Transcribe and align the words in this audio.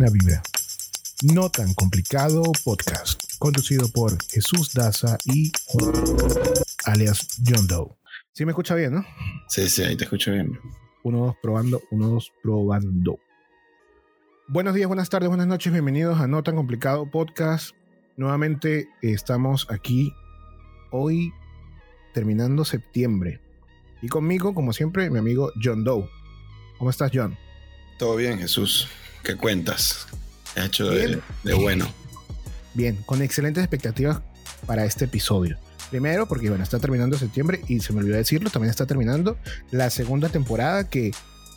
Buena 0.00 0.14
vibra. 0.14 0.42
No 1.34 1.50
tan 1.50 1.74
complicado 1.74 2.40
podcast. 2.64 3.22
Conducido 3.38 3.86
por 3.92 4.16
Jesús 4.30 4.72
Daza 4.72 5.18
y 5.26 5.52
alias 6.86 7.28
John 7.46 7.66
Doe. 7.66 7.98
Sí 8.32 8.46
me 8.46 8.52
escucha 8.52 8.74
bien, 8.74 8.94
¿no? 8.94 9.04
Sí, 9.48 9.68
sí, 9.68 9.82
ahí 9.82 9.98
te 9.98 10.04
escucho 10.04 10.32
bien. 10.32 10.58
Uno, 11.02 11.26
dos, 11.26 11.36
probando. 11.42 11.82
Uno, 11.90 12.08
dos, 12.08 12.32
probando. 12.42 13.18
Buenos 14.48 14.74
días, 14.74 14.86
buenas 14.86 15.10
tardes, 15.10 15.28
buenas 15.28 15.46
noches. 15.46 15.70
Bienvenidos 15.70 16.18
a 16.18 16.26
No 16.26 16.42
tan 16.42 16.56
complicado 16.56 17.10
podcast. 17.10 17.76
Nuevamente 18.16 18.88
estamos 19.02 19.66
aquí 19.68 20.14
hoy 20.92 21.30
terminando 22.14 22.64
septiembre. 22.64 23.42
Y 24.00 24.08
conmigo, 24.08 24.54
como 24.54 24.72
siempre, 24.72 25.10
mi 25.10 25.18
amigo 25.18 25.52
John 25.62 25.84
Doe. 25.84 26.08
¿Cómo 26.78 26.88
estás, 26.88 27.10
John? 27.12 27.36
Todo 27.98 28.16
bien, 28.16 28.38
Jesús. 28.38 28.88
¿Qué 29.22 29.36
cuentas? 29.36 30.06
¿Qué 30.54 30.60
has 30.60 30.66
hecho 30.66 30.90
de, 30.90 31.20
de, 31.44 31.54
bueno? 31.54 31.86
Bien, 32.74 32.96
con 33.06 33.22
excelentes 33.22 33.62
expectativas 33.62 34.20
para 34.66 34.84
este 34.84 35.04
episodio. 35.06 35.58
Primero, 35.90 36.26
porque 36.26 36.48
bueno, 36.48 36.62
está 36.62 36.78
terminando 36.78 37.18
septiembre 37.18 37.60
y 37.66 37.80
se 37.80 37.92
me 37.92 38.00
olvidó 38.00 38.16
decirlo, 38.16 38.50
también 38.50 38.70
está 38.70 38.86
terminando 38.86 39.36
la 39.70 39.90
segunda 39.90 40.28
temporada 40.28 40.88
que 40.88 41.10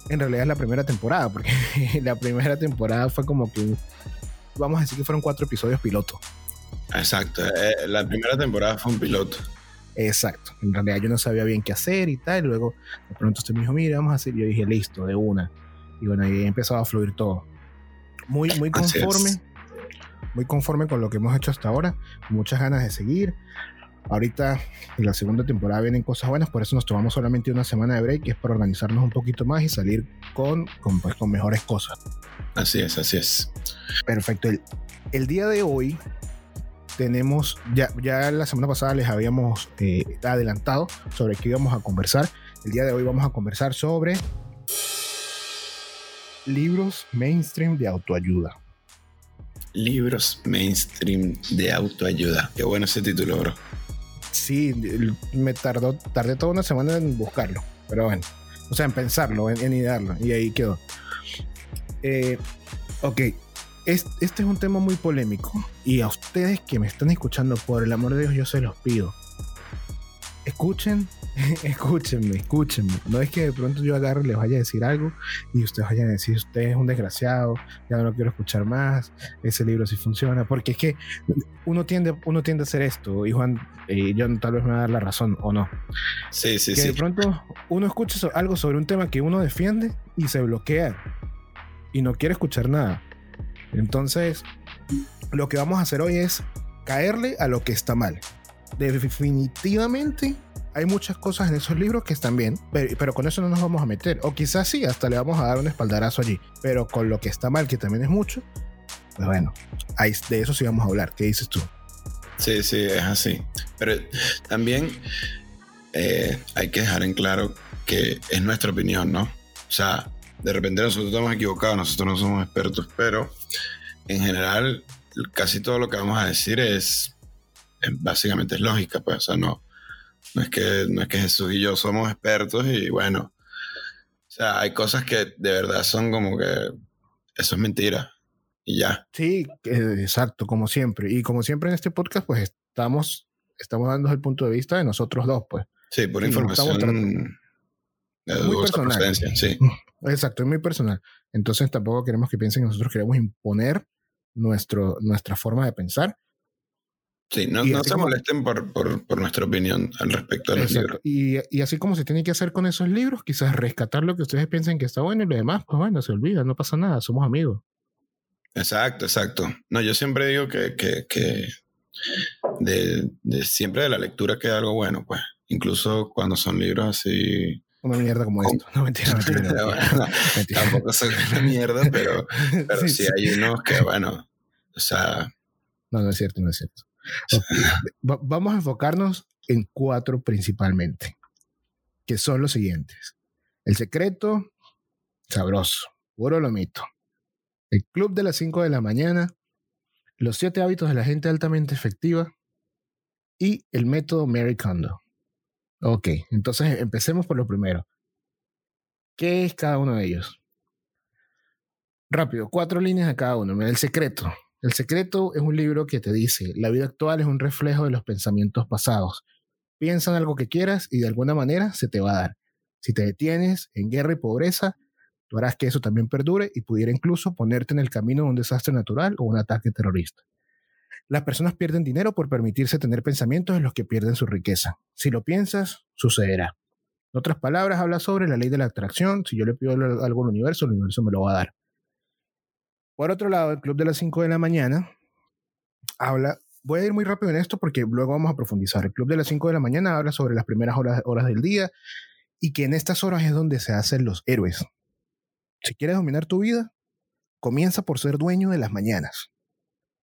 en 0.10 0.20
realidad 0.20 0.42
es 0.42 0.48
la 0.48 0.56
primera 0.56 0.84
temporada, 0.84 1.30
porque 1.30 1.52
la 2.02 2.16
primera 2.16 2.58
temporada 2.58 3.10
fue 3.10 3.26
como 3.26 3.52
que, 3.52 3.76
vamos 4.56 4.80
a 4.80 4.82
decir 4.82 4.98
que 4.98 5.04
fueron 5.04 5.22
cuatro 5.22 5.46
episodios 5.46 5.80
piloto. 5.80 6.20
Exacto, 6.94 7.46
eh, 7.46 7.88
la 7.88 8.08
primera 8.08 8.38
temporada 8.38 8.78
fue 8.78 8.92
un 8.92 9.00
piloto. 9.00 9.38
Exacto, 9.96 10.54
en 10.64 10.74
realidad 10.74 10.98
yo 10.98 11.10
no 11.10 11.18
sabía 11.18 11.44
bien 11.44 11.62
qué 11.62 11.72
hacer 11.72 12.10
y 12.10 12.18
tal, 12.18 12.46
y 12.46 12.48
luego 12.48 12.74
de 13.10 13.16
pronto 13.16 13.40
usted 13.40 13.54
me 13.54 13.62
dijo, 13.62 13.74
mira, 13.74 13.98
vamos 13.98 14.12
a 14.12 14.16
hacer, 14.16 14.34
yo 14.34 14.46
dije, 14.46 14.66
listo, 14.66 15.06
de 15.06 15.16
una. 15.16 15.52
Y 16.02 16.08
bueno, 16.08 16.24
ahí 16.24 16.44
empezado 16.44 16.80
a 16.80 16.86
fluir 16.86 17.16
todo. 17.16 17.46
Muy, 18.28 18.50
muy 18.60 18.72
conforme, 18.72 19.42
muy 20.34 20.46
conforme 20.46 20.88
con 20.88 21.02
lo 21.02 21.10
que 21.10 21.18
hemos 21.18 21.36
hecho 21.36 21.52
hasta 21.52 21.70
ahora, 21.70 21.96
muchas 22.30 22.60
ganas 22.60 22.84
de 22.84 22.90
seguir. 22.90 23.36
Ahorita 24.10 24.60
en 24.98 25.06
la 25.06 25.14
segunda 25.14 25.46
temporada 25.46 25.82
vienen 25.82 26.04
cosas 26.04 26.30
buenas, 26.30 26.50
por 26.50 26.62
eso 26.62 26.76
nos 26.76 26.86
tomamos 26.86 27.14
solamente 27.14 27.52
una 27.52 27.64
semana 27.64 27.96
de 27.96 28.02
break, 28.02 28.24
que 28.24 28.32
es 28.32 28.38
para 28.38 28.54
organizarnos 28.54 29.02
un 29.02 29.10
poquito 29.10 29.46
más 29.46 29.64
y 29.64 29.70
salir 29.70 30.06
con, 30.34 30.66
con, 30.82 31.00
pues, 31.00 31.16
con 31.16 31.32
mejores 31.32 31.62
cosas. 31.62 32.00
Así 32.56 32.82
es, 32.82 32.98
así 32.98 33.18
es. 33.18 33.52
Perfecto. 34.06 34.50
El, 34.50 34.62
el 35.14 35.28
día 35.28 35.48
de 35.48 35.64
hoy 35.64 35.98
tenemos, 36.98 37.58
ya, 37.74 37.90
ya 38.02 38.30
la 38.32 38.46
semana 38.46 38.68
pasada 38.68 38.94
les 38.94 39.08
habíamos 39.08 39.70
eh, 39.80 40.04
adelantado 40.24 40.88
sobre 41.16 41.36
qué 41.36 41.50
íbamos 41.50 41.74
a 41.74 41.80
conversar. 41.80 42.28
El 42.66 42.72
día 42.72 42.84
de 42.84 42.92
hoy 42.92 43.04
vamos 43.04 43.26
a 43.26 43.30
conversar 43.30 43.74
sobre 43.74 44.18
libros 46.46 47.06
mainstream 47.12 47.78
de 47.78 47.88
autoayuda. 47.88 48.58
Libros 49.74 50.42
mainstream 50.46 51.36
de 51.52 51.72
autoayuda. 51.72 52.52
Qué 52.56 52.64
bueno 52.64 52.86
ese 52.86 53.02
título, 53.02 53.38
bro. 53.38 53.54
Sí, 54.32 54.74
me 55.34 55.54
tardó, 55.54 55.94
tardé 55.94 56.36
toda 56.36 56.52
una 56.52 56.64
semana 56.64 56.98
en 56.98 57.18
buscarlo, 57.18 57.64
pero 57.88 58.06
bueno, 58.06 58.24
o 58.70 58.76
sea, 58.76 58.86
en 58.86 58.92
pensarlo, 58.92 59.50
en, 59.50 59.62
en 59.62 59.74
idearlo, 59.74 60.16
y 60.20 60.32
ahí 60.32 60.52
quedó. 60.52 60.80
Eh, 62.02 62.40
ok, 63.02 63.22
este, 63.86 64.10
este 64.22 64.42
es 64.42 64.50
un 64.50 64.58
tema 64.58 64.80
muy 64.80 64.96
polémico, 64.96 65.64
y 65.86 66.02
a 66.02 66.08
ustedes 66.08 66.60
que 66.62 66.80
me 66.80 66.88
están 66.88 67.12
escuchando, 67.12 67.56
por 67.56 67.84
el 67.84 67.92
amor 67.94 68.16
de 68.16 68.22
Dios, 68.22 68.34
yo 68.34 68.46
se 68.46 68.60
los 68.60 68.76
pido. 68.78 69.14
Escuchen 70.46 71.08
escúchenme, 71.64 72.38
escúchenme. 72.38 72.94
No 73.08 73.22
es 73.22 73.30
que 73.30 73.46
de 73.46 73.54
pronto 73.54 73.84
yo 73.84 73.96
agarre 73.96 74.22
y 74.24 74.28
les 74.28 74.38
vaya 74.38 74.56
a 74.58 74.60
decir 74.60 74.84
algo 74.84 75.12
y 75.54 75.64
ustedes 75.64 75.90
vayan 75.90 76.10
a 76.10 76.12
decir, 76.12 76.36
usted 76.36 76.62
es 76.62 76.76
un 76.76 76.86
desgraciado, 76.86 77.56
ya 77.90 77.98
no 77.98 78.04
lo 78.04 78.14
quiero 78.14 78.30
escuchar 78.30 78.66
más, 78.66 79.12
ese 79.44 79.66
libro 79.66 79.86
sí 79.86 79.96
funciona, 79.96 80.46
porque 80.46 80.74
es 80.74 80.78
que 80.78 80.96
uno 81.66 81.86
tiende, 81.86 82.16
uno 82.26 82.44
tiende 82.44 82.62
a 82.62 82.66
hacer 82.66 82.82
esto, 82.82 83.26
y 83.26 83.32
Juan, 83.32 83.60
eh, 83.88 84.14
yo 84.14 84.28
tal 84.40 84.54
vez 84.54 84.64
me 84.64 84.72
va 84.72 84.78
a 84.78 84.82
dar 84.82 84.90
la 84.90 85.00
razón 85.00 85.38
o 85.42 85.52
no. 85.52 85.70
Sí, 86.30 86.60
sí, 86.60 86.76
que 86.76 86.82
sí. 86.82 86.88
de 86.90 86.94
pronto 86.94 87.44
uno 87.70 87.88
escucha 87.88 88.28
algo 88.34 88.56
sobre 88.56 88.78
un 88.78 88.86
tema 88.86 89.10
que 89.10 89.22
uno 89.22 89.40
defiende 89.40 89.92
y 90.16 90.28
se 90.28 90.42
bloquea 90.42 90.96
y 91.94 92.02
no 92.02 92.14
quiere 92.14 92.34
escuchar 92.34 92.70
nada. 92.70 93.02
Entonces, 93.72 94.44
lo 95.32 95.50
que 95.50 95.58
vamos 95.58 95.80
a 95.80 95.82
hacer 95.82 96.02
hoy 96.02 96.18
es 96.18 96.44
caerle 96.86 97.36
a 97.40 97.48
lo 97.48 97.64
que 97.64 97.72
está 97.72 97.96
mal. 97.96 98.20
Definitivamente 98.78 100.36
hay 100.76 100.86
muchas 100.86 101.18
cosas 101.18 101.50
en 101.50 101.56
esos 101.56 101.78
libros 101.78 102.04
que 102.04 102.14
están 102.14 102.36
bien, 102.36 102.60
pero, 102.72 102.96
pero, 102.98 103.14
con 103.14 103.28
eso 103.28 103.42
no 103.42 103.50
nos 103.50 103.62
vamos 103.62 103.82
a 103.82 103.86
meter. 103.86 104.20
O 104.24 104.34
quizás 104.34 104.68
sí, 104.68 104.86
hasta 104.86 105.10
le 105.10 105.18
vamos 105.18 105.40
a 105.40 105.46
dar 105.46 105.58
un 105.58 105.68
espaldarazo 105.68 106.22
allí. 106.22 106.40
Pero 106.62 106.88
con 106.88 107.10
lo 107.10 107.20
que 107.20 107.30
está 107.30 107.50
mal, 107.50 107.68
que 107.68 107.78
también 107.78 108.04
es 108.04 108.10
mucho, 108.10 108.42
pues 109.16 109.28
bueno, 109.28 109.54
de 110.30 110.42
eso 110.42 110.54
sí 110.54 110.66
vamos 110.66 110.86
a 110.86 110.90
hablar. 110.90 111.14
¿Qué 111.16 111.26
dices 111.26 111.48
tú? 111.48 111.60
Sí, 112.38 112.64
sí, 112.64 112.84
es 112.84 113.04
así. 113.04 113.42
Pero 113.78 114.02
también 114.48 114.90
eh, 115.94 116.40
hay 116.56 116.70
que 116.70 116.82
dejar 116.82 117.04
en 117.04 117.14
claro 117.14 117.54
que 117.86 118.20
es 118.30 118.42
nuestra 118.42 118.72
opinión, 118.72 119.12
¿no? 119.12 119.24
O 119.24 119.72
sea, 119.72 120.10
de 120.42 120.54
repente 120.54 120.82
nosotros 120.82 121.12
estamos 121.12 121.34
equivocados, 121.34 121.78
nosotros 121.78 122.08
no 122.08 122.18
somos 122.18 122.44
expertos, 122.44 122.90
pero 122.96 123.34
en 124.08 124.22
general 124.22 124.84
casi 125.34 125.62
todo 125.62 125.80
lo 125.80 125.90
que 125.90 125.98
vamos 125.98 126.18
a 126.18 126.26
decir 126.26 126.60
es, 126.60 127.16
es 127.82 128.02
básicamente 128.02 128.56
es 128.56 128.62
lógica, 128.62 129.00
pues, 129.00 129.18
o 129.18 129.22
sea, 129.22 129.38
no, 129.38 129.62
no 130.36 130.42
es 130.42 130.50
que, 130.50 130.86
no 130.90 131.02
es 131.02 131.08
que 131.08 131.20
Jesús 131.20 131.54
y 131.54 131.62
yo 131.62 131.76
somos 131.76 132.12
expertos 132.12 132.66
y 132.66 132.90
bueno, 132.90 133.34
o 133.36 134.32
sea, 134.32 134.60
hay 134.60 134.74
cosas 134.74 135.04
que 135.04 135.34
de 135.38 135.52
verdad 135.52 135.84
son 135.84 136.12
como 136.12 136.38
que 136.38 136.46
eso 137.36 137.56
es 137.56 137.62
mentira 137.62 138.12
y 138.66 138.80
ya. 138.80 139.08
Sí, 139.14 139.46
exacto, 139.66 140.48
como 140.48 140.68
siempre. 140.68 141.12
Y 141.12 141.22
como 141.22 141.44
siempre 141.44 141.70
en 141.70 141.76
este 141.76 141.92
podcast, 141.92 142.26
pues 142.26 142.42
estamos, 142.42 143.28
estamos 143.58 143.88
dando 143.88 144.12
el 144.12 144.22
punto 144.22 144.46
de 144.46 144.52
vista 144.52 144.78
de 144.78 144.84
nosotros 144.84 145.28
dos, 145.28 145.44
pues. 145.50 145.66
Sí, 145.92 146.08
por 146.08 146.24
información 146.24 146.80
de 148.26 148.36
muy 148.44 148.62
personal. 148.62 149.16
Sí. 149.16 149.58
Exacto, 150.02 150.44
es 150.44 150.50
muy 150.50 150.60
personal. 150.60 151.02
Entonces 151.32 151.70
tampoco 151.70 152.04
queremos 152.04 152.30
que 152.30 152.38
piensen 152.38 152.64
que 152.64 152.68
nosotros 152.68 152.92
queremos 152.92 153.16
imponer 153.18 153.86
nuestro, 154.34 154.98
nuestra 155.02 155.36
forma 155.36 155.66
de 155.66 155.74
pensar. 155.74 156.18
Sí, 157.30 157.48
no, 157.48 157.64
no 157.64 157.84
se 157.84 157.92
como, 157.92 158.04
molesten 158.04 158.44
por, 158.44 158.72
por, 158.74 159.08
por, 159.08 159.20
nuestra 159.20 159.46
opinión 159.46 159.90
al 160.00 160.12
respecto 160.12 160.54
de 160.54 160.62
los 160.62 160.72
exacto. 160.72 161.00
libros. 161.04 161.42
Y, 161.52 161.58
y, 161.58 161.62
así 161.62 161.78
como 161.78 161.96
se 161.96 162.06
tiene 162.06 162.24
que 162.24 162.30
hacer 162.30 162.52
con 162.52 162.68
esos 162.68 162.88
libros, 162.88 163.24
quizás 163.24 163.56
rescatar 163.56 164.04
lo 164.04 164.16
que 164.16 164.22
ustedes 164.22 164.46
piensen 164.48 164.78
que 164.78 164.86
está 164.86 165.02
bueno 165.02 165.24
y 165.24 165.28
lo 165.28 165.36
demás, 165.36 165.64
pues 165.66 165.80
bueno, 165.80 166.02
se 166.04 166.12
olvida, 166.12 166.44
no 166.44 166.56
pasa 166.56 166.78
nada, 166.78 167.02
somos 167.02 167.26
amigos. 167.26 167.62
Exacto, 168.56 169.06
exacto. 169.06 169.48
No, 169.70 169.82
yo 169.82 169.94
siempre 169.94 170.28
digo 170.28 170.48
que, 170.48 170.76
que, 170.76 171.06
que 171.10 171.48
de, 172.60 173.10
de, 173.24 173.44
siempre 173.44 173.84
de 173.84 173.90
la 173.90 173.98
lectura 173.98 174.38
queda 174.40 174.60
algo 174.60 174.74
bueno, 174.74 175.06
pues. 175.06 175.22
Incluso 175.48 176.10
cuando 176.14 176.36
son 176.36 176.60
libros 176.60 176.98
así. 176.98 177.64
Una 177.82 177.98
mierda 177.98 178.26
como 178.26 178.44
esto. 178.44 178.66
No, 178.74 178.84
mentira, 178.84 179.14
mentira. 179.14 179.42
no, 179.42 179.72
mentira. 180.36 180.62
Tampoco 180.62 180.94
son 180.94 181.10
una 181.32 181.42
mierda, 181.42 181.84
pero, 181.92 182.26
pero 182.68 182.82
sí, 182.82 182.90
sí, 182.90 183.08
hay 183.18 183.34
unos 183.34 183.62
que, 183.64 183.82
bueno, 183.82 184.30
o 184.76 184.80
sea. 184.80 185.28
No, 185.92 186.02
no 186.02 186.10
es 186.10 186.18
cierto, 186.18 186.42
no 186.42 186.50
es 186.50 186.58
cierto. 186.58 186.84
Vamos 188.02 188.54
a 188.54 188.58
enfocarnos 188.58 189.28
en 189.48 189.70
cuatro 189.74 190.22
principalmente, 190.22 191.18
que 192.06 192.18
son 192.18 192.42
los 192.42 192.52
siguientes. 192.52 193.16
El 193.66 193.76
secreto, 193.76 194.52
sabroso, 195.30 195.90
puro 196.16 196.40
lomito. 196.40 196.84
El 197.70 197.86
club 197.86 198.14
de 198.14 198.24
las 198.24 198.36
5 198.36 198.64
de 198.64 198.70
la 198.70 198.82
mañana, 198.82 199.30
los 200.18 200.38
siete 200.38 200.62
hábitos 200.62 200.90
de 200.90 200.96
la 200.96 201.04
gente 201.04 201.30
altamente 201.30 201.74
efectiva 201.74 202.34
y 203.40 203.66
el 203.72 203.86
método 203.86 204.28
Mary 204.28 204.56
Kondo. 204.56 205.02
Ok, 205.82 206.08
entonces 206.32 206.80
empecemos 206.80 207.26
por 207.26 207.36
lo 207.36 207.48
primero. 207.48 207.86
¿Qué 209.18 209.46
es 209.46 209.54
cada 209.54 209.78
uno 209.78 209.96
de 209.96 210.06
ellos? 210.06 210.40
Rápido, 212.10 212.48
cuatro 212.50 212.80
líneas 212.80 213.10
a 213.10 213.16
cada 213.16 213.36
uno. 213.36 213.60
El 213.66 213.76
secreto. 213.76 214.32
El 214.64 214.72
secreto 214.72 215.34
es 215.36 215.42
un 215.42 215.58
libro 215.58 215.86
que 215.86 216.00
te 216.00 216.14
dice, 216.14 216.54
la 216.56 216.70
vida 216.70 216.86
actual 216.86 217.20
es 217.20 217.26
un 217.26 217.38
reflejo 217.38 217.84
de 217.84 217.90
los 217.92 218.02
pensamientos 218.06 218.66
pasados. 218.66 219.26
Piensa 219.78 220.12
en 220.12 220.16
algo 220.16 220.36
que 220.36 220.48
quieras 220.48 220.88
y 220.90 221.00
de 221.00 221.08
alguna 221.08 221.36
manera 221.36 221.74
se 221.74 221.90
te 221.90 222.00
va 222.00 222.12
a 222.12 222.22
dar. 222.22 222.38
Si 222.80 222.94
te 222.94 223.06
detienes 223.06 223.72
en 223.74 223.90
guerra 223.90 224.14
y 224.14 224.16
pobreza, 224.16 224.78
tú 225.28 225.38
harás 225.38 225.58
que 225.58 225.68
eso 225.68 225.82
también 225.82 226.08
perdure 226.08 226.50
y 226.56 226.62
pudiera 226.62 226.94
incluso 226.94 227.36
ponerte 227.36 227.74
en 227.74 227.80
el 227.80 227.90
camino 227.90 228.24
de 228.24 228.30
un 228.30 228.36
desastre 228.36 228.74
natural 228.74 229.16
o 229.20 229.26
un 229.26 229.38
ataque 229.38 229.72
terrorista. 229.72 230.24
Las 231.10 231.24
personas 231.24 231.56
pierden 231.56 231.84
dinero 231.84 232.16
por 232.16 232.30
permitirse 232.30 232.80
tener 232.80 233.04
pensamientos 233.04 233.58
en 233.58 233.64
los 233.64 233.74
que 233.74 233.84
pierden 233.84 234.16
su 234.16 234.26
riqueza. 234.28 234.80
Si 234.94 235.12
lo 235.12 235.24
piensas, 235.24 235.84
sucederá. 235.96 236.56
En 237.12 237.20
otras 237.20 237.38
palabras, 237.38 237.82
habla 237.82 238.00
sobre 238.00 238.30
la 238.30 238.38
ley 238.38 238.48
de 238.48 238.60
la 238.60 238.66
atracción. 238.66 239.26
Si 239.26 239.38
yo 239.38 239.44
le 239.44 239.56
pido 239.56 239.74
algo 239.74 240.24
al 240.24 240.30
universo, 240.30 240.68
el 240.68 240.72
universo 240.72 241.04
me 241.04 241.12
lo 241.12 241.24
va 241.24 241.32
a 241.32 241.36
dar. 241.36 241.54
Por 242.96 243.10
otro 243.10 243.30
lado, 243.30 243.52
el 243.52 243.60
Club 243.60 243.78
de 243.78 243.86
las 243.86 243.98
5 243.98 244.22
de 244.22 244.30
la 244.30 244.38
mañana 244.38 244.90
habla, 245.98 246.38
voy 246.64 246.82
a 246.82 246.86
ir 246.86 246.94
muy 246.94 247.04
rápido 247.04 247.32
en 247.32 247.38
esto 247.38 247.58
porque 247.58 247.86
luego 247.88 248.12
vamos 248.12 248.32
a 248.32 248.36
profundizar. 248.36 248.86
El 248.86 248.94
Club 248.94 249.08
de 249.10 249.18
las 249.18 249.28
5 249.28 249.48
de 249.48 249.54
la 249.54 249.60
mañana 249.60 249.98
habla 249.98 250.12
sobre 250.12 250.36
las 250.36 250.46
primeras 250.46 250.76
horas, 250.78 251.26
del 251.26 251.42
día 251.42 251.70
y 252.40 252.54
que 252.54 252.66
en 252.66 252.74
estas 252.74 253.04
horas 253.04 253.24
es 253.24 253.32
donde 253.32 253.60
se 253.60 253.74
hacen 253.74 254.06
los 254.06 254.22
héroes. 254.26 254.64
Si 255.64 255.76
quieres 255.76 255.96
dominar 255.96 256.26
tu 256.26 256.40
vida, 256.40 256.72
comienza 257.40 257.82
por 257.82 258.00
ser 258.00 258.18
dueño 258.18 258.50
de 258.52 258.58
las 258.58 258.72
mañanas. 258.72 259.30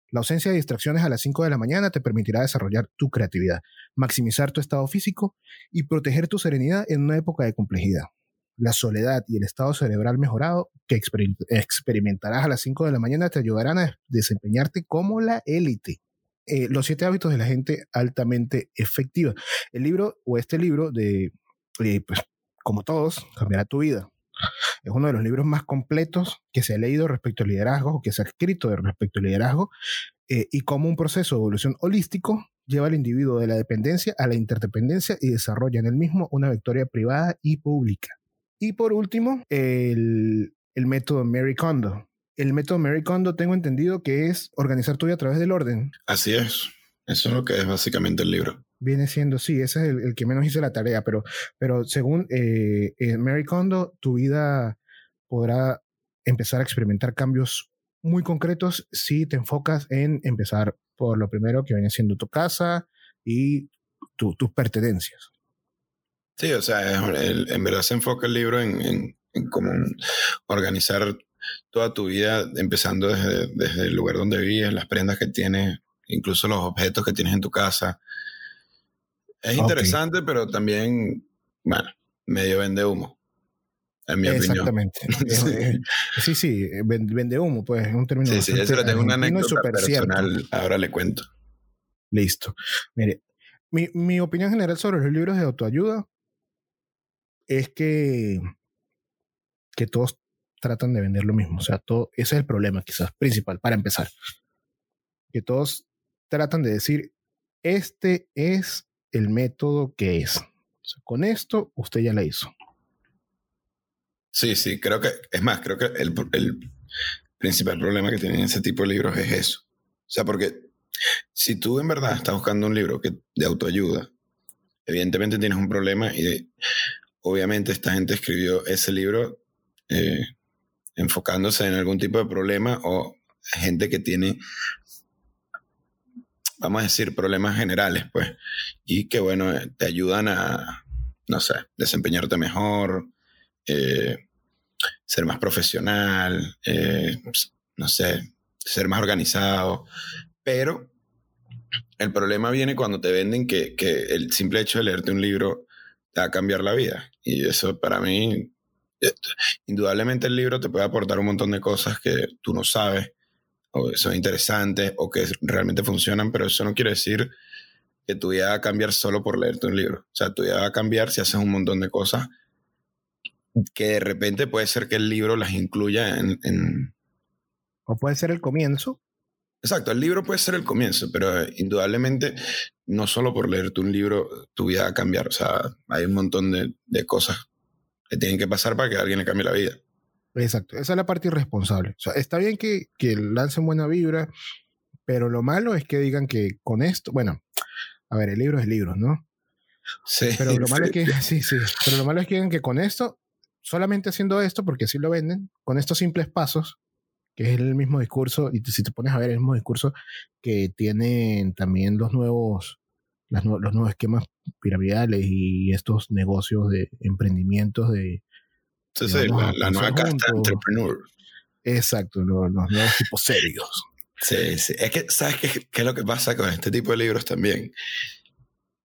La 0.09 0.19
ausencia 0.19 0.51
de 0.51 0.57
distracciones 0.57 1.03
a 1.03 1.09
las 1.09 1.19
5 1.21 1.43
de 1.43 1.49
la 1.49 1.57
mañana 1.57 1.89
te 1.89 1.99
permitirá 1.99 2.41
desarrollar 2.41 2.89
tu 2.95 3.09
creatividad, 3.09 3.59
maximizar 3.95 4.51
tu 4.51 4.61
estado 4.61 4.87
físico 4.87 5.35
y 5.71 5.83
proteger 5.83 6.29
tu 6.29 6.39
serenidad 6.39 6.85
en 6.87 7.03
una 7.03 7.17
época 7.17 7.43
de 7.43 7.53
complejidad. 7.53 8.03
La 8.57 8.73
soledad 8.73 9.23
y 9.27 9.37
el 9.37 9.43
estado 9.43 9.73
cerebral 9.73 10.17
mejorado 10.17 10.69
que 10.87 10.95
experimentarás 10.95 12.45
a 12.45 12.47
las 12.47 12.61
5 12.61 12.85
de 12.85 12.91
la 12.91 12.99
mañana 12.99 13.29
te 13.29 13.39
ayudarán 13.39 13.77
a 13.77 13.99
desempeñarte 14.07 14.83
como 14.85 15.21
la 15.21 15.41
élite. 15.45 16.01
Eh, 16.47 16.67
los 16.69 16.85
siete 16.85 17.03
hábitos 17.05 17.31
de 17.31 17.37
la 17.37 17.45
gente 17.45 17.83
altamente 17.91 18.71
efectiva. 18.75 19.33
El 19.73 19.83
libro 19.83 20.17
o 20.25 20.37
este 20.37 20.57
libro 20.57 20.91
de, 20.91 21.33
eh, 21.83 22.01
pues, 22.07 22.21
como 22.63 22.83
todos, 22.83 23.25
cambiará 23.37 23.65
tu 23.65 23.79
vida. 23.79 24.09
Es 24.83 24.91
uno 24.93 25.07
de 25.07 25.13
los 25.13 25.23
libros 25.23 25.45
más 25.45 25.63
completos 25.63 26.37
que 26.53 26.63
se 26.63 26.73
ha 26.73 26.77
leído 26.77 27.07
respecto 27.07 27.43
al 27.43 27.49
liderazgo 27.49 27.95
o 27.95 28.01
que 28.01 28.13
se 28.13 28.21
ha 28.21 28.25
escrito 28.25 28.73
respecto 28.75 29.19
al 29.19 29.25
liderazgo 29.25 29.69
eh, 30.29 30.47
y 30.51 30.61
cómo 30.61 30.87
un 30.87 30.95
proceso 30.95 31.35
de 31.35 31.39
evolución 31.39 31.75
holístico 31.79 32.45
lleva 32.65 32.87
al 32.87 32.95
individuo 32.95 33.39
de 33.39 33.47
la 33.47 33.55
dependencia 33.55 34.13
a 34.17 34.27
la 34.27 34.35
interdependencia 34.35 35.17
y 35.19 35.29
desarrolla 35.29 35.79
en 35.79 35.85
el 35.87 35.95
mismo 35.95 36.27
una 36.31 36.49
victoria 36.49 36.85
privada 36.85 37.37
y 37.41 37.57
pública. 37.57 38.09
Y 38.59 38.73
por 38.73 38.93
último, 38.93 39.43
el, 39.49 40.53
el 40.75 40.85
método 40.87 41.23
Mary 41.25 41.55
Kondo. 41.55 42.07
El 42.37 42.53
método 42.53 42.79
Mary 42.79 43.03
Kondo 43.03 43.35
tengo 43.35 43.53
entendido 43.53 44.03
que 44.03 44.27
es 44.27 44.51
organizar 44.55 44.97
tu 44.97 45.07
vida 45.07 45.15
a 45.15 45.17
través 45.17 45.39
del 45.39 45.51
orden. 45.51 45.91
Así 46.05 46.33
es. 46.33 46.69
Eso 47.07 47.29
es 47.29 47.35
lo 47.35 47.45
que 47.45 47.57
es 47.57 47.65
básicamente 47.65 48.23
el 48.23 48.31
libro. 48.31 48.63
Viene 48.79 49.07
siendo, 49.07 49.39
sí, 49.39 49.61
ese 49.61 49.87
es 49.87 49.95
el, 49.95 50.13
que 50.13 50.25
menos 50.25 50.45
hizo 50.45 50.61
la 50.61 50.73
tarea, 50.73 51.03
pero, 51.03 51.23
pero 51.57 51.85
según 51.85 52.27
eh, 52.29 52.93
eh, 52.99 53.17
Mary 53.17 53.43
Kondo, 53.43 53.97
tu 54.01 54.15
vida 54.15 54.77
podrá 55.27 55.81
empezar 56.25 56.59
a 56.59 56.63
experimentar 56.63 57.13
cambios 57.15 57.71
muy 58.03 58.23
concretos 58.23 58.87
si 58.91 59.25
te 59.25 59.37
enfocas 59.37 59.87
en 59.89 60.19
empezar 60.23 60.77
por 60.95 61.17
lo 61.17 61.29
primero 61.29 61.63
que 61.63 61.73
viene 61.73 61.89
siendo 61.89 62.17
tu 62.17 62.27
casa 62.27 62.87
y 63.25 63.69
tus 64.15 64.51
pertenencias. 64.53 65.31
Sí, 66.37 66.53
o 66.53 66.61
sea, 66.61 66.95
en 66.95 67.63
verdad 67.63 67.81
se 67.81 67.95
enfoca 67.95 68.27
el 68.27 68.33
libro 68.33 68.61
en, 68.61 69.15
cómo 69.49 69.71
organizar 70.47 71.17
toda 71.69 71.93
tu 71.93 72.05
vida, 72.07 72.49
empezando 72.55 73.07
desde, 73.07 73.47
desde, 73.55 73.87
el 73.87 73.95
lugar 73.95 74.17
donde 74.17 74.37
vives, 74.39 74.73
las 74.73 74.85
prendas 74.85 75.17
que 75.17 75.27
tienes, 75.27 75.79
incluso 76.07 76.47
los 76.47 76.59
objetos 76.59 77.03
que 77.03 77.13
tienes 77.13 77.33
en 77.33 77.41
tu 77.41 77.49
casa, 77.49 77.99
es 79.41 79.57
interesante, 79.57 80.21
pero 80.21 80.47
también, 80.47 81.25
bueno, 81.63 81.89
medio 82.25 82.59
vende 82.59 82.83
humo. 82.85 83.17
En 84.07 84.21
mi 84.21 84.29
Exactamente. 84.29 85.01
Opinión. 85.41 85.83
sí, 86.21 86.33
sí, 86.33 86.69
vende 86.83 87.39
humo, 87.39 87.65
pues 87.65 87.87
es 87.87 87.93
un 87.93 88.07
término. 88.07 88.31
Sí, 88.31 88.41
sí, 88.41 88.59
eso 88.59 88.75
lo 88.75 88.85
tengo 88.85 89.01
una 89.01 89.15
anécdota 89.15 89.61
personal. 89.61 90.47
Ahora 90.51 90.77
le 90.77 90.89
cuento. 90.89 91.23
Listo. 92.11 92.55
Mire, 92.95 93.21
mi, 93.69 93.89
mi 93.93 94.19
opinión 94.21 94.49
general 94.49 94.77
sobre 94.77 95.01
los 95.01 95.11
libros 95.11 95.35
de 95.35 95.43
autoayuda 95.43 96.07
es 97.47 97.69
que, 97.69 98.39
que 99.75 99.87
todos 99.87 100.19
tratan 100.61 100.93
de 100.93 101.01
vender 101.01 101.23
lo 101.23 101.33
mismo. 101.33 101.59
O 101.59 101.61
sea, 101.61 101.79
todo, 101.79 102.09
ese 102.13 102.35
es 102.35 102.39
el 102.39 102.45
problema 102.45 102.83
quizás 102.83 103.11
principal, 103.17 103.59
para 103.59 103.75
empezar. 103.75 104.09
Que 105.31 105.41
todos 105.41 105.85
tratan 106.29 106.63
de 106.63 106.71
decir, 106.71 107.13
este 107.63 108.29
es 108.35 108.87
el 109.11 109.29
método 109.29 109.93
que 109.95 110.17
es. 110.17 110.41
con 111.03 111.23
esto 111.23 111.71
usted 111.75 112.01
ya 112.01 112.13
la 112.13 112.23
hizo. 112.23 112.53
Sí, 114.31 114.55
sí, 114.55 114.79
creo 114.79 115.01
que, 115.01 115.09
es 115.31 115.41
más, 115.41 115.61
creo 115.61 115.77
que 115.77 115.85
el, 115.85 116.13
principal 117.39 117.79
problema 117.79 118.09
que 118.09 118.17
tienen 118.17 118.41
ese 118.41 118.61
tipo 118.61 118.83
de 118.83 118.89
libros 118.89 119.17
es 119.17 119.31
eso. 119.31 119.61
O 119.61 120.09
sea, 120.09 120.25
porque 120.25 120.59
si 121.33 121.59
tú 121.59 121.79
en 121.79 121.87
verdad 121.87 122.15
estás 122.15 122.35
buscando 122.35 122.67
un 122.67 122.75
libro 122.75 122.99
que, 122.99 123.11
de 123.35 123.45
autoayuda, 123.45 124.11
evidentemente 124.85 125.37
tienes 125.37 125.57
un 125.57 125.69
problema 125.69 126.13
y 126.15 126.51
obviamente 127.31 127.71
esta 127.71 127.93
gente 127.93 128.15
escribió 128.15 128.65
ese 128.65 128.91
libro 128.91 129.39
eh, 129.89 130.25
enfocándose 130.95 131.65
en 131.67 131.73
algún 131.73 131.97
tipo 131.97 132.17
de 132.17 132.25
problema 132.25 132.79
o 132.83 133.15
gente 133.53 133.89
que 133.89 133.99
tiene 133.99 134.37
vamos 136.59 136.81
a 136.81 136.83
decir, 136.83 137.15
problemas 137.15 137.55
generales, 137.55 138.05
pues, 138.11 138.31
y 138.85 139.07
que, 139.07 139.19
bueno, 139.19 139.53
te 139.77 139.85
ayudan 139.85 140.27
a, 140.27 140.85
no 141.27 141.39
sé, 141.39 141.53
desempeñarte 141.77 142.37
mejor, 142.37 143.07
eh, 143.65 144.17
ser 145.05 145.25
más 145.25 145.39
profesional, 145.39 146.55
eh, 146.65 147.17
no 147.75 147.87
sé, 147.87 148.33
ser 148.57 148.87
más 148.87 148.99
organizado, 148.99 149.85
pero 150.43 150.91
el 151.99 152.11
problema 152.11 152.51
viene 152.51 152.75
cuando 152.75 152.99
te 153.01 153.11
venden 153.11 153.47
que, 153.47 153.75
que, 153.75 154.03
el 154.03 154.31
simple 154.31 154.61
hecho 154.61 154.79
de 154.79 154.85
leerte 154.85 155.11
un 155.11 155.21
libro 155.21 155.66
a 156.23 156.31
cambiar 156.31 156.61
la 156.61 156.73
vida. 156.73 157.11
Y 157.23 157.45
eso 157.47 157.79
para 157.79 157.99
mí, 157.99 158.51
eh, 159.01 159.13
indudablemente 159.65 160.27
el 160.27 160.35
libro 160.35 160.59
te 160.59 160.69
puede 160.69 160.85
aportar 160.85 161.19
un 161.19 161.27
montón 161.27 161.51
de 161.51 161.59
cosas 161.59 161.99
que 161.99 162.27
tú 162.41 162.53
no 162.53 162.63
sabes 162.63 163.11
o 163.71 163.91
son 163.95 164.15
interesantes 164.15 164.93
o 164.97 165.09
que 165.09 165.25
realmente 165.41 165.83
funcionan, 165.83 166.31
pero 166.31 166.47
eso 166.47 166.63
no 166.63 166.73
quiere 166.73 166.91
decir 166.91 167.29
que 168.07 168.15
tu 168.15 168.29
vida 168.29 168.49
va 168.49 168.55
a 168.55 168.61
cambiar 168.61 168.93
solo 168.93 169.21
por 169.21 169.37
leerte 169.37 169.67
un 169.67 169.75
libro. 169.75 169.99
O 170.01 170.15
sea, 170.15 170.33
tu 170.33 170.43
vida 170.43 170.61
va 170.61 170.67
a 170.67 170.71
cambiar 170.71 171.11
si 171.11 171.21
haces 171.21 171.35
un 171.35 171.51
montón 171.51 171.79
de 171.81 171.89
cosas 171.89 172.29
que 173.73 173.85
de 173.85 173.99
repente 173.99 174.47
puede 174.47 174.67
ser 174.67 174.87
que 174.87 174.95
el 174.95 175.09
libro 175.09 175.35
las 175.35 175.51
incluya 175.51 176.17
en... 176.17 176.93
O 177.85 177.95
puede 177.97 178.15
ser 178.15 178.31
el 178.31 178.41
comienzo. 178.41 178.99
Exacto, 179.61 179.91
el 179.91 179.99
libro 179.99 180.23
puede 180.23 180.39
ser 180.39 180.55
el 180.55 180.63
comienzo, 180.63 181.11
pero 181.11 181.45
indudablemente 181.57 182.35
no 182.85 183.07
solo 183.07 183.33
por 183.33 183.49
leerte 183.49 183.81
un 183.81 183.91
libro 183.91 184.47
tu 184.53 184.67
vida 184.67 184.83
va 184.83 184.89
a 184.89 184.93
cambiar. 184.93 185.27
O 185.27 185.31
sea, 185.31 185.61
hay 185.87 186.05
un 186.05 186.13
montón 186.13 186.51
de, 186.51 186.73
de 186.85 187.05
cosas 187.05 187.49
que 188.09 188.17
tienen 188.17 188.37
que 188.37 188.47
pasar 188.47 188.75
para 188.75 188.89
que 188.89 188.97
a 188.97 189.01
alguien 189.01 189.19
le 189.19 189.25
cambie 189.25 189.43
la 189.43 189.51
vida. 189.51 189.71
Exacto, 190.35 190.77
esa 190.77 190.93
es 190.93 190.97
la 190.97 191.05
parte 191.05 191.29
irresponsable. 191.29 191.91
O 191.91 191.99
sea, 191.99 192.13
está 192.13 192.37
bien 192.37 192.57
que, 192.57 192.89
que 192.97 193.15
lancen 193.15 193.65
buena 193.65 193.87
vibra, 193.87 194.29
pero 195.05 195.29
lo 195.29 195.41
malo 195.41 195.73
es 195.73 195.85
que 195.85 195.97
digan 195.97 196.27
que 196.27 196.59
con 196.63 196.83
esto, 196.83 197.11
bueno, 197.11 197.41
a 198.09 198.17
ver, 198.17 198.29
el 198.29 198.39
libro 198.39 198.59
es 198.59 198.67
libro, 198.67 198.95
¿no? 198.95 199.27
Sí. 200.05 200.29
Pero 200.37 200.57
lo 200.57 200.67
malo 200.67 200.85
es 200.85 200.91
que, 200.91 201.05
sí, 201.21 201.41
sí, 201.41 201.57
pero 201.85 201.97
lo 201.97 202.05
malo 202.05 202.21
es 202.21 202.27
que 202.27 202.35
digan 202.35 202.49
que 202.49 202.61
con 202.61 202.77
esto, 202.77 203.19
solamente 203.61 204.09
haciendo 204.09 204.41
esto, 204.41 204.63
porque 204.63 204.85
así 204.85 204.97
lo 204.99 205.09
venden, 205.09 205.49
con 205.63 205.77
estos 205.77 205.97
simples 205.97 206.27
pasos, 206.27 206.79
que 207.37 207.43
es 207.43 207.59
el 207.59 207.75
mismo 207.75 208.01
discurso, 208.01 208.49
y 208.51 208.59
si 208.69 208.83
te 208.83 208.91
pones 208.91 209.13
a 209.13 209.19
ver 209.19 209.29
el 209.29 209.37
mismo 209.37 209.53
discurso 209.53 209.93
que 210.41 210.69
tienen 210.75 211.53
también 211.53 211.97
los 211.97 212.11
nuevos, 212.11 212.79
los 213.29 213.45
nuevos 213.45 213.89
esquemas 213.89 214.25
piramidales 214.59 215.21
y 215.23 215.71
estos 215.71 216.11
negocios 216.11 216.69
de 216.69 216.89
emprendimientos 216.99 217.93
de, 217.93 218.23
Sí, 218.97 219.07
sí, 219.09 219.27
la, 219.27 219.69
nueva 219.69 219.93
casta 219.93 220.25
entrepreneur. 220.33 220.97
Exacto, 221.63 222.21
los, 222.21 222.51
nuevos 222.51 222.97
tipos 222.97 223.21
serios. 223.21 223.83
Sí, 224.19 224.57
sí. 224.57 224.73
Es 224.79 224.89
que, 224.89 225.05
¿sabes 225.09 225.35
qué, 225.35 225.67
qué, 225.71 225.81
es 225.81 225.85
lo 225.85 225.93
que 225.93 226.03
pasa 226.03 226.35
con 226.35 226.49
este 226.49 226.71
tipo 226.71 226.89
de 226.91 226.97
libros 226.97 227.23
también? 227.23 227.71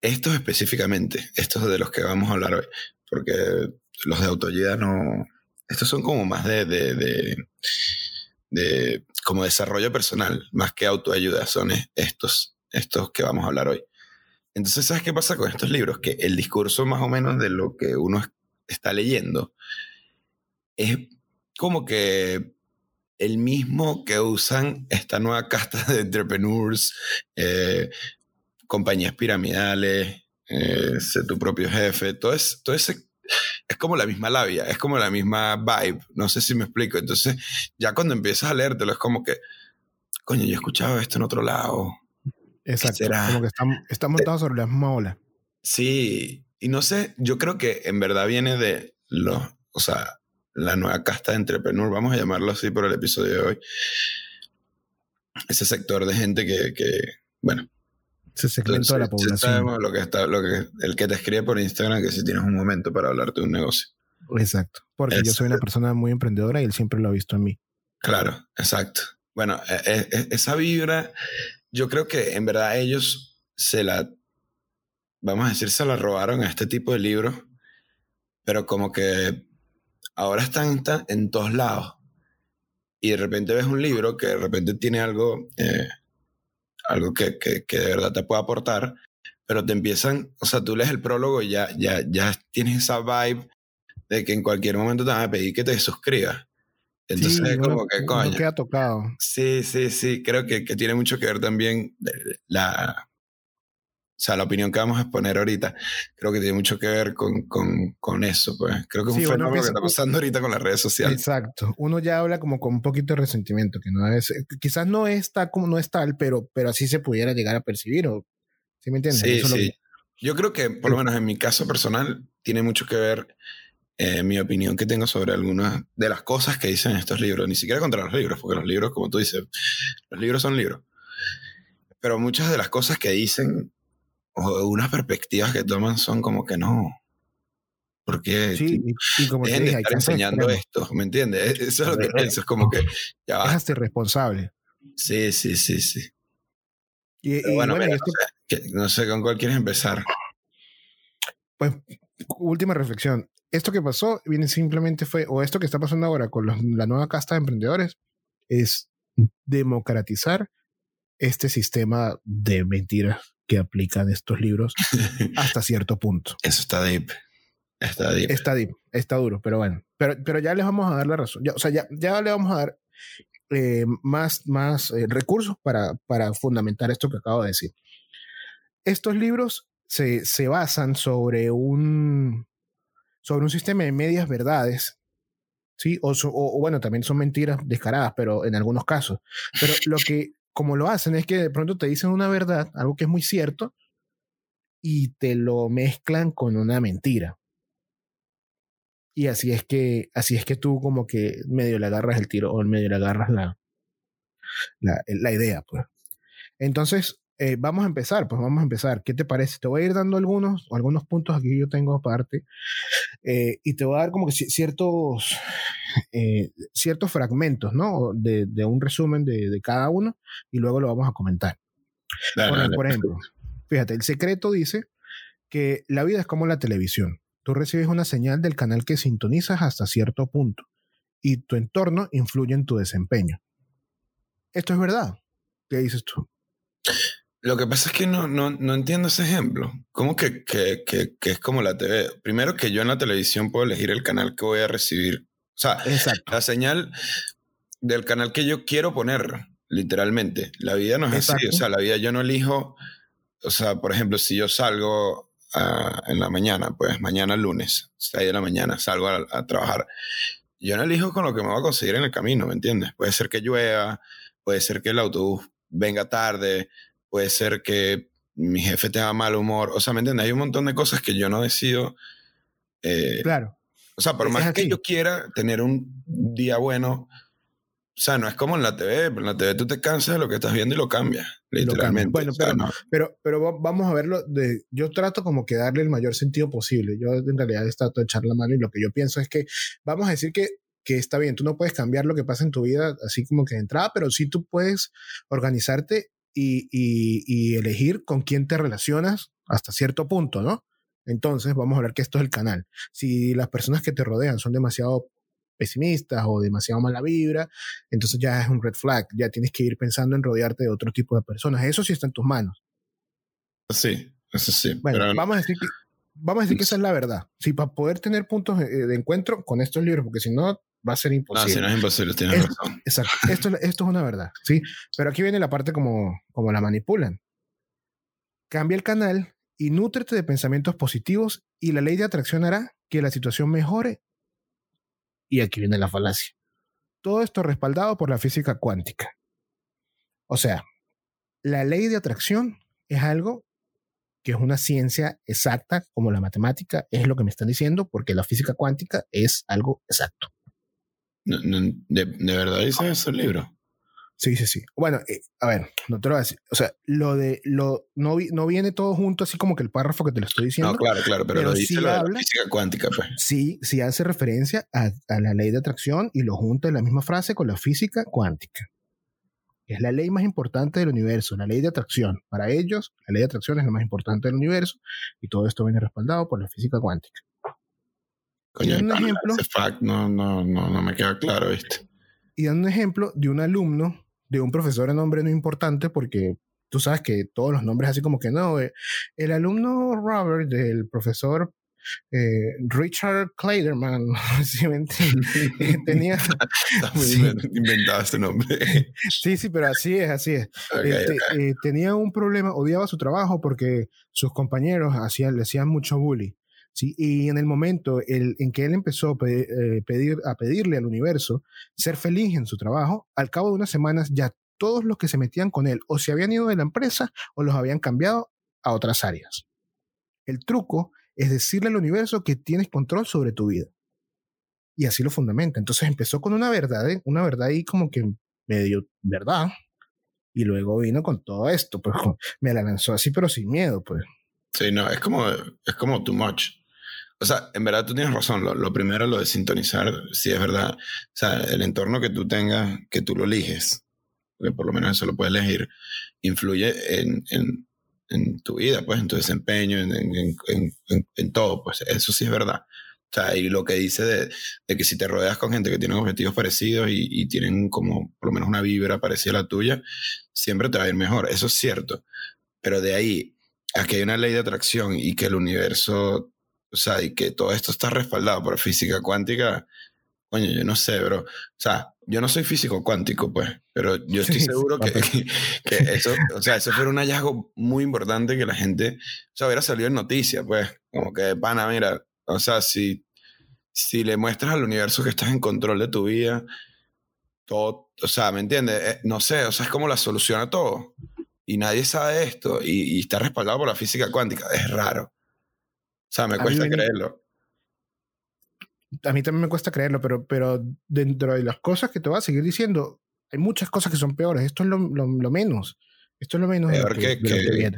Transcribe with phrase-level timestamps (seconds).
[0.00, 2.66] Estos específicamente, estos de los que vamos a hablar hoy,
[3.10, 3.32] porque
[4.04, 5.26] los de autoayuda no.
[5.68, 7.36] Estos son como más de, de, de,
[8.50, 13.82] de como desarrollo personal, más que autoayuda, son estos, estos que vamos a hablar hoy.
[14.54, 15.98] Entonces, ¿sabes qué pasa con estos libros?
[15.98, 18.22] Que el discurso más o menos de lo que uno
[18.66, 19.52] está leyendo
[20.76, 20.96] es
[21.58, 22.54] como que
[23.18, 26.94] el mismo que usan esta nueva casta de entrepreneurs,
[27.34, 27.90] eh,
[28.66, 33.05] compañías piramidales, eh, ser tu propio jefe, todo, es, todo ese
[33.68, 36.98] es como la misma labia, es como la misma vibe, no sé si me explico.
[36.98, 37.36] Entonces,
[37.78, 39.38] ya cuando empiezas a leértelo, es como que,
[40.24, 41.94] coño, yo he escuchado esto en otro lado.
[42.64, 43.48] Exacto, como que
[43.88, 45.18] está, montado sobre la misma ola.
[45.62, 50.18] Sí, y no sé, yo creo que en verdad viene de los, o sea,
[50.54, 53.58] la nueva casta de entrepreneur, vamos a llamarlo así por el episodio de hoy.
[55.48, 57.00] Ese sector de gente que, que
[57.42, 57.68] bueno.
[58.36, 59.38] Ese segmento de la población.
[59.38, 62.44] Sabemos lo que está, lo que, el que te escribe por Instagram que si tienes
[62.44, 63.88] un momento para hablarte de un negocio.
[64.38, 64.82] Exacto.
[64.94, 67.60] Porque yo soy una persona muy emprendedora y él siempre lo ha visto en mí.
[67.98, 69.00] Claro, exacto.
[69.34, 71.12] Bueno, e, e, e, esa vibra,
[71.70, 74.10] yo creo que en verdad ellos se la,
[75.20, 77.34] vamos a decir, se la robaron a este tipo de libros,
[78.44, 79.46] pero como que
[80.14, 81.94] ahora están en todos lados.
[83.00, 85.88] Y de repente ves un libro que de repente tiene algo, eh,
[86.88, 88.94] algo que, que, que, de verdad te puede aportar,
[89.46, 93.00] pero te empiezan, o sea, tú lees el prólogo y ya, ya, ya tienes esa
[93.00, 93.48] vibe
[94.08, 96.46] de que en cualquier momento te van a pedir que te suscribas.
[97.08, 98.36] Entonces es como que coño.
[98.36, 99.04] queda tocado.
[99.20, 100.22] Sí, sí, sí.
[100.22, 101.96] Creo que, que, tiene mucho que ver también
[102.48, 103.08] la.
[104.16, 105.74] O sea, la opinión que vamos a exponer ahorita,
[106.14, 108.74] creo que tiene mucho que ver con, con, con eso, pues.
[108.88, 111.18] Creo que es un fenómeno que está pasando ahorita con las redes sociales.
[111.18, 111.74] Exacto.
[111.76, 115.50] Uno ya habla como con un poquito de resentimiento, que no es, quizás no está
[115.50, 118.24] como no es tal, pero, pero así se pudiera llegar a percibir, o,
[118.80, 119.20] ¿sí me entiendes?
[119.20, 119.74] Sí, sí.
[120.18, 123.36] Yo creo que, por lo menos en mi caso personal, tiene mucho que ver
[123.98, 127.54] eh, mi opinión que tengo sobre algunas de las cosas que dicen estos libros, ni
[127.54, 129.44] siquiera contra los libros, porque los libros, como tú dices,
[130.08, 130.80] los libros son libros.
[132.00, 133.72] Pero muchas de las cosas que dicen
[134.36, 137.00] unas perspectivas que toman son como que no.
[138.04, 138.82] Porque sí,
[139.18, 141.58] y, como dejen de estar enseñando esto, ¿me entiendes?
[141.60, 142.84] Eso es lo que pienso, es como que
[143.26, 143.44] ya va.
[143.46, 144.52] Dejaste responsable.
[144.94, 146.08] Sí, sí, sí, sí.
[147.22, 147.84] Y, bueno, no,
[148.48, 150.04] sé, no sé con cuál quieres empezar.
[151.58, 151.72] Pues,
[152.38, 156.46] última reflexión esto que pasó viene simplemente fue, o esto que está pasando ahora con
[156.46, 157.96] la nueva casta de emprendedores,
[158.48, 158.88] es
[159.44, 160.50] democratizar
[161.18, 164.74] este sistema de mentiras que aplican estos libros
[165.36, 166.36] hasta cierto punto.
[166.42, 167.10] Eso está deep.
[167.78, 168.30] Está deep.
[168.30, 169.82] Está deep, está duro, pero bueno.
[169.98, 171.42] Pero, pero ya les vamos a dar la razón.
[171.44, 172.78] Ya, o sea, ya, ya le vamos a dar
[173.50, 177.70] eh, más, más eh, recursos para, para fundamentar esto que acabo de decir.
[178.84, 182.46] Estos libros se, se basan sobre un,
[183.20, 184.98] sobre un sistema de medias verdades,
[185.76, 185.98] ¿sí?
[186.02, 189.18] O, o, bueno, también son mentiras descaradas, pero en algunos casos.
[189.60, 192.96] Pero lo que, como lo hacen, es que de pronto te dicen una verdad, algo
[192.96, 193.74] que es muy cierto,
[194.82, 197.38] y te lo mezclan con una mentira.
[199.14, 202.54] Y así es que, así es que tú como que medio le agarras el tiro
[202.54, 203.58] o medio le agarras la,
[204.80, 205.84] la, la idea, pues.
[206.58, 209.02] Entonces, eh, vamos a empezar, pues vamos a empezar.
[209.02, 209.58] ¿Qué te parece?
[209.60, 212.44] Te voy a ir dando algunos, algunos puntos aquí yo tengo aparte
[213.22, 215.36] eh, y te voy a dar como que ciertos,
[216.12, 218.12] eh, ciertos fragmentos, ¿no?
[218.14, 220.16] De, de un resumen de, de, cada uno
[220.50, 221.58] y luego lo vamos a comentar.
[222.34, 223.18] por, por ejemplo,
[223.68, 224.84] fíjate, el secreto dice
[225.50, 227.20] que la vida es como la televisión.
[227.42, 230.64] Tú recibes una señal del canal que sintonizas hasta cierto punto
[231.20, 233.40] y tu entorno influye en tu desempeño.
[234.52, 235.18] Esto es verdad.
[235.68, 236.28] ¿Qué dices tú?
[237.46, 239.72] Lo que pasa es que no, no, no entiendo ese ejemplo.
[239.92, 242.10] ¿Cómo que, que, que, que, es como la TV?
[242.20, 245.28] Primero que yo en la televisión puedo elegir el canal que voy a recibir.
[245.54, 245.78] O sea,
[246.26, 246.90] la señal
[247.80, 250.50] del canal que yo quiero poner, literalmente.
[250.58, 251.46] La vida no es así.
[251.46, 252.74] O sea, la vida yo no elijo.
[253.44, 258.26] O sea, por ejemplo, si yo salgo uh, en la mañana, pues mañana lunes, 6
[258.26, 259.86] de la mañana, salgo a, a trabajar.
[260.58, 262.90] Yo no elijo con lo que me voy a conseguir en el camino, ¿me entiendes?
[262.96, 264.00] Puede ser que llueva,
[264.42, 266.70] puede ser que el autobús venga tarde,
[267.16, 270.26] puede ser que mi jefe tenga mal humor, o sea, ¿me entiendes?
[270.26, 271.96] Hay un montón de cosas que yo no decido.
[272.82, 273.56] Eh, claro.
[273.96, 277.08] O sea, por más que yo quiera tener un día bueno, o
[277.94, 280.18] sea, no es como en la TV, pero en la TV tú te cansas de
[280.18, 282.10] lo que estás viendo y lo cambias, literalmente.
[282.10, 282.34] Bueno,
[282.90, 286.98] pero, pero, vamos a verlo de, yo trato como que darle el mayor sentido posible.
[287.00, 289.46] Yo en realidad trato de echar la mano y lo que yo pienso es que
[289.86, 290.48] vamos a decir que
[290.86, 293.44] que está bien, tú no puedes cambiar lo que pasa en tu vida así como
[293.44, 294.92] que de entrada, pero sí tú puedes
[295.28, 300.64] organizarte y, elegir con quién te relacionas hasta cierto punto, ¿no?
[301.06, 302.66] Entonces, vamos a ver que esto es el canal.
[302.92, 305.06] Si las personas que te rodean son demasiado
[305.56, 307.48] pesimistas o demasiado mala vibra,
[307.90, 309.06] entonces ya es un red flag.
[309.16, 311.64] Ya tienes que ir pensando en rodearte de otro tipo de personas.
[311.64, 312.62] Eso sí está en tus manos.
[313.72, 314.74] Sí, eso sí.
[314.82, 315.66] Bueno, vamos a decir que,
[316.14, 317.28] vamos a decir que esa es la verdad.
[317.38, 320.96] Sí, para poder tener puntos de encuentro con estos libros, porque si no, va a
[320.96, 321.48] ser imposible.
[321.48, 322.82] No, si no es imposible, tienes razón.
[322.84, 323.10] Exacto.
[323.28, 324.62] Esto, esto es una verdad, ¿sí?
[324.96, 327.20] Pero aquí viene la parte como, como la manipulan.
[328.48, 333.02] Cambia el canal y nútrete de pensamientos positivos y la ley de atracción hará que
[333.02, 334.00] la situación mejore.
[335.28, 336.34] Y aquí viene la falacia.
[337.02, 339.10] Todo esto respaldado por la física cuántica.
[340.28, 340.64] O sea,
[341.42, 343.44] la ley de atracción es algo
[344.22, 348.14] que es una ciencia exacta como la matemática, es lo que me están diciendo, porque
[348.14, 350.35] la física cuántica es algo exacto
[351.26, 353.52] de, verdad dice eso el libro?
[354.18, 354.64] Sí, sí, sí.
[354.74, 356.38] Bueno, eh, a ver, no te lo voy a decir.
[356.50, 360.04] O sea, lo de lo no, no viene todo junto así como que el párrafo
[360.04, 360.72] que te lo estoy diciendo.
[360.72, 363.08] No, claro, claro, pero, lo dice lo de la física cuántica, pues.
[363.18, 366.82] Sí, sí hace referencia a, a, la ley de atracción y lo junta en la
[366.82, 368.70] misma frase con la física cuántica.
[369.66, 372.20] Es la ley más importante del universo, la ley de atracción.
[372.28, 374.78] Para ellos, la ley de atracción es la más importante del universo
[375.20, 377.20] y todo esto viene respaldado por la física cuántica.
[378.56, 381.86] Coño, un ejemplo, ese fact no, no, no, no me queda claro, ¿viste?
[382.34, 386.38] Y dando un ejemplo de un alumno de un profesor de nombre no importante porque
[386.70, 388.72] tú sabes que todos los nombres así como que no, eh,
[389.18, 391.52] el alumno Robert del profesor
[392.10, 394.06] eh, Richard Kleiderman,
[394.44, 396.18] ¿sí me eh, tenía...
[396.96, 397.22] sí.
[397.52, 398.58] inventado este nombre.
[399.10, 400.48] sí, sí, pero así es, así es.
[400.82, 406.32] Este, tenía un problema, odiaba su trabajo porque sus compañeros hacían, le hacían mucho bullying.
[406.76, 406.94] ¿Sí?
[406.98, 411.42] Y en el momento en que él empezó a, pedir, a pedirle al universo
[411.74, 415.18] ser feliz en su trabajo, al cabo de unas semanas ya todos los que se
[415.18, 418.30] metían con él o se habían ido de la empresa o los habían cambiado
[418.62, 419.46] a otras áreas.
[420.26, 423.66] El truco es decirle al universo que tienes control sobre tu vida.
[424.76, 425.58] Y así lo fundamenta.
[425.58, 427.00] Entonces empezó con una verdad, ¿eh?
[427.06, 428.04] una verdad ahí como que
[428.46, 429.48] medio verdad.
[430.34, 431.96] Y luego vino con todo esto, pues
[432.40, 434.04] me la lanzó así, pero sin miedo, pues.
[434.52, 436.50] Sí, no, es como, es como too much.
[437.18, 438.44] O sea, en verdad tú tienes razón.
[438.44, 440.72] Lo, lo, primero, lo de sintonizar, sí es verdad.
[440.72, 443.84] O sea, el entorno que tú tengas, que tú lo eliges,
[444.36, 445.68] porque por lo menos eso lo puedes elegir,
[446.20, 447.66] influye en, en,
[448.10, 449.92] en tu vida, pues, en tu desempeño, en,
[451.16, 451.62] en, todo.
[451.62, 452.62] Pues eso sí es verdad.
[453.08, 454.28] O sea, y lo que dice de,
[454.68, 458.14] de, que si te rodeas con gente que tiene objetivos parecidos y, y, tienen como
[458.18, 459.82] por lo menos una vibra parecida a la tuya,
[460.32, 461.30] siempre te va a ir mejor.
[461.30, 462.04] Eso es cierto.
[462.60, 463.36] Pero de ahí
[463.74, 466.32] a que hay una ley de atracción y que el universo
[466.70, 469.66] o sea, y que todo esto está respaldado por física cuántica,
[470.28, 471.20] coño, yo no sé, bro.
[471.20, 476.14] O sea, yo no soy físico cuántico, pues, pero yo estoy seguro que, que, eso,
[476.34, 479.88] o sea, eso fue un hallazgo muy importante que la gente, o sea, hubiera salido
[479.88, 483.06] en noticias, pues, como que, pana, mira, o sea, si,
[483.72, 486.44] si le muestras al universo que estás en control de tu vida,
[487.44, 488.80] todo, o sea, ¿me entiendes?
[488.82, 490.94] Eh, no sé, o sea, es como la solución a todo.
[491.48, 494.48] Y nadie sabe esto y, y está respaldado por la física cuántica.
[494.52, 495.12] Es raro.
[496.16, 497.22] O sea, me cuesta creerlo.
[499.04, 502.16] A mí también me cuesta creerlo, pero, pero dentro de las cosas que te voy
[502.16, 504.42] a seguir diciendo, hay muchas cosas que son peores.
[504.42, 505.78] Esto es lo, lo, menos.
[506.18, 506.70] Esto es lo menos.
[506.70, 507.70] Peor que, que,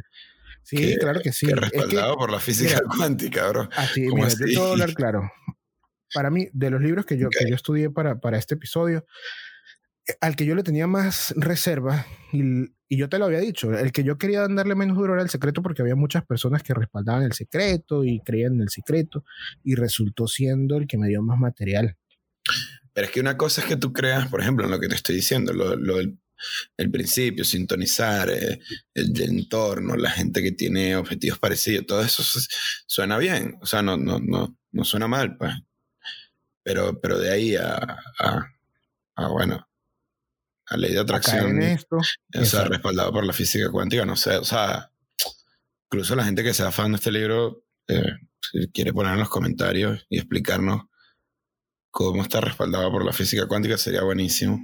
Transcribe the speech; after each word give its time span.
Sí, 0.63 0.97
claro 1.01 1.21
que 1.21 1.33
sí. 1.33 1.49
Que 1.49 1.57
respaldado 1.57 2.17
por 2.17 2.31
la 2.31 2.39
física 2.39 2.81
cuántica, 2.97 3.49
bro. 3.49 3.69
Así, 3.75 4.03
mira, 4.03 4.29
así? 4.29 4.39
yo 4.39 4.47
te 4.47 4.59
voy 4.59 4.69
a 4.69 4.73
hablar 4.73 4.95
claro. 4.95 5.33
Para 6.15 6.31
mí, 6.31 6.49
de 6.53 6.71
los 6.71 6.81
libros 6.81 7.07
que 7.07 7.19
yo, 7.19 7.31
que 7.31 7.49
yo 7.49 7.57
estudié 7.57 7.91
para, 7.91 8.21
para 8.21 8.39
este 8.39 8.55
episodio, 8.55 9.05
al 10.21 10.37
que 10.37 10.47
yo 10.47 10.55
le 10.55 10.63
tenía 10.63 10.87
más 10.87 11.35
reserva, 11.37 12.07
y, 12.33 12.43
y, 12.89 12.97
yo 12.97 13.09
te 13.09 13.19
lo 13.19 13.27
había 13.27 13.41
dicho, 13.41 13.73
el 13.73 13.93
que 13.93 14.05
yo 14.05 14.19
quería 14.19 14.47
darle 14.49 14.75
menos 14.75 14.97
duro 14.97 15.15
era 15.15 15.23
el 15.23 15.31
secreto 15.31 15.63
porque 15.63 15.83
había 15.83 15.97
muchas 15.97 16.25
personas 16.25 16.63
que 16.63 16.75
respaldaban 16.75 17.23
el 17.23 17.33
secreto 17.33 18.05
y 18.05 18.21
creían 18.21 18.55
en 18.55 18.63
el 18.63 18.69
secreto, 18.71 19.25
y 19.65 19.75
resultó 19.75 20.27
siendo 20.27 20.77
el 20.77 20.87
que 20.87 20.99
me 20.99 21.09
dio 21.09 21.23
más 21.23 21.39
material. 21.39 21.97
Pero 22.93 23.07
es 23.07 23.13
que 23.13 23.21
una 23.21 23.37
cosa 23.37 23.61
es 23.61 23.67
que 23.67 23.77
tú 23.77 23.93
creas, 23.93 24.29
por 24.29 24.41
ejemplo, 24.41 24.65
en 24.65 24.71
lo 24.71 24.81
que 24.81 24.89
te 24.89 24.95
estoy 24.95 25.17
diciendo, 25.17 25.53
lo, 25.53 25.77
lo 25.77 26.01
el 26.77 26.91
principio, 26.91 27.45
sintonizar, 27.45 28.31
eh, 28.31 28.61
el, 28.95 29.21
entorno, 29.21 29.97
la 29.97 30.11
gente 30.11 30.43
que 30.43 30.53
tiene 30.53 30.97
objetivos 30.97 31.39
parecidos, 31.39 31.87
todo 31.87 32.03
eso 32.03 32.23
suena 32.87 33.19
bien, 33.19 33.59
o 33.61 33.67
sea, 33.67 33.83
no, 33.83 33.97
no, 33.97 34.19
no, 34.21 34.57
no 34.73 34.85
suena 34.85 35.09
mal, 35.09 35.37
pues. 35.37 35.53
Pero, 36.63 37.01
pero 37.01 37.19
de 37.19 37.33
ahí 37.33 37.57
a, 37.57 37.77
a, 38.19 38.53
a 39.17 39.29
bueno, 39.29 39.68
la 40.71 40.77
ley 40.77 40.93
de 40.93 41.01
atracción. 41.01 41.63
Esto. 41.63 41.97
O 41.97 42.45
sea, 42.45 42.65
respaldado 42.65 43.13
por 43.13 43.25
la 43.25 43.33
física 43.33 43.71
cuántica, 43.71 44.05
no 44.05 44.17
sé, 44.17 44.37
o 44.37 44.45
sea, 44.45 44.91
incluso 45.91 46.15
la 46.15 46.25
gente 46.25 46.43
que 46.43 46.55
sea 46.55 46.71
fan 46.71 46.93
de 46.93 46.97
este 46.97 47.13
libro, 47.13 47.65
eh, 47.89 48.13
si 48.41 48.69
quiere 48.71 48.93
poner 48.93 49.15
en 49.15 49.21
los 49.21 49.29
comentarios 49.29 50.07
y 50.09 50.19
explicarnos 50.19 50.83
cómo 51.91 52.23
está 52.23 52.41
respaldado 52.41 52.91
por 52.91 53.05
la 53.05 53.13
física 53.13 53.47
cuántica, 53.47 53.79
sería 53.79 54.03
buenísimo. 54.03 54.61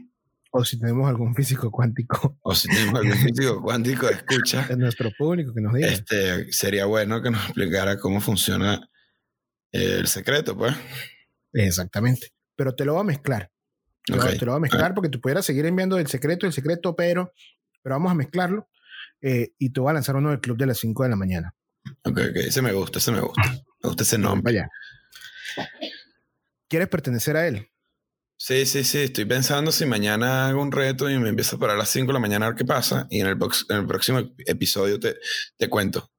O 0.57 0.65
si 0.65 0.79
tenemos 0.79 1.09
algún 1.09 1.35
físico 1.35 1.69
cuántico. 1.71 2.39
O 2.43 2.55
si 2.55 2.69
tenemos 2.69 3.01
algún 3.01 3.17
físico 3.35 3.61
cuántico, 3.61 4.09
escucha. 4.09 4.67
Es 4.71 4.79
nuestro 4.79 5.11
público 5.19 5.53
que 5.53 5.61
nos 5.61 5.75
diga. 5.75 5.89
Este, 5.89 6.53
sería 6.53 6.85
bueno 6.85 7.21
que 7.21 7.31
nos 7.31 7.43
explicara 7.45 7.99
cómo 7.99 8.21
funciona 8.21 8.89
el 9.73 10.07
secreto, 10.07 10.57
pues. 10.57 10.77
Exactamente. 11.53 12.29
Pero 12.55 12.75
te 12.77 12.85
lo 12.85 12.95
va 12.95 13.01
a 13.01 13.05
mezclar. 13.05 13.51
Te, 14.05 14.13
lo, 14.45 14.53
voy 14.53 14.57
a 14.57 14.61
mezclar 14.61 14.95
porque 14.95 15.09
tú 15.09 15.21
pudieras 15.21 15.47
seguir 15.47 15.65
enviando 15.67 15.99
el 15.99 16.07
secreto, 16.07 16.47
el 16.47 16.53
secreto, 16.53 16.95
pero, 16.95 17.33
pero 17.83 17.95
vamos 17.95 18.13
a 18.13 18.15
mezclarlo 18.15 18.69
eh, 19.23 19.55
y 19.59 19.71
te 19.71 19.81
voy 19.81 19.91
a 19.91 19.95
lanzar 19.95 20.17
uno 20.17 20.31
del 20.31 20.41
club 20.41 20.59
de 20.59 20.67
las 20.67 20.79
5 20.79 21.03
de 21.05 21.09
la 21.09 21.17
mañana. 21.17 21.55
Ok, 22.03 22.19
ok, 22.31 22.37
ese 22.37 22.61
me 22.61 22.73
gusta, 22.73 22.99
ese 22.99 23.13
me 23.13 23.21
gusta. 23.21 23.43
Me 23.43 23.89
gusta 23.89 24.03
ese 24.03 24.19
nombre. 24.19 24.43
Vaya. 24.53 24.71
¿Quieres 26.69 26.89
pertenecer 26.89 27.37
a 27.37 27.47
él? 27.47 27.71
Sí, 28.37 28.67
sí, 28.67 28.85
sí. 28.85 28.99
Estoy 28.99 29.25
pensando 29.25 29.73
si 29.73 29.87
mañana 29.87 30.49
hago 30.49 30.61
un 30.61 30.73
reto 30.73 31.09
y 31.09 31.19
me 31.19 31.31
empiezo 31.31 31.57
a 31.57 31.59
parar 31.59 31.77
a 31.77 31.79
las 31.79 31.89
5 31.89 32.09
de 32.09 32.13
la 32.13 32.19
mañana 32.19 32.47
a 32.47 32.49
ver 32.51 32.59
qué 32.59 32.67
pasa. 32.67 33.07
Y 33.09 33.21
en 33.21 33.29
el, 33.29 33.39
en 33.71 33.77
el 33.77 33.87
próximo 33.87 34.21
episodio 34.45 35.01
te, 35.01 35.17
te 35.57 35.71
cuento. 35.71 36.11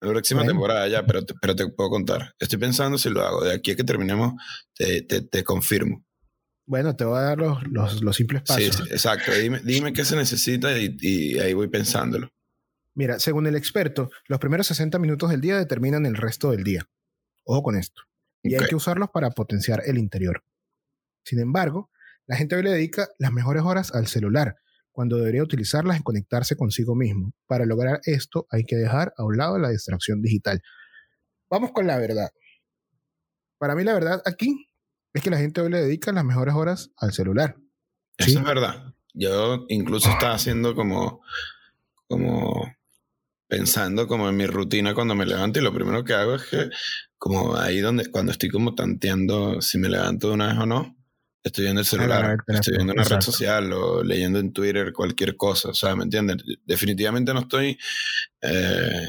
En 0.00 0.08
la 0.08 0.14
próxima 0.14 0.46
temporada 0.46 0.88
ya, 0.88 1.04
pero 1.04 1.26
te, 1.26 1.34
pero 1.34 1.54
te 1.54 1.68
puedo 1.68 1.90
contar. 1.90 2.34
Estoy 2.38 2.58
pensando 2.58 2.96
si 2.96 3.10
lo 3.10 3.22
hago. 3.22 3.44
De 3.44 3.54
aquí 3.54 3.72
a 3.72 3.76
que 3.76 3.84
terminemos, 3.84 4.32
te, 4.74 5.02
te, 5.02 5.20
te 5.20 5.44
confirmo. 5.44 6.05
Bueno, 6.66 6.96
te 6.96 7.04
voy 7.04 7.18
a 7.18 7.22
dar 7.22 7.38
los, 7.38 7.66
los, 7.68 8.02
los 8.02 8.16
simples 8.16 8.42
pasos. 8.42 8.76
Sí, 8.76 8.82
exacto. 8.90 9.32
Dime, 9.32 9.60
dime 9.62 9.92
qué 9.92 10.04
se 10.04 10.16
necesita 10.16 10.76
y, 10.76 10.96
y, 11.00 11.38
ahí 11.38 11.54
voy 11.54 11.68
pensándolo. 11.68 12.28
Mira, 12.94 13.20
según 13.20 13.46
el 13.46 13.54
experto, 13.54 14.10
los 14.26 14.40
primeros 14.40 14.66
60 14.66 14.98
minutos 14.98 15.30
del 15.30 15.40
día 15.40 15.56
determinan 15.56 16.06
el 16.06 16.16
resto 16.16 16.50
del 16.50 16.64
día. 16.64 16.88
Ojo 17.44 17.62
con 17.62 17.76
esto. 17.76 18.02
Y 18.42 18.54
hay 18.54 18.66
que 18.66 18.74
usarlos 18.74 19.10
para 19.10 19.30
potenciar 19.30 19.82
el 19.86 19.98
interior. 19.98 20.42
Sin 21.24 21.38
embargo, 21.38 21.90
la 22.26 22.36
gente 22.36 22.56
hoy 22.56 22.62
le 22.62 22.70
dedica 22.70 23.08
las 23.18 23.32
mejores 23.32 23.62
horas 23.62 23.94
al 23.94 24.08
celular, 24.08 24.56
cuando 24.90 25.18
debería 25.18 25.42
utilizarlas 25.42 25.96
en 25.96 26.02
conectarse 26.02 26.56
consigo 26.56 26.96
mismo. 26.96 27.32
Para 27.46 27.66
lograr 27.66 28.00
esto 28.04 28.46
hay 28.50 28.64
que 28.64 28.76
dejar 28.76 29.12
a 29.16 29.24
un 29.24 29.36
lado 29.36 29.58
la 29.58 29.68
distracción 29.68 30.22
digital. 30.22 30.62
Vamos 31.48 31.70
con 31.72 31.86
la 31.86 31.98
verdad. 31.98 32.30
Para 33.58 33.74
mí 33.74 33.84
la 33.84 33.94
verdad 33.94 34.22
aquí 34.24 34.65
es 35.16 35.22
que 35.22 35.30
la 35.30 35.38
gente 35.38 35.60
hoy 35.60 35.70
le 35.70 35.80
dedica 35.80 36.12
las 36.12 36.24
mejores 36.24 36.54
horas 36.54 36.90
al 36.96 37.12
celular. 37.12 37.56
Eso 38.16 38.38
es 38.38 38.44
verdad. 38.44 38.94
Yo 39.14 39.64
incluso 39.68 40.10
estaba 40.10 40.34
haciendo 40.34 40.74
como, 40.74 41.22
como 42.06 42.70
pensando 43.48 44.06
como 44.06 44.28
en 44.28 44.36
mi 44.36 44.46
rutina 44.46 44.94
cuando 44.94 45.14
me 45.14 45.26
levanto 45.26 45.58
y 45.58 45.62
lo 45.62 45.72
primero 45.72 46.04
que 46.04 46.14
hago 46.14 46.34
es 46.34 46.44
que 46.44 46.68
como 47.16 47.56
ahí 47.56 47.80
donde 47.80 48.10
cuando 48.10 48.32
estoy 48.32 48.50
como 48.50 48.74
tanteando 48.74 49.60
si 49.62 49.78
me 49.78 49.88
levanto 49.88 50.28
de 50.28 50.34
una 50.34 50.48
vez 50.48 50.58
o 50.58 50.66
no, 50.66 50.96
Estoy 51.46 51.62
viendo 51.62 51.80
el 51.80 51.86
celular, 51.86 52.38
estoy 52.48 52.74
viendo 52.74 52.92
una 52.92 53.04
red 53.04 53.20
social 53.20 53.72
o 53.72 54.02
leyendo 54.02 54.40
en 54.40 54.52
Twitter 54.52 54.92
cualquier 54.92 55.36
cosa. 55.36 55.68
O 55.68 55.74
sea, 55.74 55.94
¿me 55.94 56.02
entiendes? 56.02 56.38
Definitivamente 56.64 57.32
no 57.32 57.38
estoy 57.38 57.78
eh, 58.40 59.06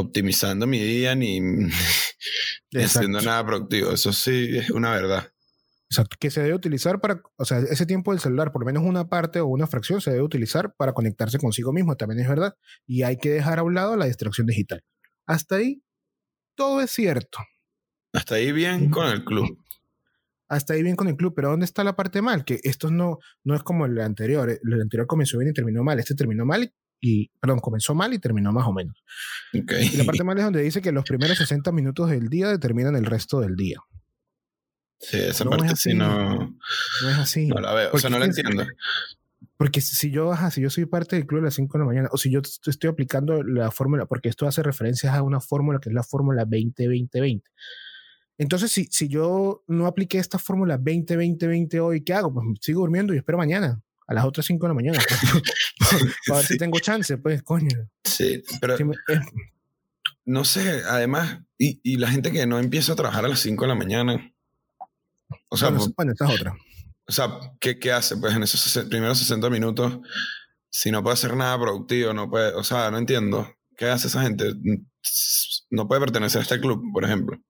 optimizando 0.00 0.66
mi 0.66 0.80
día 0.80 1.14
ni, 1.14 1.40
haciendo 2.74 3.20
nada 3.20 3.44
productivo. 3.44 3.92
Eso 3.92 4.12
sí 4.12 4.58
es 4.58 4.70
una 4.70 4.90
verdad. 4.90 5.32
Exacto, 5.90 6.16
que 6.20 6.30
se 6.30 6.40
debe 6.42 6.54
utilizar 6.54 7.00
para, 7.00 7.20
o 7.36 7.44
sea, 7.44 7.58
ese 7.58 7.84
tiempo 7.84 8.12
del 8.12 8.20
celular, 8.20 8.52
por 8.52 8.62
lo 8.62 8.66
menos 8.66 8.84
una 8.84 9.08
parte 9.08 9.40
o 9.40 9.46
una 9.46 9.66
fracción, 9.66 10.00
se 10.00 10.10
debe 10.10 10.22
utilizar 10.22 10.74
para 10.76 10.92
conectarse 10.92 11.38
consigo 11.38 11.72
mismo, 11.72 11.96
también 11.96 12.20
es 12.20 12.28
verdad. 12.28 12.54
Y 12.86 13.02
hay 13.02 13.16
que 13.16 13.30
dejar 13.30 13.58
a 13.58 13.64
un 13.64 13.74
lado 13.74 13.96
la 13.96 14.06
distracción 14.06 14.46
digital. 14.46 14.84
Hasta 15.26 15.56
ahí, 15.56 15.82
todo 16.54 16.80
es 16.80 16.92
cierto. 16.92 17.38
Hasta 18.12 18.36
ahí 18.36 18.52
bien 18.52 18.90
con 18.90 19.06
el 19.06 19.24
club 19.24 19.56
hasta 20.50 20.74
ahí 20.74 20.82
bien 20.82 20.96
con 20.96 21.06
el 21.06 21.16
club, 21.16 21.32
pero 21.34 21.48
¿dónde 21.50 21.64
está 21.64 21.84
la 21.84 21.94
parte 21.94 22.20
mal? 22.22 22.44
Que 22.44 22.58
esto 22.64 22.90
no, 22.90 23.18
no 23.44 23.54
es 23.54 23.62
como 23.62 23.86
el 23.86 23.98
anterior, 24.00 24.50
el 24.50 24.80
anterior 24.80 25.06
comenzó 25.06 25.38
bien 25.38 25.50
y 25.50 25.54
terminó 25.54 25.84
mal, 25.84 26.00
este 26.00 26.16
terminó 26.16 26.44
mal 26.44 26.74
y, 27.00 27.30
perdón, 27.40 27.60
comenzó 27.60 27.94
mal 27.94 28.12
y 28.12 28.18
terminó 28.18 28.52
más 28.52 28.66
o 28.66 28.72
menos. 28.72 29.02
Y 29.52 29.96
la 29.96 30.04
parte 30.04 30.22
mal 30.24 30.38
es 30.38 30.44
donde 30.44 30.62
dice 30.62 30.82
que 30.82 30.92
los 30.92 31.04
primeros 31.04 31.38
60 31.38 31.72
minutos 31.72 32.10
del 32.10 32.28
día 32.28 32.48
determinan 32.48 32.96
el 32.96 33.06
resto 33.06 33.40
del 33.40 33.56
día. 33.56 33.80
Sí, 34.98 35.18
esa 35.18 35.44
parte 35.46 35.76
sí 35.76 35.94
no... 35.94 36.38
No 37.02 37.10
es 37.10 37.18
así. 37.18 37.46
No 37.48 37.60
la 37.60 37.72
veo, 37.72 37.90
o 37.92 37.98
sea, 37.98 38.10
no 38.10 38.18
la 38.18 38.26
entiendo. 38.26 38.66
Porque 39.56 39.80
si 39.80 40.10
yo, 40.10 40.32
ajá, 40.32 40.50
si 40.50 40.60
yo 40.60 40.70
soy 40.70 40.86
parte 40.86 41.16
del 41.16 41.26
club 41.26 41.40
a 41.40 41.44
las 41.44 41.54
5 41.54 41.72
de 41.72 41.78
la 41.80 41.86
mañana, 41.86 42.08
o 42.12 42.18
si 42.18 42.30
yo 42.30 42.40
estoy 42.40 42.90
aplicando 42.90 43.42
la 43.42 43.70
fórmula, 43.70 44.06
porque 44.06 44.28
esto 44.28 44.46
hace 44.46 44.62
referencias 44.62 45.14
a 45.14 45.22
una 45.22 45.40
fórmula 45.40 45.80
que 45.80 45.88
es 45.88 45.94
la 45.94 46.02
fórmula 46.02 46.44
20-20-20. 46.46 47.42
Entonces, 48.38 48.72
si, 48.72 48.86
si 48.86 49.08
yo 49.08 49.62
no 49.66 49.86
apliqué 49.86 50.18
esta 50.18 50.38
fórmula 50.38 50.78
20-20-20 50.78 51.78
hoy, 51.80 52.02
¿qué 52.02 52.14
hago? 52.14 52.32
Pues 52.32 52.46
sigo 52.60 52.80
durmiendo 52.80 53.12
y 53.12 53.18
espero 53.18 53.36
mañana, 53.36 53.82
a 54.10 54.14
las 54.14 54.24
otras 54.24 54.44
5 54.46 54.66
de 54.66 54.68
la 54.70 54.74
mañana. 54.74 54.98
para 56.26 56.40
ver 56.40 56.46
si 56.46 56.58
tengo 56.58 56.80
chance, 56.80 57.16
pues, 57.18 57.44
coño. 57.44 57.68
Sí, 58.02 58.42
pero... 58.60 58.76
no 60.24 60.44
sé, 60.44 60.82
además, 60.84 61.38
y, 61.56 61.80
y, 61.84 61.96
la 61.96 62.10
gente 62.10 62.32
que 62.32 62.44
no 62.44 62.58
empieza 62.58 62.92
a 62.92 62.96
trabajar 62.96 63.24
a 63.24 63.28
las 63.28 63.38
5 63.38 63.62
de 63.62 63.68
la 63.68 63.76
mañana. 63.76 64.34
O 65.48 65.56
sea, 65.56 65.70
bueno, 65.70 65.92
pues, 65.94 66.08
esta 66.08 66.24
es 66.28 66.40
otra. 66.40 66.56
O 67.06 67.12
sea, 67.12 67.38
¿qué, 67.60 67.78
¿qué, 67.78 67.92
hace? 67.92 68.16
Pues 68.16 68.34
en 68.34 68.42
esos 68.42 68.84
primeros 68.86 69.18
60 69.18 69.48
minutos, 69.48 70.00
si 70.68 70.90
no 70.90 71.04
puede 71.04 71.14
hacer 71.14 71.36
nada 71.36 71.56
productivo, 71.56 72.12
no 72.12 72.28
puede, 72.28 72.52
o 72.54 72.64
sea, 72.64 72.90
no 72.90 72.98
entiendo. 72.98 73.48
¿Qué 73.76 73.86
hace 73.86 74.08
esa 74.08 74.22
gente? 74.22 74.52
No 75.70 75.86
puede 75.86 76.00
pertenecer 76.00 76.40
a 76.40 76.42
este 76.42 76.60
club, 76.60 76.82
por 76.92 77.04
ejemplo. 77.04 77.40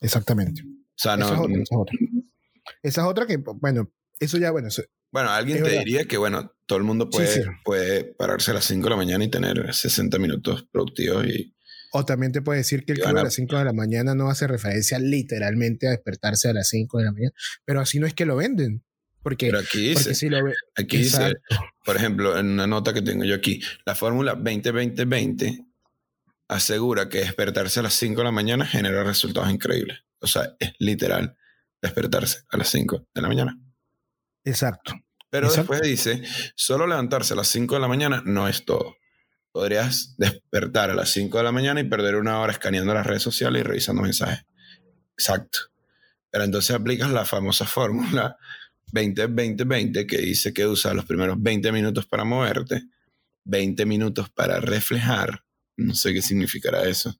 Exactamente. 0.00 0.62
O 0.62 0.96
sea, 0.96 1.16
no. 1.16 1.26
Esa 1.26 1.34
es 1.34 1.68
otra. 1.72 1.98
Esa 2.80 3.00
es 3.00 3.06
otra, 3.08 3.26
que, 3.26 3.38
bueno, 3.38 3.90
eso 4.24 4.38
ya, 4.38 4.50
bueno. 4.50 4.68
bueno, 5.10 5.30
alguien 5.30 5.62
te 5.62 5.78
diría 5.78 6.04
que, 6.04 6.16
bueno, 6.16 6.52
todo 6.66 6.78
el 6.78 6.84
mundo 6.84 7.10
puede, 7.10 7.46
puede 7.64 8.04
pararse 8.04 8.50
a 8.50 8.54
las 8.54 8.64
5 8.64 8.84
de 8.84 8.90
la 8.90 8.96
mañana 8.96 9.24
y 9.24 9.28
tener 9.28 9.74
60 9.74 10.18
minutos 10.18 10.66
productivos 10.70 11.26
y. 11.26 11.54
O 11.92 12.04
también 12.04 12.32
te 12.32 12.42
puede 12.42 12.58
decir 12.58 12.84
que 12.84 12.92
el 12.92 12.98
club 12.98 13.16
a 13.16 13.22
las 13.22 13.34
5 13.34 13.56
de 13.56 13.64
la 13.64 13.72
mañana 13.72 14.16
no 14.16 14.28
hace 14.28 14.48
referencia 14.48 14.98
literalmente 14.98 15.86
a 15.86 15.90
despertarse 15.90 16.48
a 16.48 16.52
las 16.52 16.68
5 16.68 16.98
de 16.98 17.04
la 17.04 17.12
mañana, 17.12 17.32
pero 17.64 17.80
así 17.80 18.00
no 18.00 18.06
es 18.06 18.14
que 18.14 18.26
lo 18.26 18.34
venden. 18.34 18.82
Porque, 19.22 19.46
pero 19.46 19.60
aquí 19.60 19.90
dice, 19.90 20.28
lo 20.28 20.38
aquí 20.74 20.98
dice, 20.98 21.34
por 21.84 21.96
ejemplo, 21.96 22.38
en 22.38 22.50
una 22.50 22.66
nota 22.66 22.92
que 22.92 23.00
tengo 23.00 23.24
yo 23.24 23.34
aquí, 23.34 23.62
la 23.86 23.94
fórmula 23.94 24.36
20-20-20 24.36 25.66
asegura 26.48 27.08
que 27.08 27.18
despertarse 27.18 27.80
a 27.80 27.84
las 27.84 27.94
5 27.94 28.20
de 28.20 28.24
la 28.24 28.32
mañana 28.32 28.66
genera 28.66 29.02
resultados 29.02 29.50
increíbles. 29.50 30.00
O 30.20 30.26
sea, 30.26 30.56
es 30.58 30.72
literal 30.78 31.36
despertarse 31.80 32.40
a 32.50 32.56
las 32.56 32.68
5 32.68 33.08
de 33.14 33.22
la 33.22 33.28
mañana. 33.28 33.58
Exacto. 34.44 34.94
Pero 35.30 35.50
después 35.50 35.80
dice, 35.82 36.22
solo 36.54 36.86
levantarse 36.86 37.34
a 37.34 37.36
las 37.36 37.48
5 37.48 37.74
de 37.74 37.80
la 37.80 37.88
mañana 37.88 38.22
no 38.24 38.46
es 38.46 38.64
todo. 38.64 38.96
Podrías 39.50 40.14
despertar 40.16 40.90
a 40.90 40.94
las 40.94 41.10
5 41.10 41.38
de 41.38 41.44
la 41.44 41.52
mañana 41.52 41.80
y 41.80 41.84
perder 41.84 42.16
una 42.16 42.40
hora 42.40 42.52
escaneando 42.52 42.94
las 42.94 43.06
redes 43.06 43.22
sociales 43.22 43.60
y 43.60 43.64
revisando 43.64 44.02
mensajes. 44.02 44.44
Exacto. 45.16 45.58
Pero 46.30 46.44
entonces 46.44 46.74
aplicas 46.74 47.10
la 47.10 47.24
famosa 47.24 47.64
fórmula 47.64 48.36
20-20-20 48.92 50.06
que 50.06 50.18
dice 50.18 50.52
que 50.52 50.66
usa 50.66 50.94
los 50.94 51.04
primeros 51.04 51.40
20 51.40 51.72
minutos 51.72 52.06
para 52.06 52.24
moverte, 52.24 52.84
20 53.44 53.86
minutos 53.86 54.30
para 54.30 54.60
reflejar 54.60 55.44
no 55.76 55.94
sé 55.94 56.12
qué 56.12 56.22
significará 56.22 56.84
eso. 56.84 57.14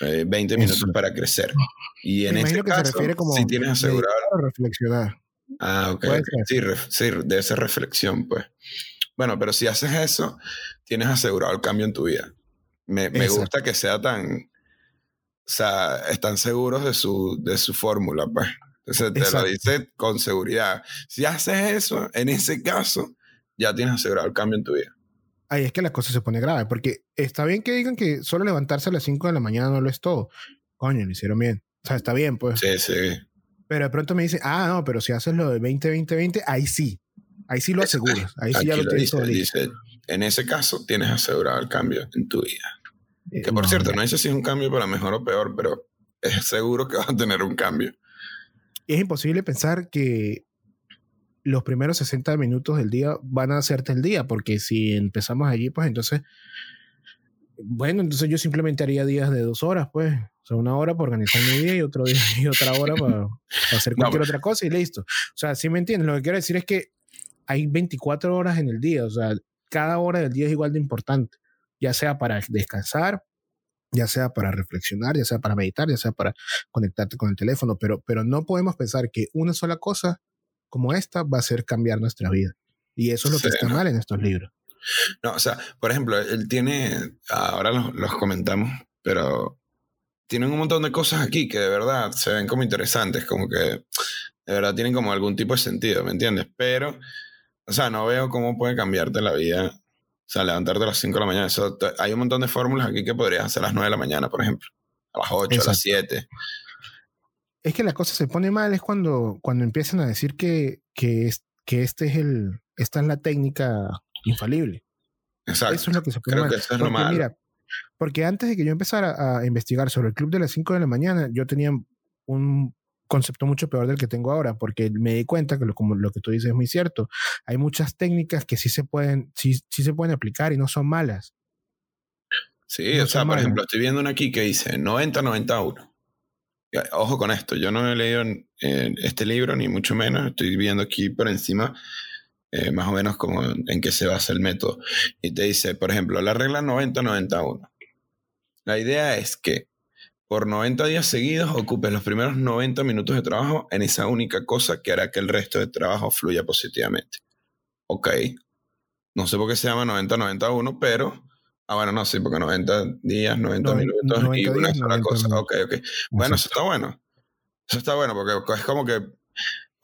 20 0.00 0.54
eh, 0.54 0.58
minutos 0.58 0.84
para 0.92 1.12
crecer. 1.12 1.54
Y 2.02 2.26
en 2.26 2.36
este 2.36 2.62
caso, 2.62 2.98
si 3.34 3.46
tienes 3.46 3.70
asegurado. 3.70 4.14
reflexionar. 4.38 5.18
Ah, 5.60 5.92
ok. 5.92 6.06
Sí, 6.46 6.60
sí, 6.88 7.10
de 7.24 7.38
esa 7.38 7.56
reflexión, 7.56 8.28
pues. 8.28 8.44
Bueno, 9.16 9.38
pero 9.38 9.52
si 9.52 9.66
haces 9.66 9.92
eso, 9.92 10.38
tienes 10.84 11.08
asegurado 11.08 11.52
el 11.52 11.60
cambio 11.60 11.86
en 11.86 11.92
tu 11.92 12.04
vida. 12.04 12.32
Me, 12.86 13.10
me 13.10 13.28
gusta 13.28 13.62
que 13.62 13.74
sea 13.74 14.00
tan. 14.00 14.50
O 15.46 15.48
sea, 15.48 15.98
están 16.10 16.36
seguros 16.38 16.84
de 16.84 16.92
su, 16.92 17.38
de 17.42 17.56
su 17.56 17.72
fórmula, 17.72 18.26
pues. 18.32 18.48
Entonces 18.84 19.30
te 19.30 19.38
lo 19.38 19.44
dice 19.44 19.90
con 19.96 20.18
seguridad. 20.18 20.82
Si 21.08 21.24
haces 21.24 21.72
eso, 21.72 22.08
en 22.14 22.28
ese 22.28 22.62
caso, 22.62 23.16
ya 23.56 23.74
tienes 23.74 23.94
asegurado 23.94 24.28
el 24.28 24.32
cambio 24.32 24.58
en 24.58 24.64
tu 24.64 24.74
vida 24.74 24.96
ahí 25.48 25.64
es 25.64 25.72
que 25.72 25.82
la 25.82 25.92
cosa 25.92 26.12
se 26.12 26.20
pone 26.20 26.40
grave, 26.40 26.66
porque 26.66 27.04
está 27.14 27.44
bien 27.44 27.62
que 27.62 27.72
digan 27.72 27.96
que 27.96 28.22
solo 28.22 28.44
levantarse 28.44 28.90
a 28.90 28.92
las 28.92 29.04
5 29.04 29.26
de 29.26 29.32
la 29.32 29.40
mañana 29.40 29.70
no 29.70 29.80
lo 29.80 29.90
es 29.90 30.00
todo. 30.00 30.28
Coño, 30.76 31.04
lo 31.04 31.10
hicieron 31.10 31.38
bien. 31.38 31.62
O 31.84 31.88
sea, 31.88 31.96
está 31.96 32.12
bien, 32.12 32.38
pues. 32.38 32.60
Sí, 32.60 32.78
sí. 32.78 33.18
Pero 33.68 33.84
de 33.84 33.90
pronto 33.90 34.14
me 34.14 34.22
dicen, 34.22 34.40
ah, 34.42 34.68
no, 34.68 34.84
pero 34.84 35.00
si 35.00 35.12
haces 35.12 35.34
lo 35.34 35.50
de 35.50 35.58
20, 35.58 35.90
20, 35.90 36.14
20, 36.14 36.42
ahí 36.46 36.66
sí. 36.66 37.00
Ahí 37.48 37.60
sí 37.60 37.74
lo 37.74 37.82
aseguras. 37.82 38.32
Ahí 38.38 38.54
sí 38.54 38.66
ya 38.66 38.76
lo, 38.76 38.86
tienes 38.86 39.10
todo 39.10 39.22
dice, 39.24 39.70
En 40.06 40.22
ese 40.22 40.46
caso, 40.46 40.84
tienes 40.86 41.10
asegurado 41.10 41.60
el 41.60 41.68
cambio 41.68 42.08
en 42.14 42.28
tu 42.28 42.42
vida. 42.42 42.80
Eh, 43.30 43.42
que 43.42 43.52
por 43.52 43.68
cierto, 43.68 43.92
no 43.92 44.02
dice 44.02 44.18
si 44.18 44.28
es 44.28 44.34
un 44.34 44.42
cambio 44.42 44.70
para 44.70 44.86
mejor 44.86 45.14
o 45.14 45.24
peor, 45.24 45.54
pero 45.56 45.88
es 46.20 46.44
seguro 46.44 46.88
que 46.88 46.96
vas 46.96 47.08
a 47.08 47.16
tener 47.16 47.42
un 47.42 47.54
cambio. 47.54 47.92
Es 48.86 49.00
imposible 49.00 49.42
pensar 49.42 49.90
que 49.90 50.44
los 51.42 51.62
primeros 51.62 51.98
60 51.98 52.36
minutos 52.36 52.76
del 52.78 52.90
día 52.90 53.16
van 53.22 53.52
a 53.52 53.58
hacerte 53.58 53.92
el 53.92 54.02
día, 54.02 54.26
porque 54.26 54.58
si 54.58 54.94
empezamos 54.94 55.48
allí, 55.48 55.70
pues 55.70 55.86
entonces, 55.86 56.22
bueno, 57.58 58.02
entonces 58.02 58.28
yo 58.28 58.38
simplemente 58.38 58.84
haría 58.84 59.04
días 59.04 59.30
de 59.30 59.40
dos 59.40 59.62
horas, 59.62 59.88
pues, 59.92 60.14
o 60.14 60.46
sea, 60.46 60.56
una 60.56 60.76
hora 60.76 60.94
para 60.94 61.04
organizar 61.04 61.40
mi 61.42 61.58
día 61.58 61.76
y, 61.76 61.82
otro 61.82 62.04
día, 62.04 62.14
y 62.38 62.46
otra 62.46 62.72
hora 62.72 62.94
para, 62.94 63.26
hacer 63.72 63.94
cualquier 63.94 64.22
otra 64.22 64.40
cosa 64.40 64.66
y 64.66 64.70
listo. 64.70 65.02
O 65.02 65.36
sea, 65.36 65.54
si 65.54 65.68
me 65.68 65.78
entiendes, 65.78 66.06
lo 66.06 66.14
que 66.14 66.22
quiero 66.22 66.36
decir 66.36 66.56
es 66.56 66.64
que 66.64 66.92
hay 67.46 67.66
24 67.66 68.36
horas 68.36 68.58
en 68.58 68.68
el 68.68 68.80
día, 68.80 69.04
o 69.04 69.10
sea, 69.10 69.34
cada 69.70 69.98
hora 69.98 70.20
del 70.20 70.32
día 70.32 70.46
es 70.46 70.52
igual 70.52 70.72
de 70.72 70.78
importante, 70.78 71.38
ya 71.80 71.92
sea 71.92 72.18
para 72.18 72.40
descansar, 72.48 73.22
ya 73.92 74.06
sea 74.06 74.30
para 74.30 74.50
reflexionar, 74.50 75.16
ya 75.16 75.24
sea 75.24 75.38
para 75.38 75.54
meditar, 75.54 75.88
ya 75.88 75.96
sea 75.96 76.12
para 76.12 76.34
conectarte 76.70 77.16
con 77.16 77.30
el 77.30 77.36
teléfono, 77.36 77.76
pero, 77.78 78.02
pero 78.06 78.24
no 78.24 78.44
podemos 78.44 78.76
pensar 78.76 79.10
que 79.12 79.26
una 79.32 79.52
sola 79.52 79.76
cosa 79.76 80.20
como 80.68 80.92
esta 80.92 81.22
va 81.22 81.38
a 81.38 81.40
hacer 81.40 81.64
cambiar 81.64 82.00
nuestra 82.00 82.30
vida. 82.30 82.52
Y 82.94 83.10
eso 83.10 83.28
es 83.28 83.34
lo 83.34 83.40
que 83.40 83.48
está 83.48 83.68
mal 83.68 83.86
en 83.86 83.96
estos 83.96 84.20
libros. 84.20 84.50
No, 85.22 85.32
o 85.32 85.38
sea, 85.38 85.58
por 85.80 85.90
ejemplo, 85.90 86.18
él 86.18 86.48
tiene, 86.48 86.96
ahora 87.30 87.70
los, 87.70 88.14
comentamos, 88.14 88.70
pero 89.02 89.58
tienen 90.28 90.50
un 90.50 90.58
montón 90.58 90.82
de 90.82 90.92
cosas 90.92 91.20
aquí 91.20 91.48
que 91.48 91.58
de 91.58 91.68
verdad 91.68 92.12
se 92.12 92.32
ven 92.32 92.46
como 92.46 92.62
interesantes, 92.62 93.24
como 93.24 93.48
que 93.48 93.56
de 93.58 93.84
verdad 94.54 94.74
tienen 94.74 94.92
como 94.92 95.12
algún 95.12 95.36
tipo 95.36 95.54
de 95.54 95.60
sentido, 95.60 96.04
¿me 96.04 96.12
entiendes? 96.12 96.46
Pero, 96.56 96.98
o 97.66 97.72
sea, 97.72 97.90
no 97.90 98.06
veo 98.06 98.28
cómo 98.28 98.56
puede 98.56 98.76
cambiarte 98.76 99.20
la 99.20 99.32
vida. 99.32 99.72
O 99.74 100.28
sea, 100.28 100.42
levantarte 100.42 100.82
a 100.82 100.86
las 100.86 100.98
5 100.98 101.14
de 101.14 101.20
la 101.20 101.26
mañana. 101.26 101.48
hay 101.98 102.12
un 102.12 102.18
montón 102.18 102.40
de 102.40 102.48
fórmulas 102.48 102.88
aquí 102.88 103.04
que 103.04 103.14
podrías 103.14 103.44
hacer 103.44 103.62
a 103.62 103.66
las 103.66 103.74
9 103.74 103.86
de 103.86 103.90
la 103.90 103.96
mañana, 103.96 104.28
por 104.28 104.42
ejemplo. 104.42 104.68
A 105.12 105.20
las 105.20 105.28
8, 105.30 105.62
a 105.62 105.64
las 105.66 105.78
7 105.78 106.28
es 107.66 107.74
que 107.74 107.82
la 107.82 107.94
cosa 107.94 108.14
se 108.14 108.28
pone 108.28 108.52
mal 108.52 108.72
es 108.74 108.80
cuando, 108.80 109.40
cuando 109.42 109.64
empiezan 109.64 109.98
a 109.98 110.06
decir 110.06 110.36
que, 110.36 110.82
que, 110.94 111.26
es, 111.26 111.42
que 111.64 111.82
este 111.82 112.06
es 112.06 112.14
el, 112.14 112.60
esta 112.76 113.00
es 113.00 113.06
la 113.08 113.16
técnica 113.16 114.04
infalible. 114.26 114.84
Exacto. 115.46 115.74
Eso 115.74 115.90
es 115.90 115.96
lo 115.96 116.02
que 116.02 116.10
se 116.10 116.20
pone 116.20 116.40
mal. 116.40 116.50
Que 116.50 116.56
eso 116.56 116.74
es 116.74 116.80
lo 116.80 116.90
Mira, 116.90 117.36
porque 117.96 118.24
antes 118.24 118.48
de 118.48 118.56
que 118.56 118.64
yo 118.64 118.72
empezara 118.72 119.38
a 119.38 119.46
investigar 119.46 119.90
sobre 119.90 120.08
el 120.08 120.14
club 120.14 120.30
de 120.30 120.40
las 120.40 120.50
5 120.50 120.74
de 120.74 120.80
la 120.80 120.86
mañana, 120.86 121.28
yo 121.32 121.46
tenía 121.46 121.70
un 122.26 122.74
concepto 123.06 123.46
mucho 123.46 123.68
peor 123.68 123.86
del 123.86 123.98
que 123.98 124.08
tengo 124.08 124.32
ahora, 124.32 124.58
porque 124.58 124.90
me 124.90 125.14
di 125.14 125.24
cuenta 125.24 125.58
que 125.58 125.64
lo, 125.64 125.74
como 125.74 125.94
lo 125.94 126.10
que 126.10 126.20
tú 126.20 126.32
dices 126.32 126.48
es 126.48 126.54
muy 126.54 126.66
cierto. 126.66 127.08
Hay 127.46 127.56
muchas 127.56 127.96
técnicas 127.96 128.44
que 128.44 128.56
sí 128.56 128.68
se 128.68 128.84
pueden, 128.84 129.32
sí, 129.34 129.60
sí 129.70 129.82
se 129.82 129.94
pueden 129.94 130.14
aplicar 130.14 130.52
y 130.52 130.56
no 130.56 130.68
son 130.68 130.88
malas. 130.88 131.34
Sí, 132.66 132.98
o 132.98 133.06
sea, 133.06 133.24
por 133.24 133.38
ejemplo, 133.38 133.62
estoy 133.62 133.78
viendo 133.78 134.00
una 134.00 134.10
aquí 134.10 134.32
que 134.32 134.40
dice 134.40 134.76
90-91. 134.76 135.92
Ojo 136.92 137.16
con 137.16 137.30
esto, 137.30 137.54
yo 137.54 137.70
no 137.70 137.90
he 137.90 137.94
leído 137.94 138.24
este 138.58 139.24
libro, 139.24 139.54
ni 139.54 139.68
mucho 139.68 139.94
menos, 139.94 140.26
estoy 140.26 140.56
viendo 140.56 140.82
aquí 140.82 141.08
por 141.08 141.28
encima 141.28 141.74
eh, 142.52 142.70
más 142.70 142.88
o 142.88 142.92
menos 142.92 143.16
como 143.16 143.42
en 143.42 143.80
qué 143.80 143.92
se 143.92 144.06
basa 144.06 144.32
el 144.32 144.40
método. 144.40 144.78
Y 145.20 145.34
te 145.34 145.42
dice, 145.42 145.74
por 145.74 145.90
ejemplo, 145.90 146.20
la 146.22 146.34
regla 146.34 146.62
90-91. 146.62 147.68
La 148.64 148.78
idea 148.78 149.16
es 149.16 149.36
que 149.36 149.68
por 150.28 150.46
90 150.46 150.86
días 150.86 151.06
seguidos 151.06 151.50
ocupes 151.54 151.92
los 151.92 152.02
primeros 152.02 152.36
90 152.36 152.82
minutos 152.84 153.14
de 153.14 153.22
trabajo 153.22 153.68
en 153.70 153.82
esa 153.82 154.06
única 154.06 154.44
cosa 154.44 154.82
que 154.82 154.92
hará 154.92 155.10
que 155.10 155.20
el 155.20 155.28
resto 155.28 155.58
del 155.58 155.70
trabajo 155.70 156.10
fluya 156.10 156.44
positivamente. 156.44 157.18
Ok. 157.88 158.08
No 159.14 159.26
sé 159.26 159.36
por 159.36 159.48
qué 159.48 159.56
se 159.56 159.68
llama 159.68 159.84
90-91, 159.84 160.78
pero... 160.80 161.22
Ah, 161.68 161.74
bueno, 161.74 161.90
no, 161.90 162.04
sí, 162.04 162.20
porque 162.20 162.38
90 162.38 162.98
días, 163.02 163.36
90 163.38 163.74
minutos 163.74 164.36
y 164.36 164.46
una 164.46 164.72
sola 164.72 165.00
cosa. 165.00 165.26
Ok, 165.36 165.52
ok. 165.64 165.74
Bueno, 166.10 166.36
eso 166.36 166.48
está 166.48 166.62
bueno. 166.62 167.00
Eso 167.68 167.78
está 167.78 167.94
bueno, 167.94 168.14
porque 168.14 168.54
es 168.54 168.64
como 168.64 168.84
que 168.84 169.00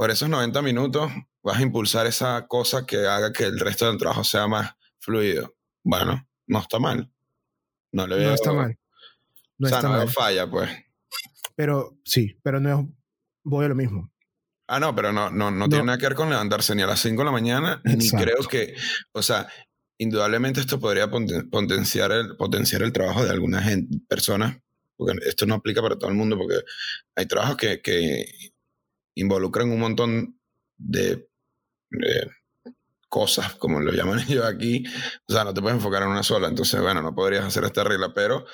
por 0.02 0.10
esos 0.10 0.28
90 0.28 0.62
minutos 0.62 1.12
vas 1.44 1.58
a 1.58 1.62
impulsar 1.62 2.08
esa 2.08 2.48
cosa 2.48 2.84
que 2.84 3.06
haga 3.06 3.32
que 3.32 3.44
el 3.44 3.60
resto 3.60 3.86
del 3.86 3.98
trabajo 3.98 4.24
sea 4.24 4.48
más 4.48 4.74
fluido. 4.98 5.54
Bueno, 5.84 6.26
no 6.48 6.58
está 6.58 6.80
mal. 6.80 7.08
No 7.92 8.08
le 8.08 8.16
veo... 8.16 8.30
No 8.30 8.34
está 8.34 8.52
mal. 8.52 8.76
No 9.58 9.68
o 9.68 9.70
sea, 9.70 9.80
no 9.80 10.08
falla, 10.08 10.50
pues. 10.50 10.68
Pero 11.54 12.00
sí, 12.04 12.36
pero 12.42 12.58
no 12.58 12.80
es, 12.80 12.86
voy 13.44 13.64
a 13.64 13.68
lo 13.68 13.76
mismo. 13.76 14.10
Ah, 14.66 14.80
no, 14.80 14.92
pero 14.92 15.12
no, 15.12 15.30
no, 15.30 15.52
no, 15.52 15.68
tiene 15.68 15.84
nada 15.84 15.98
que 15.98 16.06
ver 16.06 16.16
con 16.16 16.30
levantarse 16.30 16.74
ni 16.74 16.82
a 16.82 16.88
las 16.88 16.98
5 16.98 17.20
de 17.20 17.24
la 17.24 17.30
mañana, 17.30 17.80
ni 17.84 18.10
creo 18.10 18.42
que, 18.50 18.74
o 19.12 19.22
sea, 19.22 19.46
indudablemente 19.98 20.58
esto 20.58 20.80
podría 20.80 21.08
potenciar 21.12 22.10
el, 22.10 22.36
potenciar 22.36 22.82
el 22.82 22.92
trabajo 22.92 23.24
de 23.24 23.30
algunas 23.30 23.70
personas, 24.08 24.58
porque 24.96 25.16
esto 25.28 25.46
no 25.46 25.54
aplica 25.54 25.80
para 25.80 25.96
todo 25.96 26.10
el 26.10 26.16
mundo, 26.16 26.36
porque 26.36 26.56
hay 27.14 27.26
trabajos 27.26 27.56
que, 27.56 27.80
que 27.80 28.51
involucran 29.14 29.70
un 29.70 29.80
montón 29.80 30.40
de, 30.76 31.28
de, 31.90 32.30
cosas, 33.08 33.54
como 33.56 33.80
lo 33.80 33.92
llaman 33.92 34.20
ellos 34.28 34.44
aquí, 34.44 34.84
o 35.28 35.32
sea, 35.32 35.44
no 35.44 35.52
te 35.52 35.60
puedes 35.60 35.76
enfocar 35.76 36.02
en 36.02 36.08
una 36.08 36.22
sola, 36.22 36.48
entonces, 36.48 36.80
bueno, 36.80 37.02
no 37.02 37.14
podrías 37.14 37.44
hacer 37.44 37.64
esta 37.64 37.84
regla, 37.84 38.12
pero 38.14 38.46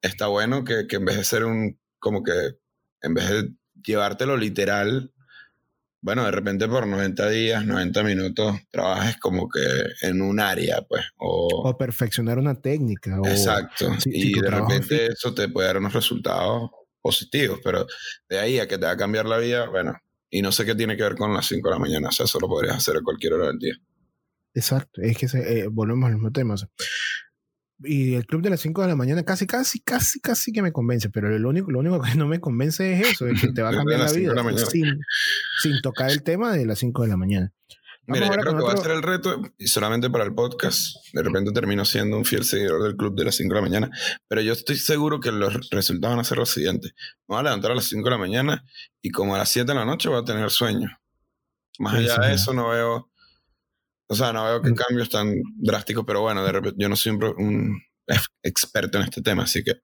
está 0.00 0.28
bueno 0.28 0.64
que, 0.64 0.86
que 0.86 0.96
en 0.96 1.04
vez 1.04 1.16
de 1.16 1.24
ser 1.24 1.44
un, 1.44 1.80
como 1.98 2.22
que, 2.22 2.32
en 3.02 3.14
vez 3.14 3.28
de 3.28 3.54
llevártelo 3.82 4.36
literal, 4.36 5.12
bueno, 6.00 6.24
de 6.26 6.30
repente 6.30 6.68
por 6.68 6.86
90 6.86 7.30
días, 7.30 7.64
90 7.64 8.02
minutos, 8.02 8.56
trabajes 8.70 9.16
como 9.16 9.48
que 9.48 9.60
en 10.06 10.20
un 10.20 10.38
área, 10.38 10.82
pues. 10.86 11.02
O, 11.16 11.74
perfeccionar 11.78 12.38
una 12.38 12.60
técnica. 12.60 13.18
exacto. 13.24 13.90
y 14.04 14.38
de 14.38 14.50
repente 14.50 15.06
eso 15.06 15.32
te 15.32 15.48
puede 15.48 15.68
dar 15.68 15.78
unos 15.78 15.94
resultados 15.94 16.70
positivos, 17.04 17.60
pero 17.62 17.86
de 18.30 18.38
ahí 18.38 18.58
a 18.58 18.66
que 18.66 18.78
te 18.78 18.86
va 18.86 18.92
a 18.92 18.96
cambiar 18.96 19.26
la 19.26 19.36
vida, 19.36 19.68
bueno, 19.68 19.94
y 20.30 20.40
no 20.40 20.50
sé 20.50 20.64
qué 20.64 20.74
tiene 20.74 20.96
que 20.96 21.02
ver 21.02 21.16
con 21.16 21.34
las 21.34 21.46
5 21.46 21.68
de 21.68 21.74
la 21.74 21.78
mañana, 21.78 22.08
o 22.08 22.12
sea, 22.12 22.24
eso 22.24 22.40
lo 22.40 22.48
podrías 22.48 22.76
hacer 22.76 22.96
a 22.96 23.02
cualquier 23.02 23.34
hora 23.34 23.48
del 23.48 23.58
día. 23.58 23.74
Exacto, 24.54 25.02
es 25.02 25.18
que 25.18 25.26
eh, 25.26 25.66
volvemos 25.70 26.06
al 26.06 26.14
mismo 26.14 26.32
tema 26.32 26.54
y 27.80 28.14
el 28.14 28.24
club 28.24 28.40
de 28.40 28.50
las 28.50 28.60
5 28.60 28.82
de 28.82 28.88
la 28.88 28.96
mañana 28.96 29.22
casi, 29.22 29.46
casi, 29.46 29.80
casi, 29.80 30.20
casi 30.20 30.50
que 30.50 30.62
me 30.62 30.72
convence, 30.72 31.10
pero 31.10 31.28
lo 31.38 31.48
único, 31.50 31.70
lo 31.70 31.80
único 31.80 32.00
que 32.00 32.14
no 32.14 32.26
me 32.26 32.40
convence 32.40 32.94
es 32.94 33.08
eso, 33.12 33.26
de 33.26 33.34
que 33.34 33.48
te 33.48 33.60
va 33.60 33.68
a 33.68 33.72
cambiar 33.76 34.00
la 34.00 34.12
vida 34.12 34.34
sin, 34.70 34.98
sin, 35.60 35.80
tocar 35.82 36.10
el 36.10 36.22
tema 36.22 36.52
de 36.52 36.64
las 36.64 36.78
5 36.78 37.02
de 37.02 37.08
la 37.08 37.16
mañana. 37.18 37.52
Mira, 38.06 38.26
yo 38.26 38.32
creo 38.32 38.56
que 38.56 38.64
va 38.64 38.72
a 38.72 38.76
ser 38.76 38.90
el 38.90 39.02
reto, 39.02 39.42
y 39.58 39.66
solamente 39.66 40.10
para 40.10 40.24
el 40.24 40.34
podcast, 40.34 40.96
de 41.12 41.22
repente 41.22 41.52
termino 41.52 41.84
siendo 41.84 42.16
un 42.16 42.24
fiel 42.24 42.44
seguidor 42.44 42.82
del 42.82 42.96
club 42.96 43.14
de 43.16 43.24
las 43.24 43.36
5 43.36 43.54
de 43.54 43.60
la 43.60 43.66
mañana, 43.66 43.90
pero 44.28 44.40
yo 44.40 44.52
estoy 44.52 44.76
seguro 44.76 45.20
que 45.20 45.32
los 45.32 45.70
resultados 45.70 46.14
van 46.14 46.20
a 46.20 46.24
ser 46.24 46.38
los 46.38 46.50
siguientes. 46.50 46.92
Me 47.26 47.34
voy 47.34 47.40
a 47.40 47.42
levantar 47.44 47.70
a 47.70 47.74
las 47.74 47.86
5 47.86 48.04
de 48.04 48.10
la 48.10 48.18
mañana 48.18 48.64
y 49.00 49.10
como 49.10 49.34
a 49.34 49.38
las 49.38 49.50
7 49.50 49.66
de 49.66 49.78
la 49.78 49.84
noche 49.84 50.08
voy 50.08 50.20
a 50.20 50.24
tener 50.24 50.50
sueño. 50.50 50.88
Más 51.78 51.94
allá 51.94 52.18
de 52.18 52.34
eso 52.34 52.52
no 52.52 52.68
veo 52.68 53.10
o 54.06 54.14
sea, 54.14 54.32
no 54.32 54.44
veo 54.44 54.62
que 54.62 54.70
mm. 54.70 54.74
cambios 54.74 55.08
tan 55.08 55.34
drásticos, 55.56 56.04
pero 56.06 56.20
bueno, 56.20 56.44
de 56.44 56.52
repente 56.52 56.76
yo 56.80 56.88
no 56.88 56.96
soy 56.96 57.12
un, 57.12 57.80
experto 58.42 58.98
en 58.98 59.04
este 59.04 59.22
tema, 59.22 59.44
así 59.44 59.62
que 59.64 59.82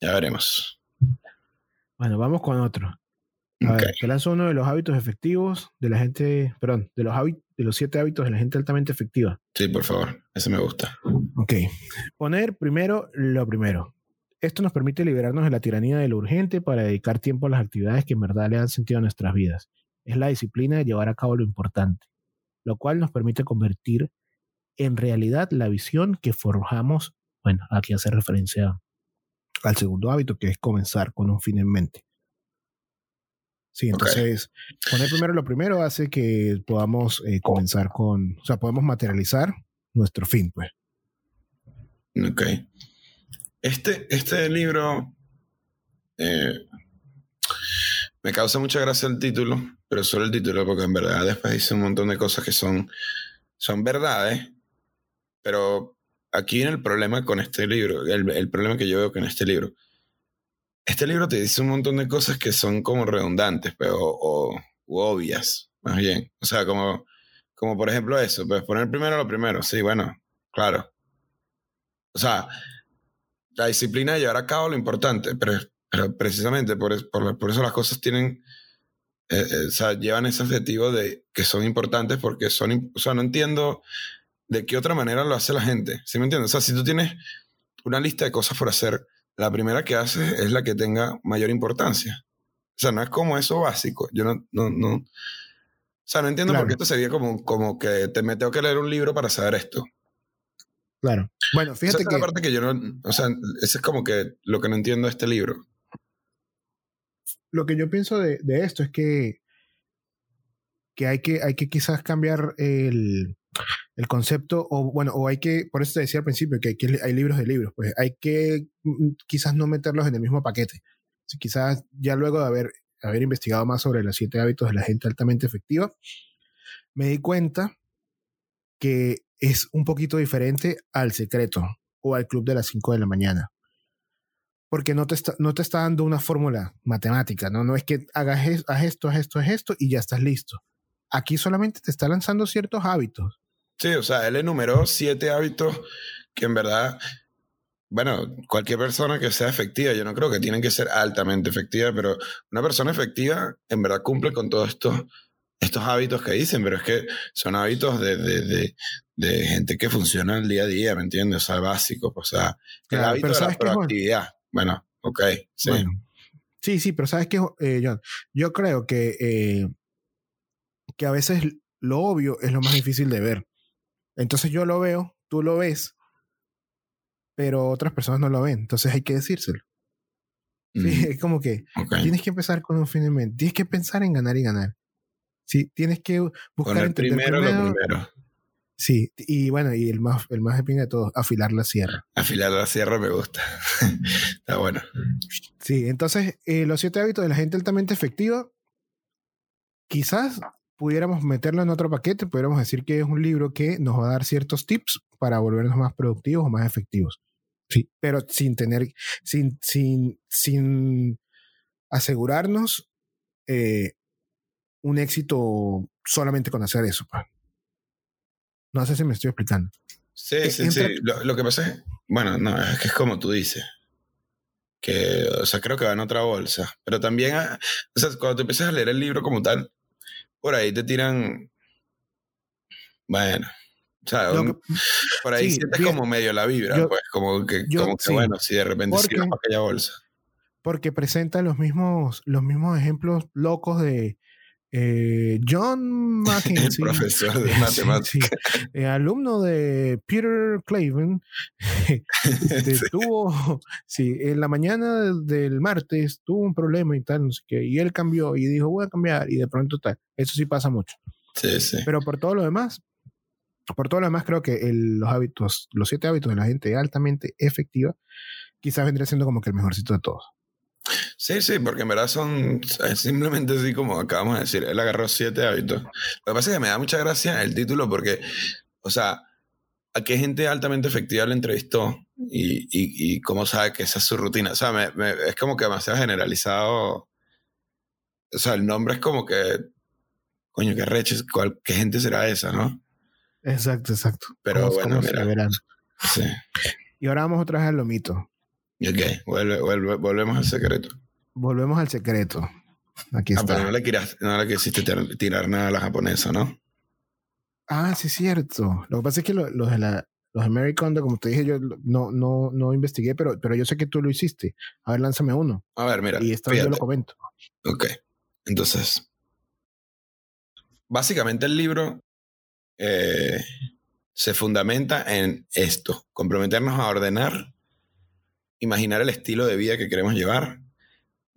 ya 0.00 0.12
veremos. 0.12 0.80
Bueno, 1.98 2.18
vamos 2.18 2.40
con 2.40 2.60
otro. 2.60 2.98
A 3.60 3.72
ver, 3.72 3.94
te 4.00 4.06
lanzo 4.06 4.32
uno 4.32 4.46
de 4.46 4.54
los 4.54 4.66
hábitos 4.68 4.96
efectivos 4.96 5.70
de 5.80 5.88
la 5.88 5.98
gente, 5.98 6.54
perdón, 6.60 6.90
de 6.94 7.04
los, 7.04 7.14
de 7.24 7.64
los 7.64 7.76
siete 7.76 7.98
hábitos 7.98 8.24
de 8.24 8.30
la 8.30 8.38
gente 8.38 8.56
altamente 8.56 8.92
efectiva. 8.92 9.40
Sí, 9.54 9.68
por 9.68 9.82
favor, 9.82 10.22
ese 10.34 10.48
me 10.48 10.58
gusta. 10.58 10.96
Ok. 11.36 11.54
Poner 12.16 12.56
primero 12.56 13.10
lo 13.14 13.46
primero. 13.46 13.94
Esto 14.40 14.62
nos 14.62 14.72
permite 14.72 15.04
liberarnos 15.04 15.42
de 15.42 15.50
la 15.50 15.58
tiranía 15.58 15.98
de 15.98 16.06
lo 16.06 16.18
urgente 16.18 16.60
para 16.60 16.84
dedicar 16.84 17.18
tiempo 17.18 17.48
a 17.48 17.50
las 17.50 17.60
actividades 17.60 18.04
que 18.04 18.14
en 18.14 18.20
verdad 18.20 18.48
le 18.48 18.58
dan 18.58 18.68
sentido 18.68 18.98
a 18.98 19.00
nuestras 19.00 19.34
vidas. 19.34 19.68
Es 20.04 20.16
la 20.16 20.28
disciplina 20.28 20.76
de 20.76 20.84
llevar 20.84 21.08
a 21.08 21.14
cabo 21.14 21.36
lo 21.36 21.42
importante 21.42 22.06
lo 22.68 22.76
cual 22.76 22.98
nos 22.98 23.10
permite 23.10 23.44
convertir 23.44 24.10
en 24.76 24.98
realidad 24.98 25.48
la 25.52 25.68
visión 25.68 26.18
que 26.20 26.34
forjamos. 26.34 27.14
Bueno, 27.42 27.64
aquí 27.70 27.94
hace 27.94 28.10
referencia 28.10 28.78
al 29.64 29.76
segundo 29.76 30.10
hábito, 30.10 30.36
que 30.36 30.48
es 30.48 30.58
comenzar 30.58 31.14
con 31.14 31.30
un 31.30 31.40
fin 31.40 31.58
en 31.58 31.72
mente. 31.72 32.04
Sí, 33.72 33.88
entonces 33.88 34.50
poner 34.90 35.08
primero 35.08 35.34
lo 35.34 35.44
primero 35.44 35.82
hace 35.82 36.08
que 36.08 36.60
podamos 36.66 37.22
eh, 37.26 37.40
comenzar 37.40 37.90
con, 37.90 38.36
o 38.40 38.44
sea, 38.44 38.56
podemos 38.56 38.82
materializar 38.82 39.54
nuestro 39.94 40.26
fin, 40.26 40.50
pues. 40.50 40.70
Ok. 42.16 42.42
Este, 43.62 44.06
este 44.14 44.48
libro 44.48 45.14
eh, 46.16 46.66
me 48.22 48.32
causa 48.32 48.58
mucha 48.58 48.80
gracia 48.80 49.08
el 49.08 49.18
título, 49.18 49.60
pero 49.88 50.04
solo 50.04 50.24
el 50.24 50.30
título, 50.30 50.66
porque 50.66 50.84
en 50.84 50.92
verdad 50.92 51.24
después 51.24 51.52
dice 51.52 51.74
un 51.74 51.80
montón 51.80 52.08
de 52.08 52.18
cosas 52.18 52.44
que 52.44 52.52
son, 52.52 52.90
son 53.56 53.84
verdades, 53.84 54.50
pero 55.42 55.96
aquí 56.32 56.56
viene 56.56 56.72
el 56.72 56.82
problema 56.82 57.24
con 57.24 57.40
este 57.40 57.66
libro, 57.66 58.06
el, 58.06 58.50
problema 58.50 58.76
que 58.76 58.88
yo 58.88 58.98
veo 58.98 59.12
con 59.12 59.24
este 59.24 59.46
libro. 59.46 59.72
Este 60.88 61.06
libro 61.06 61.28
te 61.28 61.38
dice 61.38 61.60
un 61.60 61.68
montón 61.68 61.98
de 61.98 62.08
cosas 62.08 62.38
que 62.38 62.50
son 62.50 62.82
como 62.82 63.04
redundantes, 63.04 63.74
pero, 63.76 63.98
o, 64.00 64.58
obvias, 64.86 65.70
más 65.82 65.98
bien. 65.98 66.32
O 66.40 66.46
sea, 66.46 66.64
como, 66.64 67.04
como 67.54 67.76
por 67.76 67.90
ejemplo 67.90 68.18
eso, 68.18 68.48
pues 68.48 68.62
poner 68.62 68.90
primero 68.90 69.18
lo 69.18 69.28
primero, 69.28 69.62
sí, 69.62 69.82
bueno, 69.82 70.16
claro. 70.50 70.90
O 72.14 72.18
sea, 72.18 72.48
la 73.50 73.66
disciplina 73.66 74.14
de 74.14 74.20
llevar 74.20 74.38
a 74.38 74.46
cabo 74.46 74.70
lo 74.70 74.76
importante, 74.76 75.36
pero, 75.36 75.58
pero 75.90 76.16
precisamente 76.16 76.74
por, 76.74 77.10
por, 77.10 77.38
por 77.38 77.50
eso 77.50 77.62
las 77.62 77.72
cosas 77.72 78.00
tienen 78.00 78.42
eh, 79.28 79.44
eh, 79.46 79.66
o 79.68 79.70
sea, 79.70 79.92
llevan 79.92 80.24
ese 80.24 80.42
adjetivo 80.42 80.90
de 80.90 81.26
que 81.34 81.44
son 81.44 81.64
importantes 81.64 82.16
porque 82.16 82.48
son, 82.48 82.90
o 82.94 82.98
sea, 82.98 83.12
no 83.12 83.20
entiendo 83.20 83.82
de 84.46 84.64
qué 84.64 84.78
otra 84.78 84.94
manera 84.94 85.22
lo 85.22 85.34
hace 85.34 85.52
la 85.52 85.60
gente, 85.60 86.00
¿sí 86.06 86.18
me 86.18 86.24
entiendes? 86.24 86.48
O 86.48 86.52
sea, 86.52 86.62
si 86.62 86.72
tú 86.72 86.82
tienes 86.82 87.12
una 87.84 88.00
lista 88.00 88.24
de 88.24 88.32
cosas 88.32 88.56
por 88.56 88.70
hacer, 88.70 89.06
la 89.38 89.50
primera 89.50 89.84
que 89.84 89.94
haces 89.94 90.40
es 90.40 90.52
la 90.52 90.62
que 90.62 90.74
tenga 90.74 91.18
mayor 91.22 91.48
importancia. 91.48 92.24
O 92.24 92.80
sea, 92.80 92.92
no 92.92 93.02
es 93.02 93.08
como 93.08 93.38
eso 93.38 93.60
básico. 93.60 94.08
Yo 94.12 94.24
no, 94.24 94.46
no, 94.52 94.68
no. 94.68 94.94
O 94.96 95.04
sea, 96.04 96.20
no 96.20 96.28
entiendo 96.28 96.52
por 96.52 96.66
qué 96.66 96.74
esto 96.74 96.84
sería 96.84 97.08
como, 97.08 97.42
como 97.44 97.78
que 97.78 98.08
te 98.08 98.22
me 98.22 98.36
tengo 98.36 98.52
que 98.52 98.62
leer 98.62 98.76
un 98.76 98.90
libro 98.90 99.14
para 99.14 99.30
saber 99.30 99.54
esto. 99.54 99.84
Claro. 101.00 101.30
Bueno, 101.54 101.74
fíjate 101.74 102.02
esa 102.02 102.08
que. 102.08 102.14
Es 102.14 102.20
la 102.20 102.26
parte 102.26 102.42
que 102.42 102.52
yo 102.52 102.60
no. 102.60 103.00
O 103.04 103.12
sea, 103.12 103.28
eso 103.62 103.78
es 103.78 103.82
como 103.82 104.04
que 104.04 104.34
lo 104.44 104.60
que 104.60 104.68
no 104.68 104.76
entiendo 104.76 105.06
de 105.06 105.12
este 105.12 105.26
libro 105.26 105.68
lo 107.50 107.66
que 107.66 107.76
yo 107.76 107.90
pienso 107.90 108.18
de, 108.18 108.38
esto 108.46 108.82
es 108.82 108.90
que, 108.90 109.40
que, 110.94 111.06
hay 111.06 111.20
que 111.20 111.42
hay 111.42 111.54
que 111.54 111.68
quizás 111.68 112.02
cambiar 112.02 112.54
el, 112.58 113.36
concepto, 114.06 114.66
o 114.70 114.92
bueno, 114.92 115.12
o 115.14 115.28
hay 115.28 115.38
que, 115.38 115.68
por 115.70 115.82
eso 115.82 115.94
te 115.94 116.00
decía 116.00 116.20
al 116.20 116.24
principio, 116.24 116.58
que, 116.60 116.76
hay 117.02 117.12
libros 117.12 117.38
de 117.38 117.46
libros, 117.46 117.72
pues 117.74 117.92
hay 117.96 118.16
que 118.20 118.68
mm, 118.84 119.10
quizás 119.26 119.54
no 119.54 119.66
meterlos 119.66 120.06
en 120.06 120.14
el 120.14 120.20
mismo 120.20 120.42
paquete. 120.42 120.82
quizás 121.40 121.84
ya 121.92 122.16
luego 122.16 122.40
de 122.40 122.46
haber, 122.46 122.72
haber 123.02 123.22
investigado 123.22 123.66
más 123.66 123.82
sobre 123.82 124.02
los 124.02 124.16
siete 124.16 124.40
hábitos 124.40 124.68
de 124.68 124.74
la 124.74 124.82
gente 124.82 125.08
altamente 125.08 125.46
efectiva, 125.46 125.94
me 126.94 127.08
di 127.08 127.18
cuenta 127.18 127.76
que 128.80 129.18
es 129.40 129.68
un 129.72 129.84
poquito 129.84 130.16
diferente 130.18 130.78
al 130.92 131.12
secreto 131.12 131.64
o 132.00 132.14
al 132.14 132.26
club 132.26 132.44
de 132.44 132.54
las 132.54 132.66
5 132.68 132.92
de 132.92 132.98
la 132.98 133.06
mañana 133.06 133.50
porque 134.68 134.94
no 134.94 135.06
te 135.06 135.14
está, 135.14 135.34
no 135.38 135.54
te 135.54 135.62
está 135.62 135.80
dando 135.80 136.04
una 136.04 136.20
fórmula 136.20 136.74
matemática, 136.84 137.50
¿no? 137.50 137.64
No 137.64 137.74
es 137.74 137.84
que 137.84 138.06
hagas 138.14 138.40
haz 138.40 138.48
esto, 138.84 139.08
haz 139.08 139.18
esto, 139.18 139.38
haz 139.38 139.48
esto 139.48 139.74
y 139.78 139.90
ya 139.90 139.98
estás 139.98 140.22
listo. 140.22 140.58
Aquí 141.10 141.38
solamente 141.38 141.80
te 141.80 141.90
está 141.90 142.08
lanzando 142.08 142.46
ciertos 142.46 142.84
hábitos. 142.84 143.40
Sí, 143.78 143.88
o 143.94 144.02
sea, 144.02 144.26
él 144.26 144.36
enumeró 144.36 144.86
siete 144.86 145.30
hábitos 145.30 145.80
que 146.34 146.46
en 146.46 146.54
verdad, 146.54 146.98
bueno, 147.90 148.36
cualquier 148.48 148.78
persona 148.78 149.20
que 149.20 149.30
sea 149.30 149.48
efectiva, 149.48 149.92
yo 149.92 150.04
no 150.04 150.14
creo 150.14 150.30
que 150.30 150.40
tienen 150.40 150.60
que 150.60 150.70
ser 150.70 150.88
altamente 150.88 151.48
efectiva, 151.48 151.92
pero 151.94 152.16
una 152.50 152.62
persona 152.62 152.90
efectiva 152.90 153.54
en 153.68 153.82
verdad 153.82 154.02
cumple 154.02 154.32
con 154.32 154.50
todos 154.50 154.70
estos, 154.70 155.04
estos 155.60 155.82
hábitos 155.84 156.22
que 156.22 156.32
dicen, 156.32 156.62
pero 156.62 156.76
es 156.76 156.82
que 156.82 157.06
son 157.32 157.54
hábitos 157.54 158.00
de, 158.00 158.16
de, 158.16 158.74
de, 159.16 159.46
gente 159.46 159.76
que 159.76 159.90
funciona 159.90 160.38
el 160.38 160.48
día 160.48 160.64
a 160.64 160.66
día, 160.66 160.94
¿me 160.94 161.02
entiendes? 161.02 161.42
O 161.42 161.46
sea, 161.46 161.60
básicos, 161.60 162.12
o 162.14 162.24
sea, 162.24 162.56
el 162.90 163.00
hábito 163.00 163.28
de 163.28 163.40
la 163.40 163.58
proactividad. 163.58 164.28
Bueno, 164.50 164.86
ok, 165.02 165.22
sí. 165.54 165.70
sí, 166.62 166.80
sí, 166.80 166.92
pero 166.92 167.06
sabes 167.06 167.28
que, 167.28 167.40
eh, 167.60 167.80
John, 167.82 168.00
yo 168.32 168.52
creo 168.52 168.86
que, 168.86 169.16
eh, 169.20 169.68
que 170.96 171.06
a 171.06 171.10
veces 171.10 171.44
lo 171.80 172.00
obvio 172.00 172.40
es 172.40 172.52
lo 172.52 172.60
más 172.60 172.74
difícil 172.74 173.08
de 173.10 173.20
ver. 173.20 173.48
Entonces 174.18 174.50
yo 174.50 174.66
lo 174.66 174.80
veo, 174.80 175.16
tú 175.28 175.42
lo 175.42 175.56
ves, 175.56 175.96
pero 177.36 177.68
otras 177.68 177.92
personas 177.92 178.18
no 178.18 178.28
lo 178.28 178.42
ven. 178.42 178.58
Entonces 178.58 178.92
hay 178.92 179.02
que 179.02 179.14
decírselo. 179.14 179.60
Sí, 180.74 180.80
es 181.08 181.20
como 181.20 181.40
que 181.40 181.64
tienes 182.02 182.20
que 182.22 182.30
empezar 182.30 182.60
con 182.60 182.76
un 182.76 182.86
fin 182.86 183.04
en 183.04 183.14
mente. 183.14 183.36
Tienes 183.36 183.54
que 183.54 183.64
pensar 183.64 184.02
en 184.02 184.12
ganar 184.12 184.36
y 184.36 184.42
ganar. 184.42 184.76
Sí, 185.44 185.70
tienes 185.72 186.00
que 186.00 186.20
buscar 186.20 186.34
Poner 186.56 186.94
primero, 186.94 187.40
lo 187.40 187.72
primero. 187.72 188.08
Sí, 188.76 189.12
y 189.16 189.50
bueno, 189.50 189.74
y 189.74 189.88
el 189.88 190.00
más, 190.00 190.26
el 190.30 190.40
más 190.40 190.56
de 190.56 190.64
pinga 190.64 190.82
de 190.82 190.88
todos, 190.88 191.10
afilar 191.14 191.52
la 191.52 191.64
sierra. 191.64 192.06
Afilar 192.14 192.50
la 192.50 192.66
sierra 192.66 192.98
me 192.98 193.08
gusta. 193.08 193.40
Está 194.36 194.56
bueno. 194.56 194.80
Sí, 195.60 195.88
entonces, 195.88 196.38
eh, 196.44 196.66
los 196.66 196.80
siete 196.80 197.00
hábitos 197.00 197.22
de 197.22 197.28
la 197.28 197.34
gente 197.34 197.56
altamente 197.56 197.94
efectiva, 197.94 198.50
quizás 199.88 200.40
pudiéramos 200.78 201.22
meterlo 201.22 201.60
en 201.60 201.68
otro 201.68 201.90
paquete, 201.90 202.26
pudiéramos 202.26 202.58
decir 202.58 202.84
que 202.84 203.00
es 203.00 203.04
un 203.04 203.20
libro 203.20 203.52
que 203.52 203.78
nos 203.78 203.98
va 203.98 204.08
a 204.08 204.12
dar 204.12 204.24
ciertos 204.24 204.64
tips 204.64 205.00
para 205.18 205.40
volvernos 205.40 205.76
más 205.76 205.92
productivos 205.92 206.46
o 206.46 206.48
más 206.48 206.64
efectivos. 206.64 207.20
Sí, 207.68 207.90
pero 208.00 208.20
sin 208.28 208.56
tener, 208.56 208.86
sin, 209.24 209.58
sin, 209.60 210.18
sin 210.28 211.18
asegurarnos 211.90 212.88
eh, 213.46 213.92
un 214.82 214.98
éxito 214.98 215.90
solamente 216.04 216.50
con 216.50 216.62
hacer 216.62 216.84
eso. 216.84 217.04
Pues. 217.10 217.24
No 218.72 218.86
sé 218.86 218.96
si 218.96 219.04
me 219.04 219.14
estoy 219.14 219.28
explicando. 219.28 219.70
Sí, 220.14 220.50
sí, 220.50 220.70
sí. 220.70 220.82
Lo, 221.02 221.36
que 221.36 221.42
pasa 221.44 221.68
es, 221.68 221.82
bueno, 222.06 222.38
no, 222.38 222.56
es 222.62 222.78
que 222.78 222.88
es 222.88 222.94
como 222.94 223.18
tú 223.18 223.32
dices. 223.32 223.64
Que, 224.80 225.26
o 225.42 225.44
sea, 225.44 225.60
creo 225.60 225.76
que 225.76 225.84
va 225.84 225.92
en 225.92 226.00
otra 226.00 226.22
bolsa. 226.22 226.72
Pero 226.84 227.00
también, 227.00 227.34
ah, 227.34 227.58
o 227.96 228.00
sea, 228.00 228.10
cuando 228.18 228.36
te 228.36 228.42
empiezas 228.42 228.68
a 228.68 228.72
leer 228.72 228.88
el 228.88 229.00
libro 229.00 229.22
como 229.22 229.42
tal, 229.42 229.72
por 230.48 230.54
ahí 230.54 230.72
te 230.72 230.82
tiran. 230.82 231.50
Bueno. 233.06 233.46
O 234.06 234.08
sea, 234.08 234.30
por 235.22 235.34
ahí 235.34 235.50
sientes 235.50 235.84
como 235.84 236.06
medio 236.06 236.32
la 236.32 236.46
vibra, 236.46 236.88
pues, 236.88 237.02
como 237.12 237.44
que, 237.44 237.66
como 237.76 237.98
que 237.98 238.12
bueno, 238.14 238.38
si 238.38 238.54
de 238.54 238.64
repente 238.64 238.96
porque, 238.96 239.16
para 239.16 239.28
aquella 239.34 239.58
bolsa. 239.58 239.92
Porque 240.62 240.90
presenta 240.90 241.42
los 241.42 241.58
mismos, 241.58 242.22
los 242.24 242.42
mismos 242.42 242.78
ejemplos 242.78 243.26
locos 243.34 243.82
de 243.82 244.16
eh, 244.72 245.40
John 245.48 246.22
Mackenzie, 246.22 246.84
profesor 246.84 247.42
de 247.42 247.56
matemáticas, 247.58 248.30
eh, 248.72 248.86
alumno 248.86 249.40
de 249.40 250.00
Peter 250.06 250.60
Clavin, 250.64 251.20
este, 251.88 252.78
tuvo, 252.90 253.60
sí, 253.86 254.16
en 254.20 254.40
la 254.40 254.48
mañana 254.48 255.12
del 255.12 255.60
martes 255.60 256.20
tuvo 256.24 256.40
un 256.40 256.54
problema 256.54 256.96
y 256.96 257.02
tal, 257.02 257.24
no 257.24 257.32
sé 257.32 257.42
qué, 257.46 257.64
y 257.64 257.78
él 257.78 257.92
cambió 257.92 258.36
y 258.36 258.46
dijo 258.46 258.68
voy 258.68 258.84
a 258.84 258.88
cambiar 258.88 259.30
y 259.30 259.36
de 259.36 259.48
pronto 259.48 259.78
tal. 259.78 259.98
Eso 260.16 260.34
sí 260.34 260.46
pasa 260.46 260.70
mucho. 260.70 260.96
Sí, 261.34 261.60
sí. 261.60 261.78
Pero 261.84 262.00
por 262.00 262.18
todo 262.18 262.34
lo 262.34 262.42
demás, 262.42 262.82
por 263.76 263.88
todo 263.88 264.00
lo 264.00 264.06
demás 264.06 264.24
creo 264.24 264.42
que 264.42 264.58
los 264.72 265.08
hábitos, 265.08 265.68
los 265.72 265.88
siete 265.88 266.08
hábitos 266.08 266.30
de 266.30 266.36
la 266.36 266.46
gente 266.46 266.76
altamente 266.76 267.34
efectiva, 267.38 267.94
quizás 268.60 268.84
vendría 268.84 269.06
siendo 269.06 269.24
como 269.24 269.40
que 269.40 269.50
el 269.50 269.56
mejorcito 269.56 269.92
de 269.94 270.00
todos. 270.00 270.24
Sí, 271.20 271.42
sí, 271.42 271.58
porque 271.58 271.82
en 271.82 271.88
verdad 271.88 272.06
son 272.06 272.60
simplemente 272.94 273.58
así 273.58 273.74
como 273.74 273.98
acabamos 273.98 274.34
de 274.34 274.40
decir, 274.42 274.62
él 274.62 274.78
agarró 274.78 275.08
siete 275.08 275.44
hábitos. 275.44 275.82
Lo 275.82 275.90
que 276.26 276.32
pasa 276.32 276.50
es 276.50 276.56
que 276.56 276.60
me 276.60 276.68
da 276.68 276.78
mucha 276.78 276.96
gracia 276.96 277.42
el 277.42 277.56
título 277.56 277.88
porque, 277.88 278.20
o 278.82 278.88
sea, 278.88 279.20
a 279.94 280.04
qué 280.04 280.16
gente 280.16 280.46
altamente 280.46 280.86
efectiva 280.86 281.26
le 281.26 281.32
entrevistó 281.32 282.06
y, 282.16 282.68
y, 282.70 283.20
cómo 283.20 283.46
sabe 283.46 283.72
que 283.72 283.82
esa 283.82 283.98
es 283.98 284.04
su 284.04 284.16
rutina. 284.16 284.52
O 284.52 284.54
sea, 284.54 284.70
me, 284.70 285.10
es 285.26 285.34
como 285.34 285.56
que 285.56 285.64
demasiado 285.64 285.98
generalizado. 285.98 287.08
O 288.32 288.38
sea, 288.38 288.54
el 288.54 288.64
nombre 288.64 288.94
es 288.94 289.00
como 289.00 289.26
que, 289.26 289.58
coño, 290.52 290.76
qué 290.76 290.84
reches, 290.84 291.24
qué 291.64 291.74
gente 291.74 291.98
será 291.98 292.28
esa, 292.28 292.52
¿no? 292.52 292.80
Exacto, 293.42 293.92
exacto. 293.92 294.28
Pero 294.42 294.70
bueno, 294.70 295.00
mira. 295.00 295.48
Sí. 296.14 296.22
Y 297.00 297.08
ahora 297.08 297.22
vamos 297.22 297.42
otra 297.42 297.58
vez 297.58 297.68
al 297.70 297.76
lomito. 297.76 298.30
Ok, 298.80 299.26
volvemos 299.26 300.36
al 300.36 300.44
secreto. 300.44 300.90
Volvemos 301.38 301.78
al 301.78 301.88
secreto. 301.88 302.48
Aquí 303.12 303.34
ah, 303.34 303.40
está. 303.40 303.62
no 303.62 303.70
le, 303.70 303.82
no 304.20 304.38
le 304.38 304.48
quisiste 304.48 304.82
tirar 305.16 305.48
nada 305.48 305.68
a 305.68 305.70
la 305.70 305.80
japonesa, 305.80 306.32
¿no? 306.32 306.60
Ah, 307.68 307.94
sí, 307.94 308.08
es 308.08 308.14
cierto. 308.14 308.84
Lo 308.88 308.98
que 308.98 309.02
pasa 309.02 309.20
es 309.20 309.24
que 309.24 309.34
los 309.34 309.70
de 309.70 309.78
la 309.78 310.08
los 310.34 310.44
American, 310.44 310.94
como 310.94 311.16
te 311.16 311.30
dije, 311.30 311.44
yo 311.44 311.58
no, 311.58 312.10
no, 312.10 312.50
no 312.52 312.74
investigué, 312.74 313.14
pero, 313.14 313.40
pero 313.40 313.54
yo 313.54 313.64
sé 313.64 313.76
que 313.76 313.86
tú 313.86 314.02
lo 314.02 314.10
hiciste. 314.10 314.54
A 314.84 314.92
ver, 314.92 315.00
lánzame 315.00 315.32
uno. 315.32 315.64
A 315.74 315.86
ver, 315.86 316.02
mira. 316.02 316.22
Y 316.22 316.32
esto 316.32 316.52
yo 316.52 316.68
lo 316.68 316.76
comento. 316.76 317.14
Ok. 317.64 317.86
Entonces, 318.44 319.10
básicamente 320.86 321.46
el 321.46 321.56
libro 321.56 322.02
eh, 322.76 323.42
se 324.12 324.34
fundamenta 324.34 325.04
en 325.16 325.46
esto: 325.52 326.06
comprometernos 326.12 326.78
a 326.78 326.88
ordenar, 326.88 327.54
imaginar 328.58 329.00
el 329.00 329.08
estilo 329.08 329.46
de 329.46 329.56
vida 329.56 329.78
que 329.78 329.88
queremos 329.88 330.14
llevar, 330.14 330.60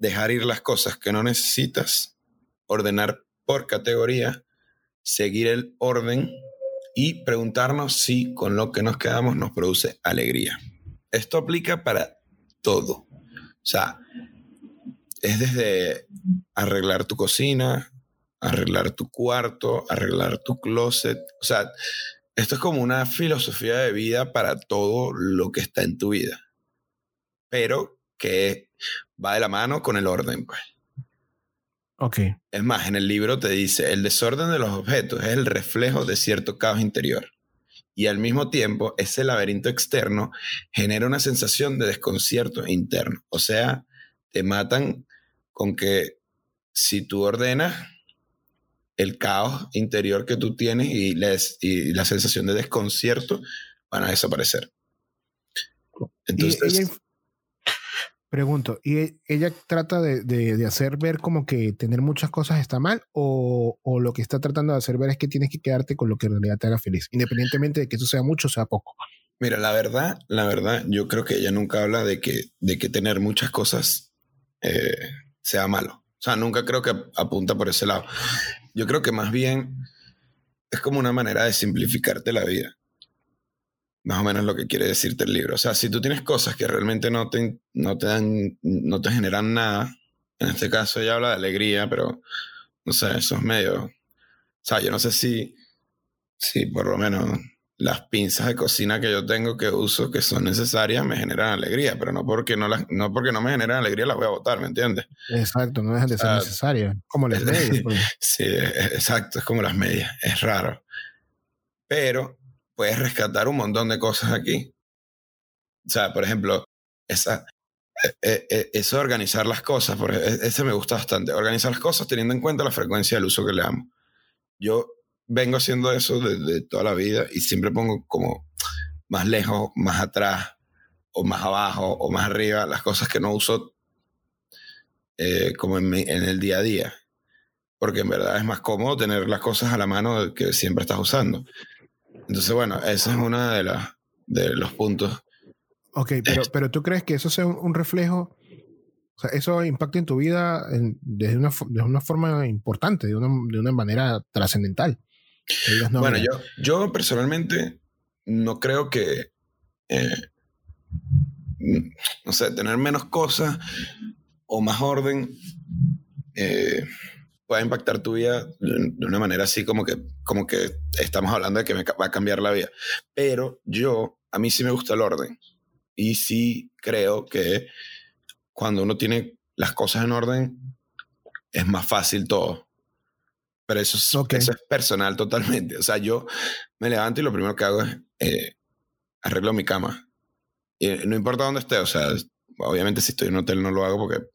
dejar 0.01 0.31
ir 0.31 0.45
las 0.45 0.61
cosas 0.61 0.97
que 0.97 1.13
no 1.13 1.21
necesitas, 1.21 2.17
ordenar 2.65 3.23
por 3.45 3.67
categoría, 3.67 4.43
seguir 5.03 5.45
el 5.47 5.75
orden 5.77 6.31
y 6.95 7.23
preguntarnos 7.23 7.93
si 8.01 8.33
con 8.33 8.55
lo 8.55 8.71
que 8.71 8.81
nos 8.81 8.97
quedamos 8.97 9.35
nos 9.35 9.51
produce 9.51 9.99
alegría. 10.01 10.59
Esto 11.11 11.37
aplica 11.37 11.83
para 11.83 12.17
todo. 12.61 13.07
O 13.11 13.63
sea, 13.63 13.99
es 15.21 15.37
desde 15.37 16.07
arreglar 16.55 17.05
tu 17.05 17.15
cocina, 17.15 17.93
arreglar 18.39 18.91
tu 18.91 19.07
cuarto, 19.11 19.85
arreglar 19.87 20.39
tu 20.39 20.59
closet. 20.59 21.19
O 21.39 21.45
sea, 21.45 21.71
esto 22.35 22.55
es 22.55 22.61
como 22.61 22.81
una 22.81 23.05
filosofía 23.05 23.77
de 23.77 23.91
vida 23.91 24.33
para 24.33 24.59
todo 24.59 25.13
lo 25.13 25.51
que 25.51 25.61
está 25.61 25.83
en 25.83 25.99
tu 25.99 26.09
vida. 26.09 26.41
Pero 27.49 27.99
que 28.17 28.70
va 29.23 29.33
de 29.35 29.39
la 29.39 29.47
mano 29.47 29.81
con 29.81 29.97
el 29.97 30.07
orden, 30.07 30.45
pues. 30.45 30.59
Ok. 31.97 32.19
Es 32.49 32.63
más, 32.63 32.87
en 32.87 32.95
el 32.95 33.07
libro 33.07 33.39
te 33.39 33.49
dice, 33.49 33.93
el 33.93 34.01
desorden 34.01 34.49
de 34.51 34.59
los 34.59 34.69
objetos 34.69 35.23
es 35.23 35.29
el 35.29 35.45
reflejo 35.45 36.03
de 36.03 36.15
cierto 36.15 36.57
caos 36.57 36.79
interior. 36.81 37.29
Y 37.93 38.07
al 38.07 38.17
mismo 38.17 38.49
tiempo, 38.49 38.95
ese 38.97 39.23
laberinto 39.23 39.69
externo 39.69 40.31
genera 40.71 41.05
una 41.05 41.19
sensación 41.19 41.77
de 41.77 41.87
desconcierto 41.87 42.65
interno. 42.65 43.23
O 43.29 43.37
sea, 43.37 43.85
te 44.31 44.41
matan 44.41 45.05
con 45.51 45.75
que 45.75 46.17
si 46.73 47.03
tú 47.03 47.21
ordenas, 47.21 47.87
el 48.97 49.17
caos 49.17 49.67
interior 49.73 50.25
que 50.25 50.37
tú 50.37 50.55
tienes 50.55 50.87
y, 50.87 51.15
y 51.61 51.93
la 51.93 52.05
sensación 52.05 52.45
de 52.45 52.53
desconcierto 52.53 53.41
van 53.89 54.03
a 54.03 54.09
desaparecer. 54.09 54.71
Entonces, 56.25 57.00
Pregunto, 58.31 58.79
¿y 58.81 58.97
e, 58.97 59.19
ella 59.27 59.51
trata 59.67 59.99
de, 59.99 60.65
hacer 60.65 60.95
ver 60.95 61.17
como 61.17 61.45
que 61.45 61.73
tener 61.73 62.01
muchas 62.01 62.29
cosas 62.29 62.61
está 62.61 62.79
mal 62.79 63.03
o, 63.11 63.77
lo 63.99 64.13
que 64.13 64.21
está 64.21 64.39
tratando 64.39 64.71
de 64.71 64.77
hacer 64.77 64.97
ver 64.97 65.09
es 65.09 65.17
que 65.17 65.27
tienes 65.27 65.49
que 65.49 65.59
quedarte 65.59 65.97
con 65.97 66.07
lo 66.07 66.15
que 66.15 66.27
en 66.27 66.31
realidad 66.31 66.57
te 66.57 66.67
haga 66.67 66.79
feliz, 66.79 67.09
independientemente 67.11 67.81
de 67.81 67.89
que 67.89 67.97
eso 67.97 68.05
sea 68.05 68.23
mucho 68.23 68.47
o 68.47 68.49
sea 68.49 68.65
poco? 68.67 68.95
Mira, 69.37 69.57
la 69.57 69.73
verdad, 69.73 70.17
la 70.29 70.47
verdad, 70.47 70.85
yo 70.87 71.09
creo 71.09 71.25
que 71.25 71.39
ella 71.39 71.51
nunca 71.51 71.83
habla 71.83 72.05
de 72.05 72.21
que, 72.21 72.45
de 72.61 72.79
que 72.79 72.87
tener 72.87 73.19
muchas 73.19 73.49
cosas 73.49 74.13
eh, 74.61 75.09
sea 75.41 75.67
malo. 75.67 75.95
O 75.95 76.21
sea, 76.21 76.37
nunca 76.37 76.63
creo 76.63 76.81
que 76.81 76.93
apunta 77.17 77.55
por 77.55 77.67
ese 77.67 77.85
lado. 77.85 78.05
Yo 78.73 78.87
creo 78.87 79.01
que 79.01 79.11
más 79.11 79.33
bien 79.33 79.75
es 80.69 80.79
como 80.79 80.99
una 80.99 81.11
manera 81.11 81.43
de 81.43 81.51
simplificarte 81.51 82.31
la 82.31 82.45
vida 82.45 82.77
más 84.03 84.19
o 84.19 84.23
menos 84.23 84.43
lo 84.43 84.55
que 84.55 84.67
quiere 84.67 84.87
decirte 84.87 85.25
el 85.25 85.33
libro. 85.33 85.55
O 85.55 85.57
sea, 85.57 85.73
si 85.73 85.89
tú 85.89 86.01
tienes 86.01 86.21
cosas 86.21 86.55
que 86.55 86.67
realmente 86.67 87.11
no 87.11 87.29
te, 87.29 87.59
no 87.73 87.97
te 87.97 88.07
dan, 88.07 88.57
no 88.61 89.01
te 89.01 89.11
generan 89.11 89.53
nada, 89.53 89.95
en 90.39 90.49
este 90.49 90.69
caso 90.69 90.99
ella 90.99 91.15
habla 91.15 91.29
de 91.29 91.35
alegría, 91.35 91.89
pero 91.89 92.21
no 92.83 92.93
sé, 92.93 93.17
eso 93.17 93.35
es 93.35 93.41
medio. 93.41 93.83
O 93.83 94.63
sea, 94.63 94.79
yo 94.79 94.91
no 94.91 94.99
sé 94.99 95.11
si, 95.11 95.55
si 96.37 96.65
por 96.67 96.87
lo 96.87 96.97
menos 96.97 97.39
las 97.77 98.01
pinzas 98.09 98.45
de 98.45 98.55
cocina 98.55 99.01
que 99.01 99.11
yo 99.11 99.25
tengo 99.25 99.57
que 99.57 99.69
uso 99.69 100.11
que 100.11 100.21
son 100.21 100.43
necesarias 100.43 101.03
me 101.03 101.17
generan 101.17 101.53
alegría, 101.53 101.97
pero 101.97 102.11
no 102.11 102.23
porque 102.23 102.55
no 102.55 102.67
las, 102.67 102.85
no 102.89 103.11
porque 103.11 103.31
no 103.31 103.41
me 103.41 103.51
generan 103.51 103.77
alegría 103.77 104.05
las 104.05 104.17
voy 104.17 104.27
a 104.27 104.29
botar, 104.29 104.59
¿me 104.59 104.67
entiendes? 104.67 105.07
Exacto, 105.29 105.81
no 105.81 105.93
dejan 105.93 106.09
de 106.09 106.17
ser 106.17 106.35
necesarias, 106.35 106.95
como 107.07 107.27
las 107.27 107.41
medias. 107.43 107.83
Sí, 108.19 108.43
exacto, 108.45 109.39
es 109.39 109.45
como 109.45 109.63
las 109.63 109.75
medias, 109.75 110.11
es 110.21 110.41
raro. 110.41 110.83
Pero 111.87 112.37
puedes 112.81 112.97
rescatar 112.97 113.47
un 113.47 113.57
montón 113.57 113.89
de 113.89 113.99
cosas 113.99 114.31
aquí. 114.31 114.73
O 115.85 115.89
sea, 115.91 116.11
por 116.13 116.23
ejemplo, 116.23 116.65
esa, 117.07 117.45
e, 118.03 118.15
e, 118.23 118.47
e, 118.49 118.69
eso 118.73 118.95
de 118.95 119.03
organizar 119.03 119.45
las 119.45 119.61
cosas, 119.61 119.97
por, 119.97 120.11
ese 120.11 120.63
me 120.63 120.71
gusta 120.71 120.95
bastante. 120.95 121.31
Organizar 121.31 121.69
las 121.69 121.79
cosas 121.79 122.07
teniendo 122.07 122.33
en 122.33 122.41
cuenta 122.41 122.63
la 122.63 122.71
frecuencia 122.71 123.17
del 123.17 123.25
uso 123.25 123.45
que 123.45 123.53
le 123.53 123.61
damos. 123.61 123.85
Yo 124.57 124.87
vengo 125.27 125.57
haciendo 125.57 125.91
eso 125.91 126.19
desde 126.19 126.61
toda 126.61 126.85
la 126.85 126.95
vida 126.95 127.27
y 127.31 127.41
siempre 127.41 127.69
pongo 127.69 128.03
como 128.07 128.49
más 129.09 129.27
lejos, 129.27 129.69
más 129.75 130.01
atrás, 130.01 130.53
o 131.11 131.23
más 131.23 131.43
abajo, 131.43 131.85
o 131.85 132.09
más 132.09 132.25
arriba, 132.25 132.65
las 132.65 132.81
cosas 132.81 133.09
que 133.09 133.19
no 133.19 133.31
uso 133.31 133.75
eh, 135.19 135.53
como 135.55 135.77
en, 135.77 135.93
en, 135.93 136.23
el 136.23 136.39
día 136.39 136.57
a 136.57 136.63
día. 136.63 136.95
Porque 137.77 137.99
en 137.99 138.09
verdad 138.09 138.37
es 138.37 138.43
más 138.43 138.61
cómodo 138.61 138.97
tener 138.97 139.29
las 139.29 139.39
cosas 139.39 139.71
a 139.71 139.77
la 139.77 139.85
mano 139.85 140.33
que 140.33 140.51
siempre 140.51 140.81
estás 140.81 140.97
usando. 140.97 141.45
Entonces, 142.31 142.53
bueno, 142.53 142.79
ese 142.79 143.09
es 143.09 143.15
uno 143.17 143.51
de, 143.51 143.61
las 143.61 143.89
de 144.25 144.55
los 144.55 144.71
puntos. 144.71 145.21
Ok, 145.95 146.13
pero, 146.23 146.43
pero 146.53 146.71
tú 146.71 146.81
crees 146.81 147.03
que 147.03 147.15
eso 147.15 147.29
sea 147.29 147.45
un, 147.45 147.73
reflejo, 147.73 148.15
o 148.19 148.37
O 149.15 149.19
sea, 149.19 149.31
eso 149.31 149.65
impacta 149.65 149.99
en 149.99 150.05
tu 150.05 150.15
vida 150.15 150.65
desde, 151.01 151.35
una, 151.35 151.51
de 151.67 151.81
una 151.81 151.99
forma 151.99 152.47
importante, 152.47 153.07
de 153.07 153.17
una, 153.17 153.27
de 153.51 153.59
una 153.59 153.73
manera 153.73 154.23
trascendental. 154.31 154.97
bueno, 155.91 156.19
yo, 156.19 156.39
yo 156.57 156.93
personalmente 156.93 157.81
no 158.25 158.61
creo 158.61 158.89
que, 158.89 159.33
eh, 159.89 160.15
no 162.23 162.31
sé, 162.31 162.51
tener 162.51 162.77
menos 162.77 163.03
cosas 163.09 163.59
o 164.45 164.61
más 164.61 164.79
orden 164.79 165.35
eh, 166.35 166.85
pueda 167.51 167.63
impactar 167.63 167.99
tu 167.99 168.13
vida 168.13 168.47
de 168.61 169.05
una 169.05 169.19
manera 169.19 169.43
así 169.43 169.65
como 169.65 169.83
que, 169.83 169.97
como 170.23 170.47
que 170.47 170.71
estamos 170.97 171.33
hablando 171.33 171.59
de 171.59 171.65
que 171.65 171.73
me 171.73 171.83
va 171.83 172.05
a 172.05 172.09
cambiar 172.09 172.41
la 172.41 172.51
vida. 172.51 172.69
Pero 173.13 173.59
yo, 173.65 174.17
a 174.31 174.39
mí 174.39 174.49
sí 174.49 174.63
me 174.63 174.71
gusta 174.71 174.93
el 174.93 175.01
orden. 175.01 175.37
Y 175.93 176.15
sí 176.15 176.71
creo 176.77 177.25
que 177.25 177.67
cuando 178.53 178.83
uno 178.83 178.95
tiene 178.95 179.37
las 179.57 179.73
cosas 179.73 180.05
en 180.05 180.13
orden, 180.13 180.77
es 181.51 181.67
más 181.67 181.85
fácil 181.85 182.25
todo. 182.25 182.69
Pero 183.65 183.81
eso 183.81 183.97
es, 183.97 184.33
eso 184.39 184.51
es 184.53 184.63
personal 184.69 185.17
totalmente. 185.17 185.75
O 185.75 185.83
sea, 185.83 185.97
yo 185.97 186.27
me 186.79 186.89
levanto 186.89 187.19
y 187.19 187.25
lo 187.25 187.33
primero 187.33 187.53
que 187.57 187.65
hago 187.65 187.81
es 187.81 187.97
eh, 188.19 188.53
arreglo 189.23 189.51
mi 189.51 189.65
cama. 189.65 190.09
Y 190.79 190.87
no 191.05 191.17
importa 191.17 191.43
dónde 191.43 191.59
esté, 191.59 191.79
o 191.79 191.85
sea, 191.85 192.13
obviamente 192.59 193.01
si 193.01 193.11
estoy 193.11 193.27
en 193.27 193.33
un 193.33 193.41
hotel 193.41 193.61
no 193.61 193.71
lo 193.71 193.83
hago 193.83 193.97
porque 193.97 194.25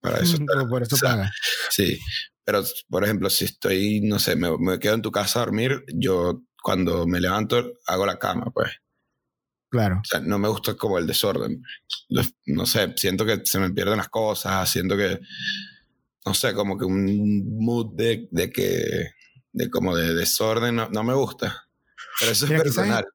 para 0.00 0.20
eso. 0.20 0.38
por 0.70 0.84
eso 0.84 0.96
paga. 0.98 1.32
Sí, 1.68 1.98
pero, 2.50 2.64
por 2.88 3.04
ejemplo, 3.04 3.30
si 3.30 3.44
estoy, 3.44 4.00
no 4.00 4.18
sé, 4.18 4.34
me, 4.34 4.80
quedo 4.80 4.94
en 4.94 5.02
tu 5.02 5.12
casa 5.12 5.38
a 5.38 5.44
dormir, 5.44 5.84
yo 5.94 6.42
cuando 6.60 7.06
me 7.06 7.20
levanto 7.20 7.74
hago 7.86 8.04
la 8.04 8.18
cama, 8.18 8.50
pues. 8.52 8.70
Claro. 9.70 9.98
O 9.98 10.04
sea, 10.04 10.18
no 10.18 10.36
me 10.40 10.48
gusta 10.48 10.74
como 10.74 10.98
el 10.98 11.06
desorden. 11.06 11.62
No 12.46 12.66
sé, 12.66 12.92
siento 12.96 13.24
que 13.24 13.42
se 13.44 13.60
me 13.60 13.70
pierden 13.70 13.98
las 13.98 14.08
cosas, 14.08 14.68
siento 14.68 14.96
que, 14.96 15.20
no 16.26 16.34
sé, 16.34 16.52
como 16.52 16.76
que 16.76 16.84
un 16.84 17.56
mood 17.64 17.94
de, 17.94 18.26
de 18.32 18.50
que, 18.50 19.12
de 19.52 19.70
como 19.70 19.94
de 19.94 20.12
desorden, 20.12 20.74
no, 20.74 20.88
no 20.88 21.04
me 21.04 21.14
gusta. 21.14 21.68
Pero 22.18 22.32
eso 22.32 22.46
es 22.46 22.62
personal. 22.62 23.06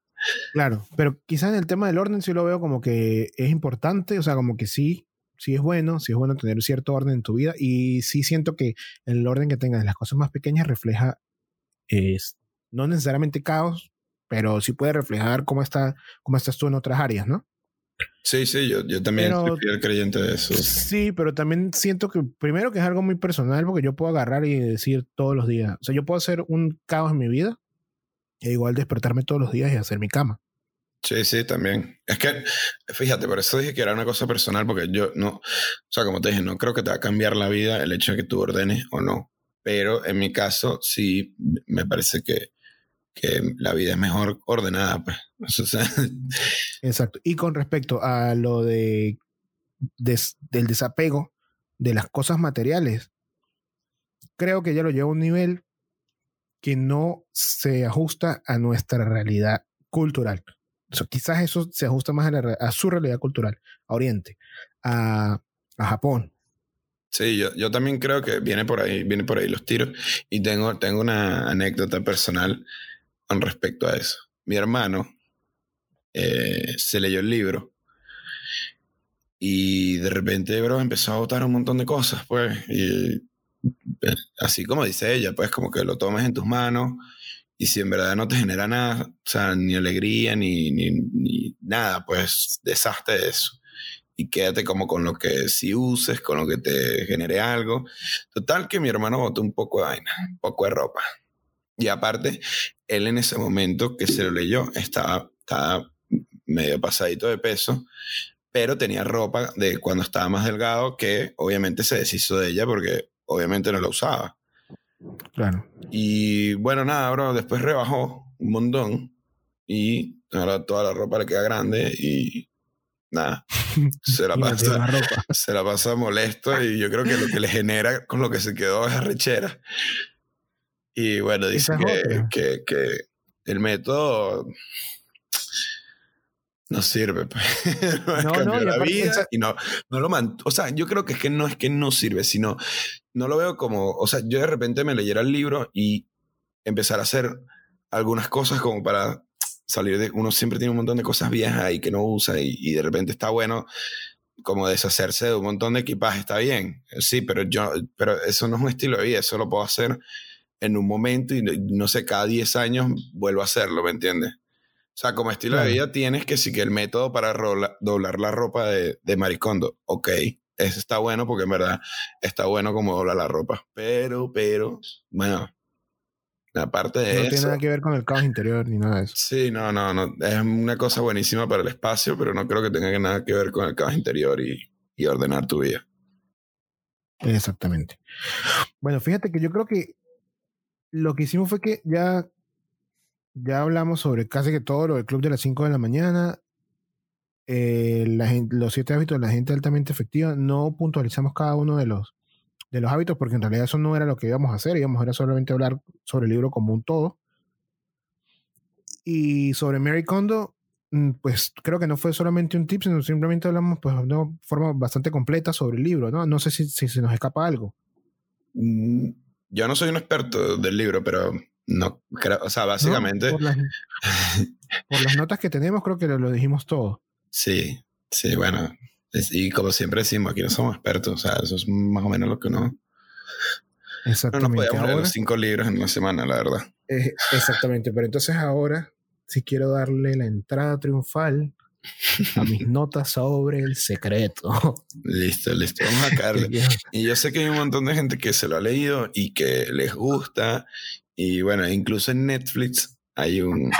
claro, 0.54 0.88
pero 0.96 1.20
quizás 1.26 1.50
en 1.50 1.56
el 1.56 1.66
tema 1.66 1.88
del 1.88 1.98
orden 1.98 2.22
sí 2.22 2.32
lo 2.32 2.42
veo 2.42 2.58
como 2.58 2.80
que 2.80 3.32
es 3.36 3.50
importante, 3.50 4.18
o 4.18 4.22
sea, 4.22 4.34
como 4.34 4.56
que 4.56 4.66
sí, 4.66 5.05
sí 5.38 5.54
es 5.54 5.60
bueno, 5.60 6.00
sí 6.00 6.12
es 6.12 6.16
bueno 6.16 6.34
tener 6.36 6.62
cierto 6.62 6.94
orden 6.94 7.14
en 7.14 7.22
tu 7.22 7.34
vida 7.34 7.54
y 7.58 8.02
sí 8.02 8.22
siento 8.22 8.56
que 8.56 8.74
el 9.04 9.26
orden 9.26 9.48
que 9.48 9.56
tengas 9.56 9.80
en 9.80 9.86
las 9.86 9.94
cosas 9.94 10.18
más 10.18 10.30
pequeñas 10.30 10.66
refleja, 10.66 11.18
es, 11.88 12.36
no 12.70 12.86
necesariamente 12.86 13.42
caos, 13.42 13.92
pero 14.28 14.60
sí 14.60 14.72
puede 14.72 14.92
reflejar 14.92 15.44
cómo, 15.44 15.62
está, 15.62 15.94
cómo 16.22 16.36
estás 16.36 16.58
tú 16.58 16.66
en 16.66 16.74
otras 16.74 17.00
áreas, 17.00 17.26
¿no? 17.26 17.46
Sí, 18.22 18.44
sí, 18.44 18.68
yo, 18.68 18.86
yo 18.86 19.02
también 19.02 19.32
soy 19.32 19.56
fiel 19.58 19.80
creyente 19.80 20.20
de 20.20 20.34
eso. 20.34 20.54
Sí, 20.54 21.12
pero 21.12 21.32
también 21.32 21.70
siento 21.72 22.08
que 22.08 22.22
primero 22.38 22.72
que 22.72 22.78
es 22.80 22.84
algo 22.84 23.00
muy 23.00 23.14
personal 23.14 23.64
porque 23.64 23.82
yo 23.82 23.94
puedo 23.94 24.10
agarrar 24.10 24.44
y 24.44 24.58
decir 24.58 25.06
todos 25.14 25.34
los 25.34 25.46
días, 25.46 25.76
o 25.80 25.84
sea, 25.84 25.94
yo 25.94 26.04
puedo 26.04 26.18
hacer 26.18 26.44
un 26.48 26.78
caos 26.86 27.12
en 27.12 27.18
mi 27.18 27.28
vida 27.28 27.58
e 28.40 28.52
igual 28.52 28.74
despertarme 28.74 29.22
todos 29.22 29.40
los 29.40 29.52
días 29.52 29.72
y 29.72 29.76
hacer 29.76 29.98
mi 29.98 30.08
cama. 30.08 30.40
Sí, 31.02 31.24
sí, 31.24 31.44
también. 31.44 32.00
Es 32.06 32.18
que, 32.18 32.42
fíjate, 32.92 33.28
por 33.28 33.38
eso 33.38 33.58
dije 33.58 33.74
que 33.74 33.82
era 33.82 33.92
una 33.92 34.04
cosa 34.04 34.26
personal, 34.26 34.66
porque 34.66 34.88
yo 34.90 35.12
no, 35.14 35.28
o 35.36 35.42
sea, 35.88 36.04
como 36.04 36.20
te 36.20 36.30
dije, 36.30 36.42
no 36.42 36.56
creo 36.58 36.74
que 36.74 36.82
te 36.82 36.90
va 36.90 36.96
a 36.96 37.00
cambiar 37.00 37.36
la 37.36 37.48
vida 37.48 37.82
el 37.82 37.92
hecho 37.92 38.12
de 38.12 38.18
que 38.18 38.24
tú 38.24 38.40
ordenes 38.40 38.84
o 38.90 39.00
no. 39.00 39.30
Pero 39.62 40.04
en 40.04 40.18
mi 40.18 40.32
caso, 40.32 40.78
sí, 40.82 41.36
me 41.66 41.86
parece 41.86 42.22
que, 42.22 42.52
que 43.14 43.40
la 43.58 43.72
vida 43.72 43.92
es 43.92 43.98
mejor 43.98 44.40
ordenada, 44.46 45.04
pues. 45.04 45.16
Exacto. 46.82 47.20
Y 47.22 47.36
con 47.36 47.54
respecto 47.54 48.02
a 48.02 48.34
lo 48.34 48.64
de, 48.64 49.18
del 49.98 50.66
desapego 50.66 51.32
de 51.78 51.94
las 51.94 52.08
cosas 52.08 52.38
materiales, 52.38 53.12
creo 54.36 54.62
que 54.62 54.74
ya 54.74 54.82
lo 54.82 54.90
lleva 54.90 55.08
a 55.08 55.12
un 55.12 55.20
nivel 55.20 55.64
que 56.60 56.74
no 56.74 57.24
se 57.32 57.86
ajusta 57.86 58.42
a 58.46 58.58
nuestra 58.58 59.04
realidad 59.04 59.62
cultural 59.88 60.42
quizás 61.08 61.42
eso 61.42 61.68
se 61.72 61.86
ajusta 61.86 62.12
más 62.12 62.32
a, 62.60 62.72
su 62.72 62.90
realidad 62.90 63.18
cultural, 63.18 63.58
a 63.86 63.94
Oriente, 63.94 64.38
a, 64.82 65.40
Japón. 65.78 66.32
Sí, 67.10 67.36
yo, 67.36 67.54
yo, 67.54 67.70
también 67.70 67.98
creo 67.98 68.22
que 68.22 68.40
viene 68.40 68.64
por 68.64 68.80
ahí, 68.80 69.04
viene 69.04 69.24
por 69.24 69.38
ahí 69.38 69.48
los 69.48 69.64
tiros. 69.64 69.90
Y 70.30 70.42
tengo, 70.42 70.78
tengo 70.78 71.00
una 71.00 71.50
anécdota 71.50 72.00
personal 72.00 72.64
con 73.26 73.40
respecto 73.40 73.86
a 73.86 73.96
eso. 73.96 74.16
Mi 74.46 74.56
hermano 74.56 75.06
eh, 76.14 76.74
se 76.78 76.98
leyó 76.98 77.20
el 77.20 77.28
libro 77.28 77.74
y 79.38 79.98
de 79.98 80.10
repente, 80.10 80.60
bro, 80.62 80.80
empezó 80.80 81.12
a 81.12 81.18
botar 81.18 81.44
un 81.44 81.52
montón 81.52 81.76
de 81.78 81.84
cosas, 81.84 82.24
pues. 82.26 82.56
Y 82.68 83.22
eh, 84.00 84.14
así 84.40 84.64
como 84.64 84.84
dice 84.84 85.14
ella, 85.14 85.34
pues 85.34 85.50
como 85.50 85.70
que 85.70 85.84
lo 85.84 85.98
tomes 85.98 86.24
en 86.24 86.32
tus 86.32 86.46
manos 86.46 86.92
y 87.58 87.66
si 87.66 87.80
en 87.80 87.90
verdad 87.90 88.16
no 88.16 88.28
te 88.28 88.36
genera 88.36 88.68
nada, 88.68 89.06
o 89.08 89.14
sea, 89.24 89.54
ni 89.54 89.74
alegría, 89.74 90.36
ni, 90.36 90.70
ni, 90.70 91.56
nada, 91.60 92.04
pues 92.04 92.60
deshazte 92.62 93.12
de 93.12 93.28
eso. 93.28 93.60
Y 94.14 94.28
quédate 94.30 94.64
como 94.64 94.86
con 94.86 95.04
lo 95.04 95.14
que 95.14 95.48
sí 95.48 95.74
uses, 95.74 96.20
con 96.20 96.38
lo 96.38 96.46
que 96.46 96.58
te 96.58 97.06
genere 97.06 97.40
algo. 97.40 97.84
Total 98.32 98.68
que 98.68 98.80
mi 98.80 98.88
hermano 98.88 99.18
botó 99.18 99.42
un 99.42 99.52
poco 99.52 99.80
de 99.80 99.84
vaina, 99.84 100.10
un 100.30 100.38
poco 100.38 100.64
de 100.64 100.70
ropa. 100.70 101.02
Y 101.76 101.88
aparte, 101.88 102.40
él 102.88 103.06
en 103.06 103.18
ese 103.18 103.36
momento 103.36 103.96
que 103.96 104.06
se 104.06 104.24
lo 104.24 104.30
leyó, 104.30 104.70
estaba, 104.74 105.30
estaba 105.40 105.92
medio 106.46 106.80
pasadito 106.80 107.26
de 107.28 107.38
peso, 107.38 107.84
pero 108.52 108.78
tenía 108.78 109.04
ropa 109.04 109.52
de 109.56 109.78
cuando 109.78 110.02
estaba 110.02 110.28
más 110.28 110.46
delgado 110.46 110.96
que 110.96 111.34
obviamente 111.36 111.84
se 111.84 111.98
deshizo 111.98 112.38
de 112.38 112.48
ella 112.48 112.64
porque 112.64 113.10
obviamente 113.26 113.72
no 113.72 113.80
la 113.80 113.88
usaba. 113.88 114.38
Claro. 115.34 115.66
Y 115.90 116.54
bueno, 116.54 116.84
nada, 116.84 117.10
bro, 117.10 117.34
después 117.34 117.62
rebajó 117.62 118.34
un 118.38 118.50
montón 118.50 119.16
y 119.66 120.22
ahora 120.32 120.64
toda 120.64 120.84
la 120.84 120.94
ropa 120.94 121.18
le 121.18 121.26
queda 121.26 121.42
grande 121.42 121.92
y 121.98 122.48
nada, 123.10 123.44
se 124.02 124.28
la 124.28 124.36
pasa, 124.36 124.86
se 125.30 125.52
la 125.52 125.64
pasa 125.64 125.94
molesto 125.94 126.62
y 126.62 126.78
yo 126.78 126.90
creo 126.90 127.04
que 127.04 127.16
lo 127.16 127.26
que 127.26 127.40
le 127.40 127.48
genera 127.48 128.06
con 128.06 128.20
lo 128.20 128.30
que 128.30 128.40
se 128.40 128.54
quedó 128.54 128.86
es 128.86 128.94
arrechera. 128.94 129.60
Y 130.94 131.20
bueno, 131.20 131.48
dice 131.48 131.74
que, 132.30 132.62
que, 132.66 132.90
el 133.44 133.60
método 133.60 134.46
no 136.68 136.82
sirve. 136.82 137.26
Pues. 137.26 137.44
no, 138.24 138.44
no, 138.44 138.60
la 138.60 138.78
vida 138.78 139.26
y 139.30 139.38
no, 139.38 139.54
no 139.90 140.00
lo 140.00 140.08
O 140.44 140.50
sea, 140.50 140.70
yo 140.70 140.86
creo 140.86 141.04
que 141.04 141.14
es 141.14 141.18
que 141.18 141.30
no 141.30 141.46
es 141.46 141.56
que 141.56 141.70
no 141.70 141.90
sirve, 141.90 142.24
sino 142.24 142.56
no 143.14 143.28
lo 143.28 143.36
veo 143.36 143.56
como, 143.56 143.92
o 143.92 144.06
sea, 144.06 144.20
yo 144.24 144.40
de 144.40 144.46
repente 144.46 144.84
me 144.84 144.94
leyera 144.94 145.20
el 145.20 145.32
libro 145.32 145.70
y 145.72 146.06
empezar 146.64 146.98
a 146.98 147.04
hacer 147.04 147.30
algunas 147.90 148.28
cosas 148.28 148.60
como 148.60 148.82
para 148.82 149.22
salir 149.66 149.98
de, 149.98 150.10
uno 150.12 150.30
siempre 150.30 150.58
tiene 150.58 150.70
un 150.70 150.76
montón 150.76 150.96
de 150.96 151.02
cosas 151.02 151.30
viejas 151.30 151.72
y 151.72 151.80
que 151.80 151.90
no 151.90 152.04
usa 152.04 152.38
y, 152.38 152.72
de 152.72 152.82
repente 152.82 153.12
está 153.12 153.30
bueno 153.30 153.66
como 154.42 154.68
deshacerse 154.68 155.26
de 155.26 155.34
un 155.34 155.44
montón 155.44 155.74
de 155.74 155.80
equipaje, 155.80 156.20
está 156.20 156.38
bien, 156.38 156.84
sí, 157.00 157.22
pero 157.22 157.42
yo, 157.44 157.72
pero 157.96 158.22
eso 158.22 158.46
no 158.48 158.56
es 158.56 158.62
un 158.62 158.68
estilo 158.68 158.98
de 158.98 159.04
vida, 159.04 159.18
eso 159.20 159.38
lo 159.38 159.48
puedo 159.48 159.64
hacer 159.64 159.98
en 160.60 160.76
un 160.76 160.86
momento 160.86 161.34
y 161.34 161.42
no 161.42 161.88
sé, 161.88 162.04
cada 162.04 162.26
10 162.26 162.56
años 162.56 162.92
vuelvo 163.14 163.40
a 163.40 163.44
hacerlo, 163.44 163.82
¿me 163.82 163.90
entiendes? 163.90 164.34
O 164.96 164.98
sea, 164.98 165.14
como 165.14 165.30
estilo 165.30 165.58
de 165.58 165.72
vida 165.72 165.92
tienes 165.92 166.24
que 166.24 166.38
sí 166.38 166.52
que 166.52 166.62
el 166.62 166.70
método 166.70 167.12
para 167.12 167.34
doblar 167.80 168.18
la 168.18 168.30
ropa 168.30 168.66
de, 168.70 168.98
de 169.02 169.16
maricondo, 169.18 169.78
ok, 169.84 170.08
eso 170.56 170.78
está 170.78 170.96
bueno 170.96 171.26
porque 171.26 171.44
en 171.44 171.50
verdad 171.50 171.80
está 172.22 172.46
bueno 172.46 172.72
como 172.72 172.96
dobla 172.96 173.14
la 173.14 173.28
ropa. 173.28 173.66
Pero, 173.74 174.32
pero, 174.32 174.80
bueno, 175.10 175.50
aparte 176.54 177.00
de 177.00 177.12
eso. 177.12 177.22
No 177.24 177.28
tiene 177.28 177.44
nada 177.44 177.58
que 177.58 177.68
ver 177.68 177.80
con 177.82 177.92
el 177.92 178.06
caos 178.06 178.24
interior 178.24 178.66
ni 178.66 178.78
nada 178.78 178.96
de 178.96 179.04
eso. 179.04 179.14
Sí, 179.16 179.50
no, 179.50 179.70
no, 179.70 179.92
no. 179.92 180.14
Es 180.18 180.40
una 180.40 180.78
cosa 180.78 181.02
buenísima 181.02 181.46
para 181.46 181.60
el 181.60 181.68
espacio, 181.68 182.16
pero 182.16 182.32
no 182.32 182.48
creo 182.48 182.62
que 182.62 182.70
tenga 182.70 182.98
nada 182.98 183.22
que 183.22 183.34
ver 183.34 183.50
con 183.50 183.68
el 183.68 183.74
caos 183.74 183.92
interior 183.92 184.40
y, 184.40 184.72
y 184.96 185.04
ordenar 185.04 185.46
tu 185.46 185.60
vida. 185.60 185.86
Exactamente. 187.18 187.98
Bueno, 188.80 188.98
fíjate 189.00 189.30
que 189.30 189.40
yo 189.40 189.50
creo 189.50 189.66
que 189.66 189.96
lo 190.90 191.14
que 191.14 191.24
hicimos 191.24 191.50
fue 191.50 191.60
que 191.60 191.82
ya, 191.84 192.26
ya 193.36 193.60
hablamos 193.60 194.00
sobre 194.00 194.28
casi 194.28 194.50
que 194.50 194.60
todo 194.60 194.88
lo 194.88 194.94
del 194.96 195.04
club 195.04 195.20
de 195.20 195.30
las 195.30 195.40
5 195.40 195.64
de 195.64 195.70
la 195.70 195.78
mañana. 195.78 196.40
Eh, 197.46 198.04
los 198.50 198.72
siete 198.72 198.94
hábitos 198.94 199.20
de 199.20 199.26
la 199.26 199.32
gente 199.32 199.52
altamente 199.52 199.92
efectiva, 199.92 200.34
no 200.34 200.74
puntualizamos 200.76 201.32
cada 201.32 201.54
uno 201.54 201.76
de 201.76 201.86
los, 201.86 202.16
de 202.72 202.80
los 202.80 202.90
hábitos 202.90 203.16
porque 203.16 203.36
en 203.36 203.42
realidad 203.42 203.64
eso 203.64 203.78
no 203.78 203.94
era 203.94 204.04
lo 204.04 204.16
que 204.16 204.26
íbamos 204.26 204.50
a 204.50 204.56
hacer, 204.56 204.76
íbamos 204.76 205.06
a 205.06 205.12
solamente 205.12 205.52
hablar 205.52 205.80
sobre 206.02 206.26
el 206.26 206.32
libro 206.32 206.50
como 206.50 206.72
un 206.72 206.82
todo. 206.82 207.18
Y 209.04 209.54
sobre 209.54 209.78
Mary 209.78 210.02
Kondo, 210.02 210.56
mm, 210.90 211.12
pues 211.22 211.52
creo 211.62 211.78
que 211.78 211.86
no 211.86 211.96
fue 211.96 212.12
solamente 212.12 212.56
un 212.56 212.66
tip, 212.66 212.82
sino 212.82 213.00
simplemente 213.02 213.46
hablamos 213.46 213.78
pues, 213.80 213.94
de 213.94 214.02
una 214.02 214.36
forma 214.42 214.72
bastante 214.72 215.12
completa 215.12 215.52
sobre 215.52 215.76
el 215.76 215.84
libro, 215.84 216.10
¿no? 216.10 216.26
No 216.26 216.40
sé 216.40 216.50
si, 216.50 216.68
si 216.68 216.88
se 216.88 217.00
nos 217.00 217.12
escapa 217.12 217.46
algo. 217.46 217.74
Mm, 218.54 219.10
yo 219.50 219.68
no 219.68 219.76
soy 219.76 219.90
un 219.90 219.96
experto 219.98 220.56
del 220.56 220.76
libro, 220.76 221.04
pero 221.04 221.32
no 221.66 222.02
creo, 222.14 222.38
o 222.42 222.50
sea, 222.50 222.64
básicamente... 222.64 223.30
por, 223.30 223.42
las, 223.42 223.56
por, 224.88 225.02
las, 225.02 225.16
notas 225.16 225.38
que 225.38 225.50
tenemos 225.50 225.82
creo 225.82 225.98
que 225.98 226.06
lo 226.06 226.30
dijimos 226.30 226.66
todo. 226.66 227.02
Sí, 227.30 227.84
sí, 228.10 228.36
bueno, 228.36 228.74
Y 229.30 229.50
como 229.50 229.72
siempre 229.72 230.02
decimos, 230.02 230.32
aquí 230.32 230.42
no 230.42 230.50
somos 230.50 230.74
expertos, 230.74 231.14
o 231.14 231.18
sea, 231.18 231.38
eso 231.42 231.56
es 231.56 231.66
más 231.68 232.04
o 232.04 232.08
menos 232.08 232.28
lo 232.28 232.38
que 232.38 232.48
uno... 232.48 232.76
Exactamente. 234.04 234.48
No 234.48 234.54
nos 234.54 234.66
podíamos 234.66 234.88
leer 234.88 235.00
los 235.00 235.10
cinco 235.10 235.36
libros 235.36 235.66
en 235.66 235.76
una 235.76 235.88
semana, 235.88 236.24
la 236.24 236.36
verdad. 236.36 236.72
Eh, 236.88 237.12
exactamente, 237.32 237.92
pero 237.92 238.06
entonces 238.06 238.36
ahora, 238.36 238.92
si 239.26 239.42
quiero 239.42 239.70
darle 239.70 240.14
la 240.14 240.26
entrada 240.26 240.78
triunfal 240.78 241.52
a 242.36 242.44
mis 242.44 242.66
notas 242.68 243.10
sobre 243.10 243.60
el 243.60 243.76
secreto. 243.76 244.74
Listo, 245.04 245.54
listo. 245.54 245.84
Vamos 245.84 246.12
a 246.12 246.16
caerle. 246.16 246.62
y 246.92 247.02
yo 247.02 247.16
sé 247.16 247.32
que 247.32 247.40
hay 247.40 247.48
un 247.48 247.56
montón 247.56 247.84
de 247.84 247.94
gente 247.94 248.18
que 248.18 248.32
se 248.32 248.48
lo 248.48 248.56
ha 248.56 248.60
leído 248.60 249.10
y 249.14 249.34
que 249.34 249.66
les 249.72 249.94
gusta. 249.94 250.66
Y 251.16 251.40
bueno, 251.40 251.68
incluso 251.68 252.10
en 252.10 252.26
Netflix 252.26 252.98
hay 253.14 253.40
un, 253.40 253.72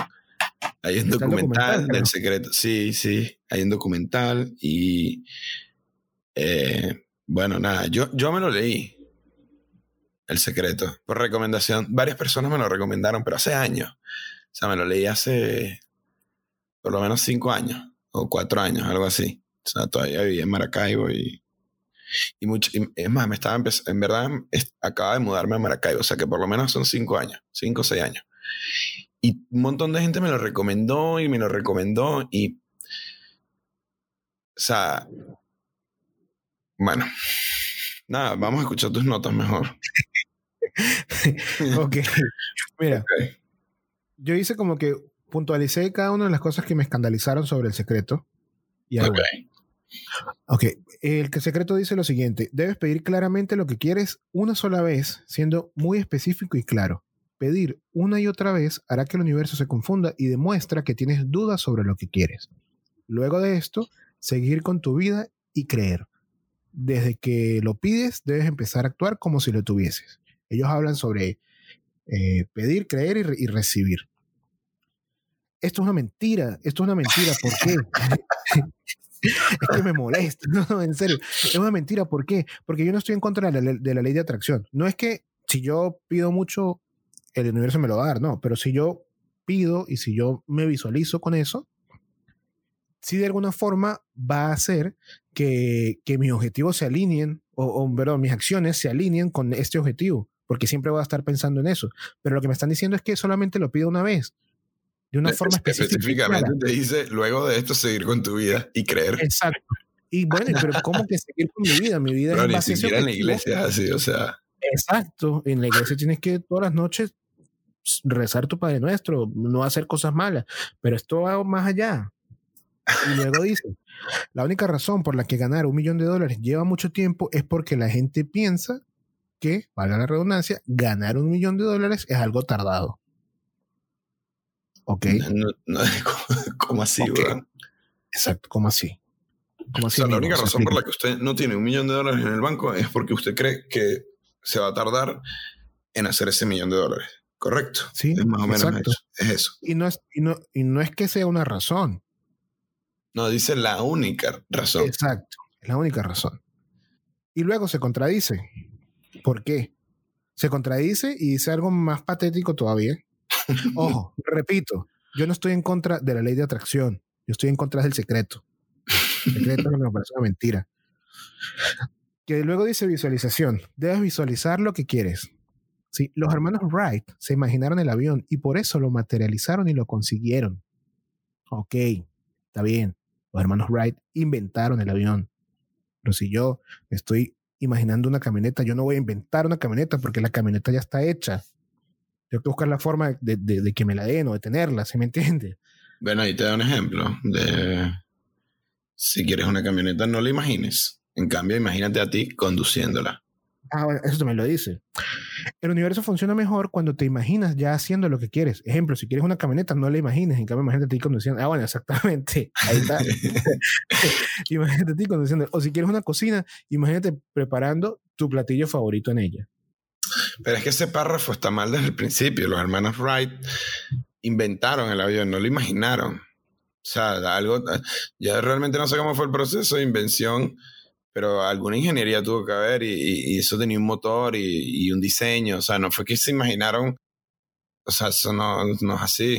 hay 0.82 0.99
un 1.01 1.11
documental, 1.11 1.87
del 1.87 2.07
secreto. 2.07 2.51
Sí, 2.53 2.93
sí, 2.95 3.39
hay 3.51 3.62
un 3.62 3.70
documental 3.70 4.55
y 4.59 5.24
eh, 6.34 7.05
bueno, 7.26 7.59
nada, 7.59 7.87
yo, 7.87 8.09
yo 8.14 8.32
me 8.32 8.41
lo 8.41 8.51
leí. 8.51 8.95
El 10.26 10.39
secreto, 10.39 10.97
por 11.05 11.18
recomendación. 11.18 11.87
Varias 11.91 12.16
personas 12.16 12.51
me 12.51 12.59
lo 12.59 12.68
recomendaron, 12.68 13.22
pero 13.22 13.37
hace 13.37 13.55
años. 13.55 13.91
O 13.91 14.59
sea, 14.59 14.68
me 14.68 14.74
lo 14.74 14.84
leí 14.84 15.07
hace 15.07 15.80
por 16.80 16.93
lo 16.93 17.01
menos 17.01 17.20
cinco 17.20 17.53
años 17.53 17.80
o 18.11 18.28
cuatro 18.28 18.61
años, 18.61 18.89
algo 18.89 19.05
así. 19.05 19.45
O 19.64 19.68
sea, 19.68 19.87
todavía 19.87 20.22
vivía 20.22 20.45
en 20.45 20.51
Maracaibo 20.51 21.11
y, 21.11 21.43
y, 22.40 22.46
mucho, 22.46 22.70
es 22.94 23.11
más, 23.11 23.28
me 23.28 23.34
estaba 23.34 23.62
en 23.86 24.00
verdad, 24.00 24.28
acaba 24.80 25.14
de 25.14 25.20
mudarme 25.20 25.57
a 25.57 25.59
Maracaibo, 25.59 26.00
o 26.00 26.04
sea 26.04 26.16
que 26.16 26.26
por 26.26 26.40
lo 26.40 26.46
menos 26.46 26.72
son 26.72 26.84
cinco 26.84 27.18
años, 27.18 27.42
cinco 27.52 27.80
o 27.80 27.84
seis 27.84 28.02
años. 28.02 28.24
Y 29.20 29.44
un 29.50 29.62
montón 29.62 29.92
de 29.92 30.00
gente 30.00 30.20
me 30.20 30.28
lo 30.28 30.38
recomendó 30.38 31.20
y 31.20 31.28
me 31.28 31.38
lo 31.38 31.48
recomendó 31.48 32.28
y, 32.30 32.59
o 34.57 34.59
sea, 34.61 35.09
bueno, 36.78 37.07
nada, 38.07 38.36
vamos 38.36 38.61
a 38.61 38.62
escuchar 38.62 38.92
tus 38.92 39.04
notas 39.04 39.32
mejor. 39.32 39.76
ok, 41.78 41.96
mira, 42.78 43.04
yo 44.16 44.34
hice 44.34 44.54
como 44.57 44.76
que 44.76 44.94
puntualicé 45.30 45.92
cada 45.92 46.12
una 46.12 46.26
de 46.26 46.30
las 46.30 46.40
cosas 46.40 46.64
que 46.64 46.74
me 46.74 46.82
escandalizaron 46.82 47.46
sobre 47.46 47.68
el 47.68 47.74
secreto. 47.74 48.26
Y 48.88 49.00
ok. 49.00 49.18
Ok, 50.47 50.64
el 51.01 51.30
secreto 51.41 51.76
dice 51.76 51.97
lo 51.97 52.05
siguiente, 52.05 52.51
debes 52.53 52.76
pedir 52.76 53.03
claramente 53.03 53.57
lo 53.57 53.66
que 53.66 53.78
quieres 53.78 54.18
una 54.32 54.55
sola 54.55 54.82
vez, 54.82 55.22
siendo 55.26 55.72
muy 55.74 55.99
específico 55.99 56.57
y 56.57 56.62
claro. 56.62 57.05
Pedir 57.39 57.80
una 57.93 58.20
y 58.20 58.26
otra 58.26 58.53
vez 58.53 58.82
hará 58.89 59.05
que 59.05 59.16
el 59.16 59.22
universo 59.22 59.57
se 59.57 59.66
confunda 59.66 60.14
y 60.16 60.26
demuestra 60.26 60.84
que 60.84 60.95
tienes 60.95 61.30
dudas 61.30 61.61
sobre 61.61 61.84
lo 61.84 61.97
que 61.97 62.09
quieres. 62.09 62.49
Luego 63.07 63.41
de 63.41 63.57
esto, 63.57 63.89
seguir 64.18 64.62
con 64.62 64.80
tu 64.80 64.97
vida 64.97 65.28
y 65.53 65.66
creer. 65.66 66.07
Desde 66.72 67.16
que 67.16 67.61
lo 67.62 67.74
pides, 67.74 68.22
debes 68.24 68.47
empezar 68.47 68.84
a 68.84 68.89
actuar 68.89 69.18
como 69.18 69.41
si 69.41 69.53
lo 69.53 69.62
tuvieses. 69.62 70.20
Ellos 70.49 70.68
hablan 70.68 70.97
sobre 70.97 71.39
eh, 72.07 72.47
pedir, 72.53 72.87
creer 72.87 73.34
y 73.37 73.47
recibir 73.47 74.09
esto 75.61 75.82
es 75.82 75.84
una 75.84 75.93
mentira, 75.93 76.59
esto 76.62 76.82
es 76.82 76.87
una 76.87 76.95
mentira, 76.95 77.32
¿por 77.41 77.53
qué? 77.59 77.74
es 79.61 79.77
que 79.77 79.83
me 79.83 79.93
molesta, 79.93 80.47
no, 80.70 80.83
en 80.83 80.95
serio, 80.95 81.18
es 81.45 81.55
una 81.55 81.70
mentira, 81.70 82.07
¿por 82.07 82.27
qué? 82.27 82.47
Porque 82.64 82.85
yo 82.85 82.93
no 82.93 82.99
estoy 82.99 83.14
en 83.14 83.20
contra 83.20 83.51
de 83.51 83.95
la, 83.95 84.03
ley 84.03 84.12
de 84.12 84.20
atracción. 84.20 84.66
No 84.72 84.87
es 84.87 84.95
que 84.95 85.24
si 85.47 85.61
yo 85.61 86.01
pido 86.09 86.33
mucho, 86.33 86.81
el 87.35 87.51
universo 87.51 87.79
me 87.79 87.89
lo 87.89 87.97
va 87.97 88.05
a 88.05 88.09
dar, 88.09 88.20
no, 88.20 88.41
pero 88.41 88.57
si 88.57 88.72
yo 88.72 89.03
pido 89.45 89.85
y 89.89 89.99
si 89.99 90.14
yo 90.14 90.43
me 90.47 90.66
visualizo 90.66 91.20
con 91.20 91.35
eso, 91.35 91.68
sí 93.01 93.16
de 93.16 93.27
alguna 93.27 93.53
forma 93.53 94.03
va 94.18 94.47
a 94.47 94.53
hacer 94.53 94.97
que, 95.33 96.01
que 96.05 96.18
mis 96.18 96.33
objetivos 96.33 96.77
se 96.77 96.87
alineen, 96.87 97.43
o, 97.55 97.66
o 97.66 97.95
perdón, 97.95 98.20
mis 98.20 98.33
acciones 98.33 98.79
se 98.79 98.89
alineen 98.89 99.31
con 99.31 99.53
este 99.53 99.79
objetivo, 99.79 100.29
porque 100.47 100.66
siempre 100.66 100.91
voy 100.91 101.01
a 101.01 101.03
estar 101.03 101.22
pensando 101.22 101.61
en 101.61 101.68
eso. 101.68 101.91
Pero 102.22 102.35
lo 102.35 102.41
que 102.41 102.49
me 102.49 102.55
están 102.55 102.68
diciendo 102.68 102.97
es 102.97 103.03
que 103.03 103.16
solamente 103.16 103.59
lo 103.59 103.70
pido 103.70 103.89
una 103.89 104.03
vez 104.03 104.35
de 105.12 105.18
una 105.18 105.32
forma 105.32 105.57
específica. 105.57 105.94
Específicamente 105.96 106.50
te 106.59 106.72
dice, 106.72 107.07
luego 107.09 107.46
de 107.46 107.59
esto, 107.59 107.74
seguir 107.74 108.04
con 108.04 108.22
tu 108.22 108.36
vida 108.36 108.68
y 108.74 108.84
creer. 108.84 109.18
Exacto. 109.22 109.66
Y 110.11 110.24
bueno, 110.24 110.59
pero 110.61 110.80
¿cómo 110.82 111.07
que 111.07 111.18
seguir 111.18 111.50
con 111.52 111.62
mi 111.62 111.80
vida? 111.80 111.98
Mi 112.00 112.14
vida 112.14 112.44
es 112.44 112.48
ni 112.48 112.76
siquiera 112.76 112.98
en 112.98 113.04
la 113.07 113.11
iglesia 113.11 113.64
así, 113.64 113.90
o 113.90 113.98
sea. 113.98 114.38
Exacto. 114.61 115.42
En 115.44 115.61
la 115.61 115.68
iglesia 115.68 115.96
tienes 115.96 116.20
que 116.20 116.38
todas 116.38 116.64
las 116.64 116.74
noches 116.74 117.14
rezar 118.04 118.46
tu 118.46 118.59
Padre 118.59 118.80
Nuestro, 118.80 119.30
no 119.34 119.62
hacer 119.62 119.86
cosas 119.86 120.12
malas, 120.12 120.44
pero 120.80 120.96
esto 120.96 121.22
va 121.22 121.42
más 121.44 121.66
allá. 121.66 122.12
Y 123.11 123.16
luego 123.16 123.42
dice, 123.42 123.76
la 124.32 124.44
única 124.44 124.66
razón 124.66 125.02
por 125.02 125.16
la 125.16 125.24
que 125.24 125.36
ganar 125.36 125.66
un 125.66 125.74
millón 125.74 125.98
de 125.98 126.04
dólares 126.04 126.38
lleva 126.40 126.64
mucho 126.64 126.90
tiempo 126.90 127.28
es 127.32 127.42
porque 127.42 127.76
la 127.76 127.88
gente 127.88 128.24
piensa 128.24 128.80
que, 129.40 129.68
valga 129.74 129.98
la 129.98 130.07
redundancia, 130.07 130.62
ganar 130.66 131.16
un 131.16 131.30
millón 131.30 131.59
de 131.59 131.64
dólares 131.64 132.07
es 132.09 132.16
algo 132.16 132.42
tardado. 132.42 133.00
Ok. 134.89 135.07
No, 135.32 135.49
¿Cómo 136.59 136.82
así, 136.82 137.03
Exacto, 138.12 138.49
¿cómo 138.49 138.68
así? 138.68 139.01
o 139.82 139.91
sea, 139.91 140.07
la 140.07 140.16
única 140.16 140.37
razón 140.37 140.62
por 140.62 140.74
la 140.74 140.82
que 140.82 140.91
usted 140.91 141.18
no 141.18 141.34
tiene 141.34 141.57
un 141.57 141.64
millón 141.64 141.89
de 141.89 141.95
dólares 141.95 142.24
en 142.24 142.32
el 142.32 142.41
banco 142.41 142.72
es 142.72 142.89
porque 142.89 143.12
usted 143.12 143.34
cree 143.34 143.66
que 143.68 144.05
se 144.43 144.61
va 144.61 144.68
a 144.68 144.74
tardar 144.74 145.20
en 145.93 146.07
hacer 146.07 146.28
ese 146.28 146.47
millón 146.47 146.70
de 146.70 146.76
dólares. 146.76 147.09
¿Correcto? 147.37 147.80
Sí. 147.93 148.12
Es 148.12 148.24
más 148.24 148.43
o 148.43 148.47
menos 148.47 148.62
eso. 148.62 148.93
Es 149.16 149.28
eso. 149.28 149.53
Y 149.61 149.74
no 149.74 149.89
es, 149.89 150.01
y, 150.14 150.20
no, 150.20 150.37
y 150.55 150.62
no 150.62 150.80
es 150.80 150.91
que 150.93 151.09
sea 151.09 151.26
una 151.26 151.45
razón. 151.45 152.03
No, 153.12 153.28
dice 153.28 153.57
la 153.57 153.82
única 153.82 154.45
razón. 154.49 154.84
Exacto, 154.84 155.37
es 155.61 155.68
la 155.68 155.76
única 155.76 156.03
razón. 156.03 156.41
Y 157.34 157.43
luego 157.43 157.66
se 157.66 157.80
contradice. 157.80 158.41
¿Por 159.24 159.43
qué? 159.43 159.74
Se 160.34 160.49
contradice 160.49 161.16
y 161.18 161.32
dice 161.32 161.51
algo 161.51 161.70
más 161.70 162.03
patético 162.03 162.55
todavía, 162.55 162.97
Ojo, 163.74 164.14
repito, 164.24 164.89
yo 165.16 165.27
no 165.27 165.33
estoy 165.33 165.53
en 165.53 165.62
contra 165.62 165.99
de 165.99 166.14
la 166.14 166.22
ley 166.22 166.35
de 166.35 166.43
atracción, 166.43 167.03
yo 167.27 167.33
estoy 167.33 167.49
en 167.49 167.57
contra 167.57 167.83
del 167.83 167.93
secreto. 167.93 168.45
El 169.27 169.35
secreto 169.35 169.70
me 169.70 169.91
parece 169.91 170.12
una 170.14 170.22
mentira. 170.22 170.68
Que 172.24 172.45
luego 172.45 172.64
dice 172.64 172.87
visualización, 172.87 173.61
debes 173.77 174.01
visualizar 174.01 174.61
lo 174.61 174.72
que 174.72 174.87
quieres. 174.87 175.31
Sí, 175.91 176.12
los 176.14 176.33
hermanos 176.33 176.61
Wright 176.70 177.11
se 177.18 177.33
imaginaron 177.33 177.79
el 177.79 177.89
avión 177.89 178.27
y 178.29 178.39
por 178.39 178.59
eso 178.59 178.79
lo 178.81 178.91
materializaron 178.91 179.68
y 179.68 179.74
lo 179.74 179.87
consiguieron. 179.87 180.62
Ok, 181.51 181.74
está 182.49 182.62
bien. 182.62 182.97
Los 183.33 183.41
hermanos 183.41 183.68
Wright 183.70 183.97
inventaron 184.12 184.81
el 184.81 184.91
avión. 184.91 185.31
Pero 186.03 186.12
si 186.12 186.31
yo 186.31 186.61
estoy 186.91 187.37
imaginando 187.59 188.09
una 188.09 188.20
camioneta, 188.20 188.62
yo 188.62 188.74
no 188.74 188.83
voy 188.83 188.97
a 188.97 188.99
inventar 188.99 189.47
una 189.47 189.57
camioneta 189.57 189.99
porque 189.99 190.20
la 190.20 190.31
camioneta 190.31 190.70
ya 190.70 190.81
está 190.81 191.03
hecha. 191.03 191.45
Tengo 192.29 192.43
que 192.43 192.49
buscar 192.49 192.68
la 192.68 192.79
forma 192.79 193.16
de, 193.20 193.37
de, 193.37 193.72
que 193.72 193.85
me 193.85 193.95
la 193.95 194.05
den 194.05 194.29
o 194.29 194.33
de 194.33 194.41
tenerla, 194.41 194.85
¿se 194.85 194.99
me 194.99 195.05
entiende? 195.05 195.59
Bueno, 196.01 196.22
ahí 196.22 196.35
te 196.35 196.45
da 196.45 196.55
un 196.55 196.61
ejemplo 196.61 197.18
de 197.22 197.93
si 198.95 199.24
quieres 199.24 199.47
una 199.47 199.62
camioneta, 199.62 200.07
no 200.07 200.20
la 200.20 200.31
imagines. 200.31 201.01
En 201.14 201.29
cambio, 201.29 201.57
imagínate 201.57 202.01
a 202.01 202.11
ti 202.11 202.29
conduciéndola. 202.31 203.22
Ah, 203.70 203.85
bueno, 203.85 204.01
eso 204.05 204.18
también 204.18 204.37
lo 204.37 204.45
dice. 204.45 204.81
El 205.61 205.70
universo 205.70 206.03
funciona 206.03 206.35
mejor 206.35 206.70
cuando 206.70 206.95
te 206.95 207.05
imaginas 207.05 207.57
ya 207.57 207.74
haciendo 207.74 208.09
lo 208.09 208.18
que 208.18 208.29
quieres. 208.29 208.62
Ejemplo, 208.64 208.97
si 208.97 209.09
quieres 209.09 209.24
una 209.24 209.37
camioneta, 209.37 209.74
no 209.74 209.91
la 209.91 209.99
imagines. 209.99 210.39
En 210.39 210.47
cambio, 210.47 210.62
imagínate 210.62 210.87
a 210.87 210.89
ti 210.89 210.99
conduciendo. 210.99 211.43
Ah, 211.43 211.47
bueno, 211.49 211.64
exactamente. 211.64 212.53
Ahí 212.62 212.79
está. 212.79 212.99
imagínate 214.51 214.93
a 214.93 214.97
ti 214.97 215.07
conduciendo. 215.07 215.49
O 215.53 215.61
si 215.61 215.72
quieres 215.72 215.89
una 215.89 216.03
cocina, 216.03 216.45
imagínate 216.68 217.18
preparando 217.33 218.01
tu 218.14 218.29
platillo 218.29 218.66
favorito 218.66 219.11
en 219.11 219.18
ella. 219.18 219.49
Pero 220.43 220.57
es 220.57 220.62
que 220.62 220.70
ese 220.70 220.89
párrafo 220.89 221.32
está 221.32 221.51
mal 221.51 221.70
desde 221.72 221.87
el 221.87 221.95
principio. 221.97 222.49
Los 222.49 222.61
hermanos 222.61 222.99
Wright 222.99 223.30
inventaron 224.22 224.91
el 224.91 225.01
avión, 225.01 225.30
no 225.30 225.39
lo 225.39 225.47
imaginaron. 225.47 226.16
O 226.16 226.89
sea, 226.89 227.37
algo, 227.37 227.62
ya 228.18 228.41
realmente 228.41 228.78
no 228.78 228.87
sé 228.87 228.97
cómo 228.97 229.14
fue 229.14 229.26
el 229.26 229.32
proceso 229.32 229.76
de 229.76 229.82
invención, 229.82 230.57
pero 231.12 231.43
alguna 231.43 231.76
ingeniería 231.76 232.22
tuvo 232.22 232.45
que 232.45 232.53
haber 232.53 232.82
y, 232.82 233.39
eso 233.39 233.59
tenía 233.59 233.78
un 233.78 233.87
motor 233.87 234.37
y, 234.37 234.91
un 234.93 235.01
diseño. 235.01 235.59
O 235.59 235.62
sea, 235.62 235.78
no 235.78 235.91
fue 235.91 236.05
que 236.05 236.16
se 236.16 236.30
imaginaron, 236.30 236.97
o 237.84 237.91
sea, 237.91 238.09
eso 238.09 238.32
no, 238.32 238.64
no 238.80 238.95
es 238.97 239.03
así. 239.03 239.34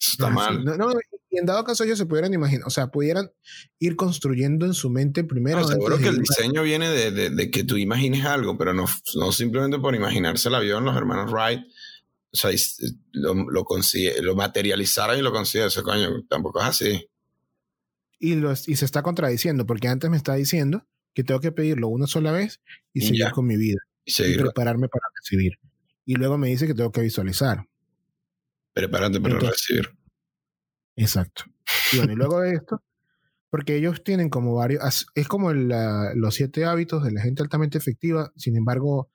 Eso 0.00 0.12
está 0.12 0.30
mal. 0.30 0.64
No, 0.64 0.76
no, 0.76 0.92
y 1.30 1.38
en 1.38 1.46
dado 1.46 1.62
caso 1.64 1.84
ellos 1.84 1.98
se 1.98 2.06
pudieran 2.06 2.32
imaginar, 2.32 2.66
o 2.66 2.70
sea, 2.70 2.90
pudieran 2.90 3.30
ir 3.78 3.96
construyendo 3.96 4.64
en 4.64 4.74
su 4.74 4.88
mente 4.88 5.24
primero. 5.24 5.60
No, 5.60 5.68
seguro 5.68 5.98
que 5.98 6.08
el 6.08 6.18
diseño 6.20 6.62
viene 6.62 6.88
de, 6.88 7.10
de, 7.10 7.30
de, 7.30 7.50
que 7.50 7.64
tú 7.64 7.76
imagines 7.76 8.24
algo, 8.24 8.56
pero 8.56 8.72
no, 8.72 8.86
no 9.16 9.32
simplemente 9.32 9.78
por 9.78 9.94
imaginarse 9.94 10.48
el 10.48 10.54
avión, 10.54 10.84
los 10.84 10.96
hermanos 10.96 11.30
Wright, 11.30 11.60
o 12.30 12.36
sea, 12.36 12.50
lo, 13.12 13.34
lo, 13.34 13.66
lo 14.22 14.36
materializaron 14.36 15.18
y 15.18 15.22
lo 15.22 15.32
consiguieron, 15.32 15.68
eso 15.68 15.82
coño, 15.82 16.24
tampoco 16.28 16.60
es 16.60 16.66
así. 16.66 17.10
Y, 18.18 18.34
los, 18.34 18.68
y 18.68 18.76
se 18.76 18.84
está 18.84 19.02
contradiciendo, 19.02 19.66
porque 19.66 19.88
antes 19.88 20.10
me 20.10 20.16
está 20.16 20.34
diciendo 20.34 20.86
que 21.14 21.24
tengo 21.24 21.40
que 21.40 21.52
pedirlo 21.52 21.88
una 21.88 22.06
sola 22.06 22.32
vez 22.32 22.60
y, 22.92 23.02
seguir 23.02 23.30
con 23.32 23.46
mi 23.46 23.56
vida. 23.56 23.80
Y, 24.04 24.12
y, 24.22 24.36
prepararme 24.36 24.88
para 24.88 25.04
recibir. 25.20 25.58
Y 26.04 26.14
luego 26.14 26.38
me 26.38 26.48
dice 26.48 26.66
que 26.66 26.74
tengo 26.74 26.90
que 26.90 27.02
visualizar. 27.02 27.66
Prepárate 28.72 29.20
para 29.20 29.38
recibir. 29.38 29.97
Exacto. 30.98 31.44
Y 31.92 31.98
bueno, 31.98 32.12
y 32.12 32.16
luego 32.16 32.40
de 32.40 32.54
esto, 32.54 32.82
Porque 33.50 33.76
ellos 33.76 34.02
tienen 34.04 34.28
como 34.28 34.54
varios, 34.54 35.06
es 35.14 35.28
como 35.28 35.52
los 35.52 36.34
siete 36.34 36.64
hábitos 36.64 37.02
de 37.04 37.12
la 37.12 37.22
gente 37.22 37.42
altamente 37.42 37.78
efectiva, 37.78 38.32
sin 38.36 38.56
embargo, 38.56 39.10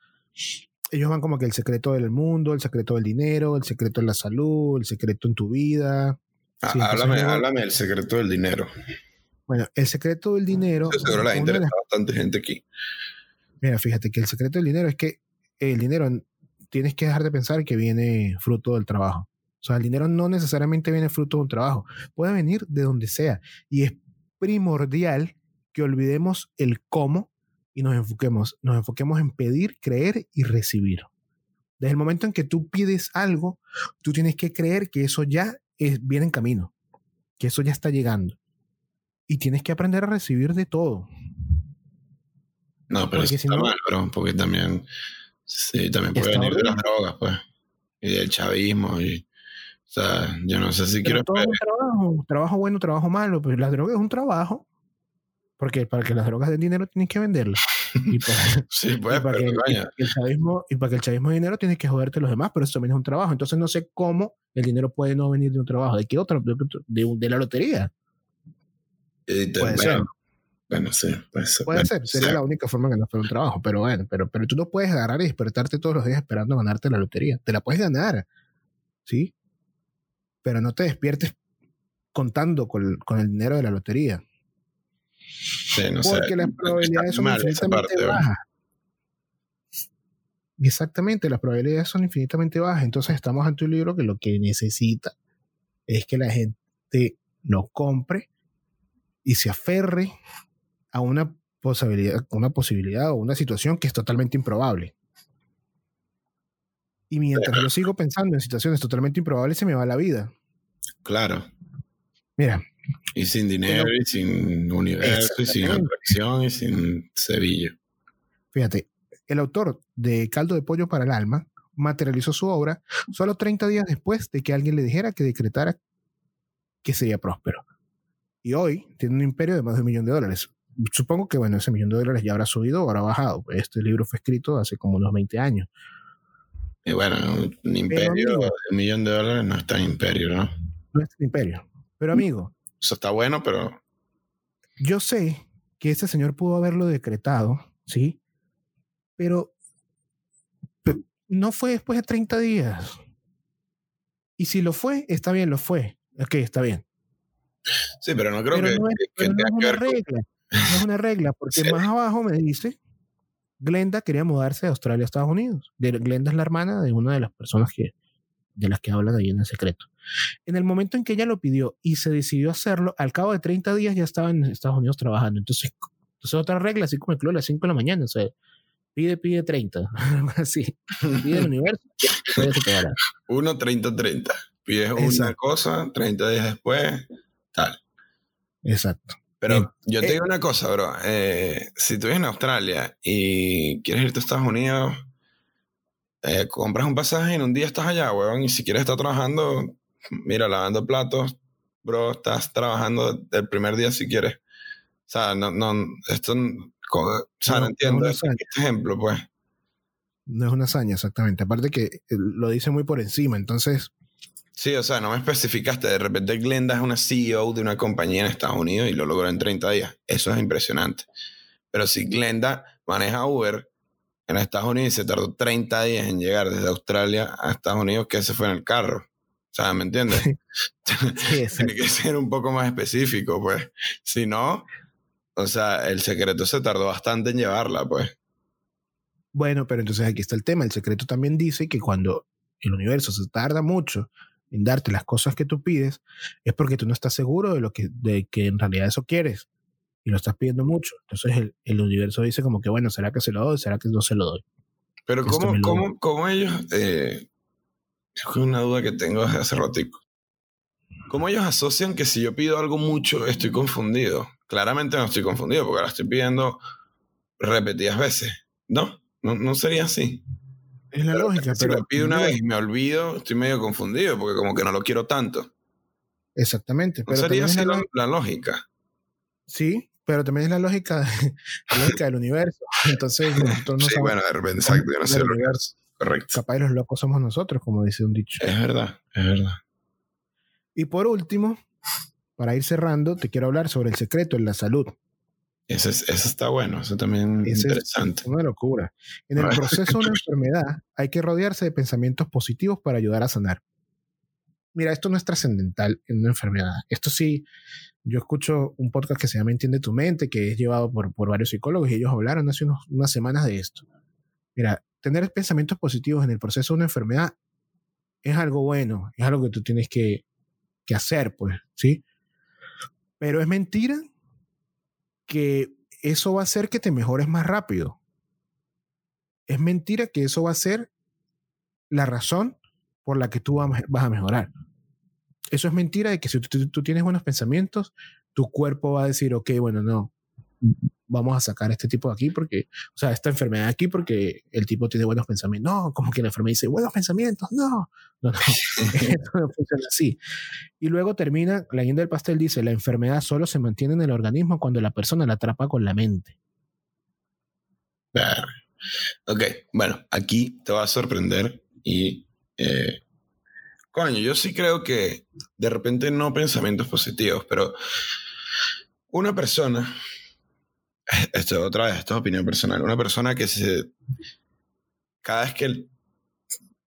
ellos 0.92 1.10
van 1.10 1.22
como 1.22 1.38
que 1.38 1.46
el 1.46 1.52
secreto 1.52 1.94
del 1.94 2.10
mundo, 2.10 2.54
el 2.54 2.62
secreto 2.62 2.96
del 2.96 3.04
dinero, 3.04 3.58
el 3.58 3.64
secreto 3.64 4.02
de 4.02 4.08
la 4.08 4.14
salud, 4.14 4.78
el 4.80 4.86
secreto 4.86 5.28
en 5.28 5.36
tu 5.36 5.50
vida. 5.50 6.20
Ah, 6.62 6.90
háblame, 6.92 7.22
háblame 7.22 7.62
del 7.62 7.72
secreto 7.72 8.18
del 8.18 8.30
dinero. 8.30 8.68
Bueno, 9.46 9.68
el 9.76 9.86
secreto 9.86 10.36
del 10.36 10.46
dinero. 10.46 10.90
seguro 10.92 11.24
la 11.24 11.36
interesa 11.36 11.68
bastante 11.84 12.14
gente 12.14 12.38
aquí. 12.38 12.66
Mira, 13.62 13.78
fíjate 13.78 14.10
que 14.10 14.22
el 14.22 14.26
secreto 14.26 14.60
del 14.60 14.66
dinero 14.66 14.88
es 14.88 14.96
que 14.96 15.20
el 15.60 15.78
dinero 15.78 16.10
tienes 16.70 16.96
que 16.96 17.06
dejar 17.06 17.24
de 17.24 17.32
pensar 17.32 17.64
que 17.66 17.76
viene 17.76 18.36
fruto 18.40 18.76
del 18.76 18.86
trabajo. 18.86 19.30
O 19.64 19.66
sea, 19.66 19.78
el 19.78 19.84
dinero 19.84 20.10
no 20.10 20.28
necesariamente 20.28 20.92
viene 20.92 21.08
fruto 21.08 21.38
de 21.38 21.44
un 21.44 21.48
trabajo, 21.48 21.86
puede 22.16 22.34
venir 22.34 22.66
de 22.68 22.82
donde 22.82 23.08
sea. 23.08 23.40
Y 23.70 23.84
es 23.84 23.94
primordial 24.38 25.38
que 25.72 25.84
olvidemos 25.84 26.52
el 26.58 26.82
cómo 26.90 27.32
y 27.74 27.82
nos 27.82 27.96
enfoquemos, 27.96 28.58
nos 28.62 28.76
enfoquemos 28.76 29.22
en 29.22 29.32
pedir, 29.32 29.78
creer 29.80 30.28
y 30.34 30.44
recibir. 30.44 31.04
Desde 31.80 31.92
el 31.92 31.98
momento 31.98 32.28
en 32.28 32.34
que 32.34 32.44
tú 32.44 32.68
pides 32.68 33.10
algo, 33.14 33.58
tú 34.02 34.12
tienes 34.12 34.36
que 34.36 34.52
creer 34.52 34.90
que 34.90 35.06
eso 35.06 35.24
ya 35.24 35.56
es, 35.78 36.06
viene 36.06 36.26
en 36.26 36.32
camino, 36.32 36.74
que 37.38 37.48
eso 37.48 37.62
ya 37.62 37.72
está 37.72 37.90
llegando. 37.90 38.38
Y 39.28 39.38
tienes 39.38 39.64
que 39.64 39.72
aprender 39.72 40.04
a 40.04 40.08
recibir 40.08 40.54
de 40.54 40.66
todo. 40.66 41.08
No, 42.90 43.10
pero 43.10 43.24
eso 43.24 43.36
está 43.36 43.56
mal, 43.56 43.78
bro, 43.88 44.12
porque 44.12 44.34
también, 44.34 44.86
sí, 45.46 45.90
también 45.90 46.14
puede 46.14 46.38
venir 46.38 46.54
de 46.54 46.64
las 46.64 46.76
drogas, 46.76 47.16
pues, 47.18 47.34
y 48.02 48.10
del 48.12 48.30
chavismo, 48.30 49.00
y, 49.00 49.26
o 49.96 50.02
sea, 50.02 50.40
yo 50.48 50.60
no 50.60 50.72
sé 50.72 50.88
si 50.88 51.04
quiero... 51.04 51.24
Todo 51.24 51.36
trabajo, 51.60 52.26
trabajo 52.28 52.58
bueno, 52.58 52.80
trabajo 52.80 53.10
malo, 53.12 53.40
pero 53.44 53.58
la 53.58 53.70
droga 53.70 53.94
es 53.94 54.00
un 54.00 54.10
trabajo. 54.10 54.68
Porque 55.56 55.86
para 55.86 56.02
que 56.02 56.16
las 56.16 56.26
drogas 56.26 56.50
den 56.50 56.62
dinero 56.62 56.88
tienes 56.88 57.08
que 57.08 57.20
venderlas. 57.20 57.62
Y 57.94 58.18
para, 58.18 58.34
sí, 58.72 58.98
pues, 59.02 59.22
para 59.22 59.38
que, 59.38 59.46
el 59.46 60.08
chavismo, 60.10 60.66
y 60.68 60.78
para 60.78 60.90
que 60.90 60.96
el 60.96 61.02
chavismo 61.02 61.30
de 61.30 61.36
dinero 61.36 61.58
tienes 61.60 61.78
que 61.78 61.88
joderte 61.88 62.20
los 62.20 62.32
demás, 62.32 62.50
pero 62.52 62.64
eso 62.64 62.74
también 62.74 62.94
es 62.94 62.96
un 62.96 63.04
trabajo. 63.04 63.32
Entonces 63.34 63.60
no 63.60 63.68
sé 63.68 63.92
cómo 63.94 64.34
el 64.56 64.64
dinero 64.64 64.90
puede 64.90 65.16
no 65.16 65.30
venir 65.30 65.52
de 65.52 65.60
un 65.60 65.66
trabajo. 65.66 65.96
¿De 65.96 66.06
qué 66.06 66.18
otro? 66.18 66.42
De, 66.88 67.16
de 67.16 67.30
la 67.30 67.38
lotería. 67.38 67.92
puede 69.28 69.78
ser. 69.78 70.02
Bueno, 70.70 70.92
sí, 70.92 71.14
puede 71.32 71.46
ser. 71.46 71.66
Puede 71.66 71.86
ser, 71.86 72.08
sería 72.08 72.34
la 72.34 72.42
única 72.42 72.68
forma 72.68 72.90
que 72.90 72.98
no 72.98 73.06
fuera 73.06 73.22
un 73.22 73.30
trabajo, 73.30 73.62
pero 73.62 73.82
bueno, 73.82 74.08
pero, 74.10 74.28
pero 74.28 74.48
tú 74.48 74.56
no 74.56 74.70
puedes 74.70 74.90
agarrar 74.90 75.22
y 75.22 75.26
despertarte 75.26 75.78
todos 75.78 75.98
los 75.98 76.06
días 76.06 76.18
esperando 76.18 76.58
ganarte 76.58 76.90
la 76.90 76.98
lotería. 76.98 77.38
Te 77.44 77.54
la 77.54 77.62
puedes 77.62 77.80
ganar, 77.80 78.26
¿sí? 79.04 79.36
Pero 80.44 80.62
no 80.62 80.74
te 80.74 80.84
despiertes 80.84 81.34
contando 82.12 82.68
con, 82.68 82.98
con 82.98 83.20
el 83.20 83.32
dinero 83.32 83.58
de 83.58 83.64
la 83.64 83.72
lotería. 83.72 84.24
Sí, 85.18 85.84
no 85.92 86.02
Porque 86.02 86.36
las 86.36 86.50
probabilidades 86.52 87.16
son 87.16 87.28
infinitamente 87.28 88.06
bajas. 88.06 88.38
Exactamente, 90.62 91.30
las 91.30 91.40
probabilidades 91.40 91.90
son 91.90 92.04
infinitamente 92.04 92.60
bajas. 92.60 92.84
Entonces 92.84 93.16
estamos 93.16 93.46
ante 93.48 93.66
un 93.66 93.72
libro 93.72 93.96
que 93.96 94.04
lo 94.04 94.18
que 94.18 94.38
necesita 94.40 95.14
es 95.88 96.06
que 96.06 96.18
la 96.18 96.30
gente 96.30 97.18
lo 97.44 97.68
compre 97.68 98.30
y 99.24 99.36
se 99.36 99.50
aferre 99.50 100.14
a 100.92 101.02
una 101.02 101.36
posibilidad, 101.60 102.26
una 102.30 102.52
posibilidad 102.52 103.12
o 103.12 103.16
una 103.16 103.36
situación 103.36 103.78
que 103.78 103.88
es 103.88 103.94
totalmente 103.94 104.38
improbable. 104.38 104.96
Y 107.14 107.20
mientras 107.20 107.56
yo 107.62 107.70
sigo 107.70 107.94
pensando 107.94 108.36
en 108.36 108.42
situaciones 108.42 108.80
totalmente 108.80 109.20
improbables, 109.20 109.56
se 109.56 109.68
me 109.68 109.76
va 109.76 109.86
la 109.86 109.96
vida. 109.96 110.34
Claro. 111.04 111.46
Mira, 112.36 112.60
y 113.14 113.28
sin 113.28 113.48
dinero, 113.48 113.86
y 113.94 114.04
sin 114.04 114.72
universo, 114.72 115.44
y 115.44 115.46
sin 115.46 115.66
atracción, 115.66 116.42
y 116.42 116.50
sin 116.50 117.12
Sevilla. 117.14 117.70
Fíjate, 118.50 118.88
el 119.28 119.38
autor 119.38 119.80
de 119.96 120.28
Caldo 120.32 120.56
de 120.56 120.64
Pollo 120.64 120.88
para 120.88 121.04
el 121.04 121.12
Alma 121.12 121.46
materializó 121.76 122.34
su 122.34 122.48
obra 122.48 122.82
solo 123.12 123.36
30 123.36 123.68
días 123.68 123.86
después 123.88 124.32
de 124.32 124.42
que 124.42 124.54
alguien 124.54 124.76
le 124.76 124.82
dijera 124.82 125.12
que 125.12 125.24
decretara 125.24 125.78
que 126.82 126.94
sería 126.96 127.20
próspero. 127.20 127.64
Y 128.42 128.56
hoy 128.56 128.88
tiene 128.98 129.14
un 129.14 129.22
imperio 129.22 129.54
de 129.54 129.62
más 129.62 129.76
de 129.76 129.82
un 129.82 129.86
millón 129.86 130.06
de 130.06 130.14
dólares. 130.14 130.50
Supongo 130.92 131.28
que, 131.28 131.38
bueno, 131.38 131.58
ese 131.58 131.70
millón 131.70 131.90
de 131.90 131.98
dólares 131.98 132.24
ya 132.24 132.32
habrá 132.32 132.48
subido 132.48 132.84
o 132.84 132.90
habrá 132.90 133.04
bajado. 133.04 133.46
Este 133.50 133.84
libro 133.84 134.04
fue 134.04 134.18
escrito 134.18 134.58
hace 134.58 134.78
como 134.78 134.98
unos 134.98 135.14
20 135.14 135.38
años. 135.38 135.68
Y 136.86 136.92
bueno, 136.92 137.16
un 137.64 137.78
imperio 137.78 138.38
de 138.38 138.52
un 138.72 138.78
millón 138.78 139.04
de 139.04 139.12
dólares 139.12 139.46
no 139.46 139.56
es 139.56 139.66
tan 139.66 139.82
imperio, 139.82 140.30
¿no? 140.30 140.50
No 140.94 141.02
es 141.02 141.10
tan 141.10 141.26
imperio. 141.26 141.70
Pero 141.98 142.14
amigo, 142.14 142.54
eso 142.82 142.96
está 142.96 143.12
bueno, 143.12 143.42
pero... 143.42 143.82
Yo 144.78 145.00
sé 145.00 145.48
que 145.80 145.92
este 145.92 146.08
señor 146.08 146.36
pudo 146.36 146.58
haberlo 146.58 146.86
decretado, 146.86 147.72
¿sí? 147.86 148.20
Pero 149.16 149.56
no 151.28 151.52
fue 151.52 151.72
después 151.72 151.98
de 151.98 152.04
30 152.04 152.40
días. 152.40 153.00
Y 154.38 154.46
si 154.46 154.62
lo 154.62 154.74
fue, 154.74 155.06
está 155.08 155.32
bien, 155.32 155.50
lo 155.50 155.58
fue. 155.58 155.98
Ok, 156.20 156.36
está 156.36 156.62
bien. 156.62 156.86
Sí, 158.02 158.14
pero 158.16 158.32
no 158.32 158.44
creo 158.44 158.56
que, 158.58 158.62
no 158.62 158.68
es, 158.68 158.78
una 159.52 159.72
regla. 159.72 160.22
No 160.52 160.60
es 160.60 160.84
una 160.84 160.98
regla, 160.98 161.34
porque 161.34 161.64
más 161.72 161.88
abajo 161.88 162.24
me 162.24 162.38
dice, 162.38 162.80
Glenda 163.64 164.02
quería 164.02 164.26
mudarse 164.26 164.66
de 164.66 164.72
Australia 164.72 165.04
a 165.04 165.06
Estados 165.06 165.30
Unidos. 165.30 165.72
Glenda 165.78 166.32
es 166.32 166.36
la 166.36 166.42
hermana 166.42 166.82
de 166.82 166.92
una 166.92 167.14
de 167.14 167.22
las 167.22 167.32
personas 167.32 167.72
que, 167.74 167.94
de 168.56 168.68
las 168.68 168.82
que 168.82 168.92
hablan 168.92 169.16
ahí 169.16 169.30
en 169.30 169.40
el 169.40 169.46
secreto. 169.46 169.86
En 170.46 170.58
el 170.58 170.66
momento 170.66 170.98
en 170.98 171.06
que 171.06 171.14
ella 171.14 171.26
lo 171.26 171.40
pidió 171.40 171.78
y 171.82 171.96
se 171.96 172.10
decidió 172.10 172.52
hacerlo, 172.52 172.94
al 172.98 173.14
cabo 173.14 173.32
de 173.32 173.40
30 173.40 173.74
días 173.76 173.96
ya 173.96 174.04
estaba 174.04 174.30
en 174.32 174.44
Estados 174.44 174.78
Unidos 174.78 174.98
trabajando. 174.98 175.40
Entonces, 175.40 175.74
entonces 176.16 176.34
otra 176.34 176.60
regla, 176.60 176.86
así 176.86 176.98
como 176.98 177.14
el 177.14 177.20
club 177.20 177.30
a 177.32 177.36
las 177.36 177.46
5 177.46 177.62
de 177.62 177.68
la 177.70 177.74
mañana, 177.74 178.04
o 178.04 178.08
sea, 178.10 178.28
pide, 178.94 179.16
pide 179.16 179.44
30, 179.44 179.90
así, 180.36 180.78
pide 181.24 181.40
el 181.40 181.46
universo, 181.46 181.88
1, 183.30 183.58
30, 183.58 183.96
30. 183.96 184.34
Pides 184.66 184.92
una 184.92 185.34
cosa, 185.36 185.90
30 185.94 186.30
días 186.30 186.46
después, 186.46 187.08
tal. 187.54 187.82
Exacto. 188.64 189.16
Pero 189.44 189.76
yo 189.86 190.00
te 190.00 190.08
eh, 190.08 190.12
digo 190.14 190.24
una 190.24 190.40
cosa, 190.40 190.72
bro. 190.72 190.94
Eh, 191.04 191.68
si 191.76 191.98
tú 191.98 192.08
vives 192.08 192.16
en 192.16 192.24
Australia 192.24 192.98
y 193.04 193.82
quieres 193.82 194.06
irte 194.06 194.20
a 194.20 194.22
Estados 194.22 194.48
Unidos, 194.48 194.94
eh, 196.22 196.48
compras 196.48 196.88
un 196.88 196.96
pasaje 196.96 197.34
y 197.34 197.36
en 197.36 197.42
un 197.42 197.54
día 197.54 197.66
estás 197.66 197.88
allá, 197.88 198.14
weón. 198.14 198.44
Y 198.44 198.48
si 198.48 198.64
quieres 198.64 198.84
estar 198.84 198.96
trabajando, 198.96 199.76
mira, 200.12 200.48
lavando 200.48 200.86
platos, 200.86 201.38
bro, 201.84 202.14
estás 202.14 202.54
trabajando 202.54 203.22
el 203.32 203.50
primer 203.50 203.76
día 203.76 203.92
si 203.92 204.08
quieres. 204.08 204.36
O 204.36 205.08
sea, 205.08 205.36
no, 205.36 205.52
no, 205.52 205.74
esto, 206.08 206.32
o 206.94 207.28
sea, 207.38 207.60
no, 207.60 207.68
entiendo 207.68 208.08
este 208.08 208.30
ejemplo, 208.56 208.98
pues. 208.98 209.20
No 210.26 210.48
es 210.48 210.54
una 210.54 210.64
hazaña, 210.64 210.94
exactamente. 210.94 211.44
Aparte 211.44 211.70
que 211.70 211.84
eh, 211.84 212.02
lo 212.18 212.48
dice 212.48 212.70
muy 212.70 212.86
por 212.86 213.02
encima, 213.02 213.36
entonces... 213.36 213.92
Sí, 214.56 214.76
o 214.76 214.84
sea, 214.84 215.02
no 215.02 215.10
me 215.10 215.18
especificaste. 215.18 215.88
De 215.88 215.98
repente 215.98 216.38
Glenda 216.38 216.76
es 216.76 216.82
una 216.82 216.96
CEO 216.96 217.54
de 217.54 217.62
una 217.62 217.76
compañía 217.76 218.22
en 218.22 218.28
Estados 218.28 218.56
Unidos 218.56 218.90
y 218.90 218.94
lo 218.94 219.06
logró 219.06 219.28
en 219.28 219.40
30 219.40 219.72
días. 219.72 219.98
Eso 220.08 220.32
es 220.32 220.40
impresionante. 220.40 221.06
Pero 221.72 221.88
si 221.88 222.06
Glenda 222.06 222.80
maneja 222.86 223.26
Uber 223.26 223.70
en 224.28 224.38
Estados 224.38 224.70
Unidos 224.70 224.94
y 224.94 224.96
se 224.96 225.06
tardó 225.06 225.34
30 225.34 225.84
días 225.84 226.08
en 226.08 226.20
llegar 226.20 226.50
desde 226.50 226.68
Australia 226.68 227.36
a 227.40 227.52
Estados 227.52 227.82
Unidos, 227.82 228.08
que 228.08 228.22
se 228.22 228.34
fue 228.34 228.48
en 228.48 228.54
el 228.54 228.64
carro. 228.64 229.08
O 229.08 229.56
sea, 229.56 229.74
¿me 229.74 229.84
entiendes? 229.84 230.22
Tiene 231.58 231.76
que 231.76 231.88
ser 231.88 232.16
un 232.16 232.30
poco 232.30 232.52
más 232.52 232.68
específico, 232.68 233.42
pues. 233.42 233.72
Si 234.04 234.28
no, 234.28 234.66
o 235.34 235.48
sea, 235.48 235.90
el 235.90 236.02
secreto 236.02 236.46
se 236.46 236.62
tardó 236.62 236.86
bastante 236.86 237.32
en 237.32 237.38
llevarla, 237.38 237.86
pues. 237.88 238.18
Bueno, 239.32 239.66
pero 239.66 239.82
entonces 239.82 240.08
aquí 240.08 240.22
está 240.22 240.36
el 240.36 240.44
tema. 240.44 240.64
El 240.64 240.72
secreto 240.72 241.06
también 241.06 241.38
dice 241.38 241.68
que 241.68 241.80
cuando 241.80 242.28
el 242.60 242.74
universo 242.74 243.12
se 243.12 243.28
tarda 243.28 243.62
mucho 243.64 244.12
en 244.54 244.64
darte 244.64 244.92
las 244.92 245.04
cosas 245.04 245.36
que 245.36 245.46
tú 245.46 245.62
pides, 245.64 246.02
es 246.44 246.54
porque 246.54 246.78
tú 246.78 246.86
no 246.86 246.94
estás 246.94 247.14
seguro 247.14 247.54
de 247.56 247.60
lo 247.60 247.74
que, 247.74 247.90
de 247.92 248.26
que 248.26 248.46
en 248.46 248.60
realidad 248.60 248.88
eso 248.88 249.04
quieres 249.04 249.50
y 250.04 250.12
lo 250.12 250.18
estás 250.18 250.36
pidiendo 250.36 250.64
mucho. 250.64 250.96
Entonces 251.02 251.38
el, 251.38 251.56
el 251.66 251.82
universo 251.82 252.22
dice 252.22 252.44
como 252.44 252.62
que, 252.62 252.70
bueno, 252.70 252.90
¿será 252.92 253.12
que 253.12 253.20
se 253.20 253.32
lo 253.32 253.44
doy? 253.44 253.58
¿Será 253.58 253.80
que 253.80 253.90
no 253.90 254.02
se 254.02 254.16
lo 254.16 254.26
doy? 254.26 254.46
Pero 255.06 255.26
¿cómo, 255.26 255.54
cómo, 255.62 255.98
cómo 256.00 256.28
ellos 256.30 256.54
eh, 256.72 257.28
es 258.14 258.26
una 258.36 258.62
duda 258.62 258.84
que 258.84 258.92
tengo 258.92 259.26
desde 259.26 259.40
hace 259.40 259.56
ratico. 259.56 260.00
¿Cómo 261.10 261.30
ellos 261.30 261.44
asocian 261.44 261.96
que 261.96 262.06
si 262.06 262.22
yo 262.22 262.36
pido 262.36 262.60
algo 262.60 262.78
mucho 262.78 263.26
estoy 263.28 263.52
confundido? 263.52 264.28
Claramente 264.48 264.98
no 264.98 265.06
estoy 265.06 265.24
confundido 265.24 265.66
porque 265.66 265.82
la 265.82 265.88
estoy 265.88 266.08
pidiendo 266.08 266.60
repetidas 267.40 267.98
veces. 267.98 268.46
¿No? 268.68 269.02
No, 269.22 269.36
no 269.36 269.56
sería 269.56 269.86
así. 269.86 270.24
Es 270.94 271.06
la 271.06 271.16
lógica, 271.16 271.56
si 271.56 271.66
pero. 271.66 271.84
pido 271.86 272.06
una 272.06 272.22
vez 272.22 272.38
y 272.38 272.44
me 272.44 272.54
olvido, 272.54 273.18
estoy 273.18 273.36
medio 273.36 273.60
confundido 273.60 274.18
porque 274.18 274.36
como 274.38 274.54
que 274.54 274.64
no 274.64 274.72
lo 274.72 274.82
quiero 274.82 275.08
tanto. 275.08 275.52
Exactamente. 276.36 277.04
Pero 277.04 277.18
sería 277.18 277.46
así 277.46 277.60
la, 277.94 278.06
lógica. 278.06 278.70
Sí, 279.48 279.90
pero 280.06 280.24
también 280.24 280.46
es 280.46 280.52
la 280.52 280.60
lógica, 280.60 281.00
la 281.72 281.78
lógica 281.78 282.06
del 282.06 282.16
universo. 282.16 282.64
Entonces, 282.86 283.36
nosotros 283.38 283.82
no 283.82 283.88
sí, 283.88 284.00
bueno, 284.00 284.22
de 284.22 284.34
repente, 284.34 284.60
exacto, 284.60 284.92
yo 284.94 285.00
no 285.00 285.08
sé 285.08 285.18
el 285.18 285.32
universo. 285.32 285.76
Correcto. 285.98 286.28
Capaz 286.34 286.60
los 286.60 286.72
locos 286.72 287.00
somos 287.00 287.20
nosotros, 287.20 287.62
como 287.64 287.84
dice 287.84 288.06
un 288.06 288.14
dicho. 288.14 288.46
Es 288.46 288.60
verdad, 288.60 289.00
es 289.16 289.26
verdad. 289.26 289.54
Y 290.76 290.86
por 290.86 291.08
último, 291.08 291.58
para 292.36 292.56
ir 292.56 292.64
cerrando, 292.64 293.16
te 293.16 293.30
quiero 293.30 293.48
hablar 293.48 293.70
sobre 293.70 293.90
el 293.90 293.96
secreto 293.96 294.38
en 294.38 294.46
la 294.46 294.54
salud. 294.54 294.86
Eso, 295.68 295.90
está 295.90 296.50
bueno, 296.50 296.82
eso 296.82 296.98
también 296.98 297.46
es 297.46 297.64
interesante. 297.64 298.24
una 298.26 298.44
locura. 298.44 298.94
En 299.30 299.38
el 299.38 299.46
proceso 299.86 300.00
de 300.00 300.06
una 300.06 300.10
enfermedad 300.28 300.84
hay 300.96 301.10
que 301.10 301.22
rodearse 301.22 301.66
de 301.66 301.72
pensamientos 301.72 302.28
positivos 302.30 302.80
para 302.84 302.98
ayudar 302.98 303.24
a 303.24 303.28
sanar. 303.28 303.62
Mira, 304.74 304.92
esto 304.92 305.08
no 305.08 305.18
es 305.18 305.24
trascendental 305.24 306.02
en 306.08 306.20
una 306.20 306.30
enfermedad. 306.30 306.74
Esto 306.90 307.10
sí, 307.10 307.46
yo 308.04 308.20
escucho 308.20 308.74
un 308.78 308.92
podcast 308.92 309.22
que 309.22 309.28
se 309.28 309.38
llama 309.38 309.52
Entiende 309.52 309.80
tu 309.80 309.94
mente, 309.94 310.30
que 310.30 310.52
es 310.52 310.58
llevado 310.58 310.92
por, 310.92 311.14
por 311.14 311.30
varios 311.30 311.50
psicólogos 311.50 311.92
y 311.92 311.96
ellos 311.96 312.12
hablaron 312.12 312.50
hace 312.50 312.66
unas 312.90 313.12
semanas 313.12 313.46
de 313.46 313.60
esto. 313.60 313.88
Mira, 314.56 314.84
tener 315.00 315.32
pensamientos 315.32 315.78
positivos 315.78 316.24
en 316.24 316.32
el 316.32 316.40
proceso 316.40 316.74
de 316.74 316.78
una 316.78 316.86
enfermedad 316.86 317.36
es 318.24 318.36
algo 318.36 318.64
bueno, 318.64 319.12
es 319.16 319.26
algo 319.26 319.44
que 319.44 319.50
tú 319.50 319.62
tienes 319.62 319.88
que, 319.88 320.26
que 320.86 320.96
hacer, 320.96 321.36
pues, 321.36 321.60
¿sí? 321.76 322.04
Pero 323.20 323.42
es 323.42 323.48
mentira 323.48 324.02
que 325.26 325.74
eso 326.02 326.34
va 326.34 326.42
a 326.42 326.44
hacer 326.44 326.70
que 326.70 326.80
te 326.80 326.92
mejores 326.92 327.28
más 327.28 327.46
rápido. 327.46 328.00
Es 329.48 329.60
mentira 329.60 330.08
que 330.08 330.24
eso 330.24 330.44
va 330.44 330.52
a 330.52 330.56
ser 330.56 330.92
la 331.90 332.06
razón 332.06 332.58
por 333.04 333.18
la 333.18 333.30
que 333.30 333.40
tú 333.40 333.56
vas 333.56 334.04
a 334.04 334.10
mejorar. 334.10 334.52
Eso 335.52 335.68
es 335.68 335.74
mentira 335.74 336.10
de 336.10 336.20
que 336.20 336.30
si 336.30 336.40
tú, 336.40 336.84
tienes 336.84 337.04
buenos 337.04 337.24
pensamientos, 337.24 337.94
tu 338.34 338.50
cuerpo 338.50 338.94
va 338.94 339.04
a 339.04 339.08
decir, 339.08 339.36
ok, 339.36 339.52
bueno, 339.60 339.84
no, 339.84 340.12
vamos 341.08 341.36
a 341.36 341.40
sacar 341.40 341.72
este 341.72 341.88
tipo 341.88 342.10
de 342.10 342.14
aquí 342.14 342.30
porque, 342.32 342.68
o 342.90 342.98
sea, 342.98 343.12
esta 343.12 343.30
enfermedad 343.30 343.68
aquí 343.68 343.88
porque 343.88 344.44
el 344.52 344.66
tipo 344.66 344.90
tiene 344.90 345.06
buenos 345.06 345.26
pensamientos. 345.26 345.72
No, 345.72 345.94
como 345.94 346.12
que 346.12 346.22
la 346.22 346.30
enfermedad 346.30 346.52
dice, 346.52 346.68
buenos 346.68 346.92
pensamientos, 346.94 347.50
no, 347.52 347.90
no, 348.22 348.32
no, 348.32 348.34
funciona 349.56 349.84
así. 349.88 350.18
Y 350.80 350.88
luego 350.88 351.16
termina, 351.16 351.66
la 351.72 351.84
guinda 351.84 352.02
del 352.02 352.10
pastel 352.10 352.38
dice, 352.38 352.64
la 352.64 352.72
enfermedad 352.72 353.22
solo 353.22 353.48
se 353.48 353.60
mantiene 353.60 353.94
en 353.94 354.02
el 354.02 354.12
organismo 354.12 354.60
cuando 354.60 354.82
la 354.82 354.92
persona 354.92 355.26
la 355.26 355.34
atrapa 355.34 355.68
con 355.68 355.84
la 355.86 355.94
mente. 355.94 356.40
Ok, 359.26 359.44
bueno, 359.72 360.06
aquí 360.12 360.62
te 360.64 360.72
va 360.72 360.84
a 360.84 360.88
sorprender 360.88 361.64
y 361.84 362.28
eh, 362.58 363.02
coño, 363.92 364.20
yo 364.20 364.36
sí 364.36 364.54
creo 364.54 364.84
que 364.84 365.26
de 365.58 365.70
repente 365.70 366.12
no 366.12 366.34
pensamientos 366.34 366.88
positivos, 366.88 367.46
pero 367.50 367.74
una 369.12 369.34
persona, 369.34 369.96
esto 371.34 371.64
otra 371.64 371.86
vez, 371.86 372.00
esto 372.00 372.16
es 372.16 372.20
opinión 372.20 372.46
personal, 372.46 372.82
una 372.82 372.98
persona 372.98 373.36
que 373.36 373.48
se, 373.48 373.92
cada 375.22 375.46
vez 375.46 375.54
que 375.54 375.86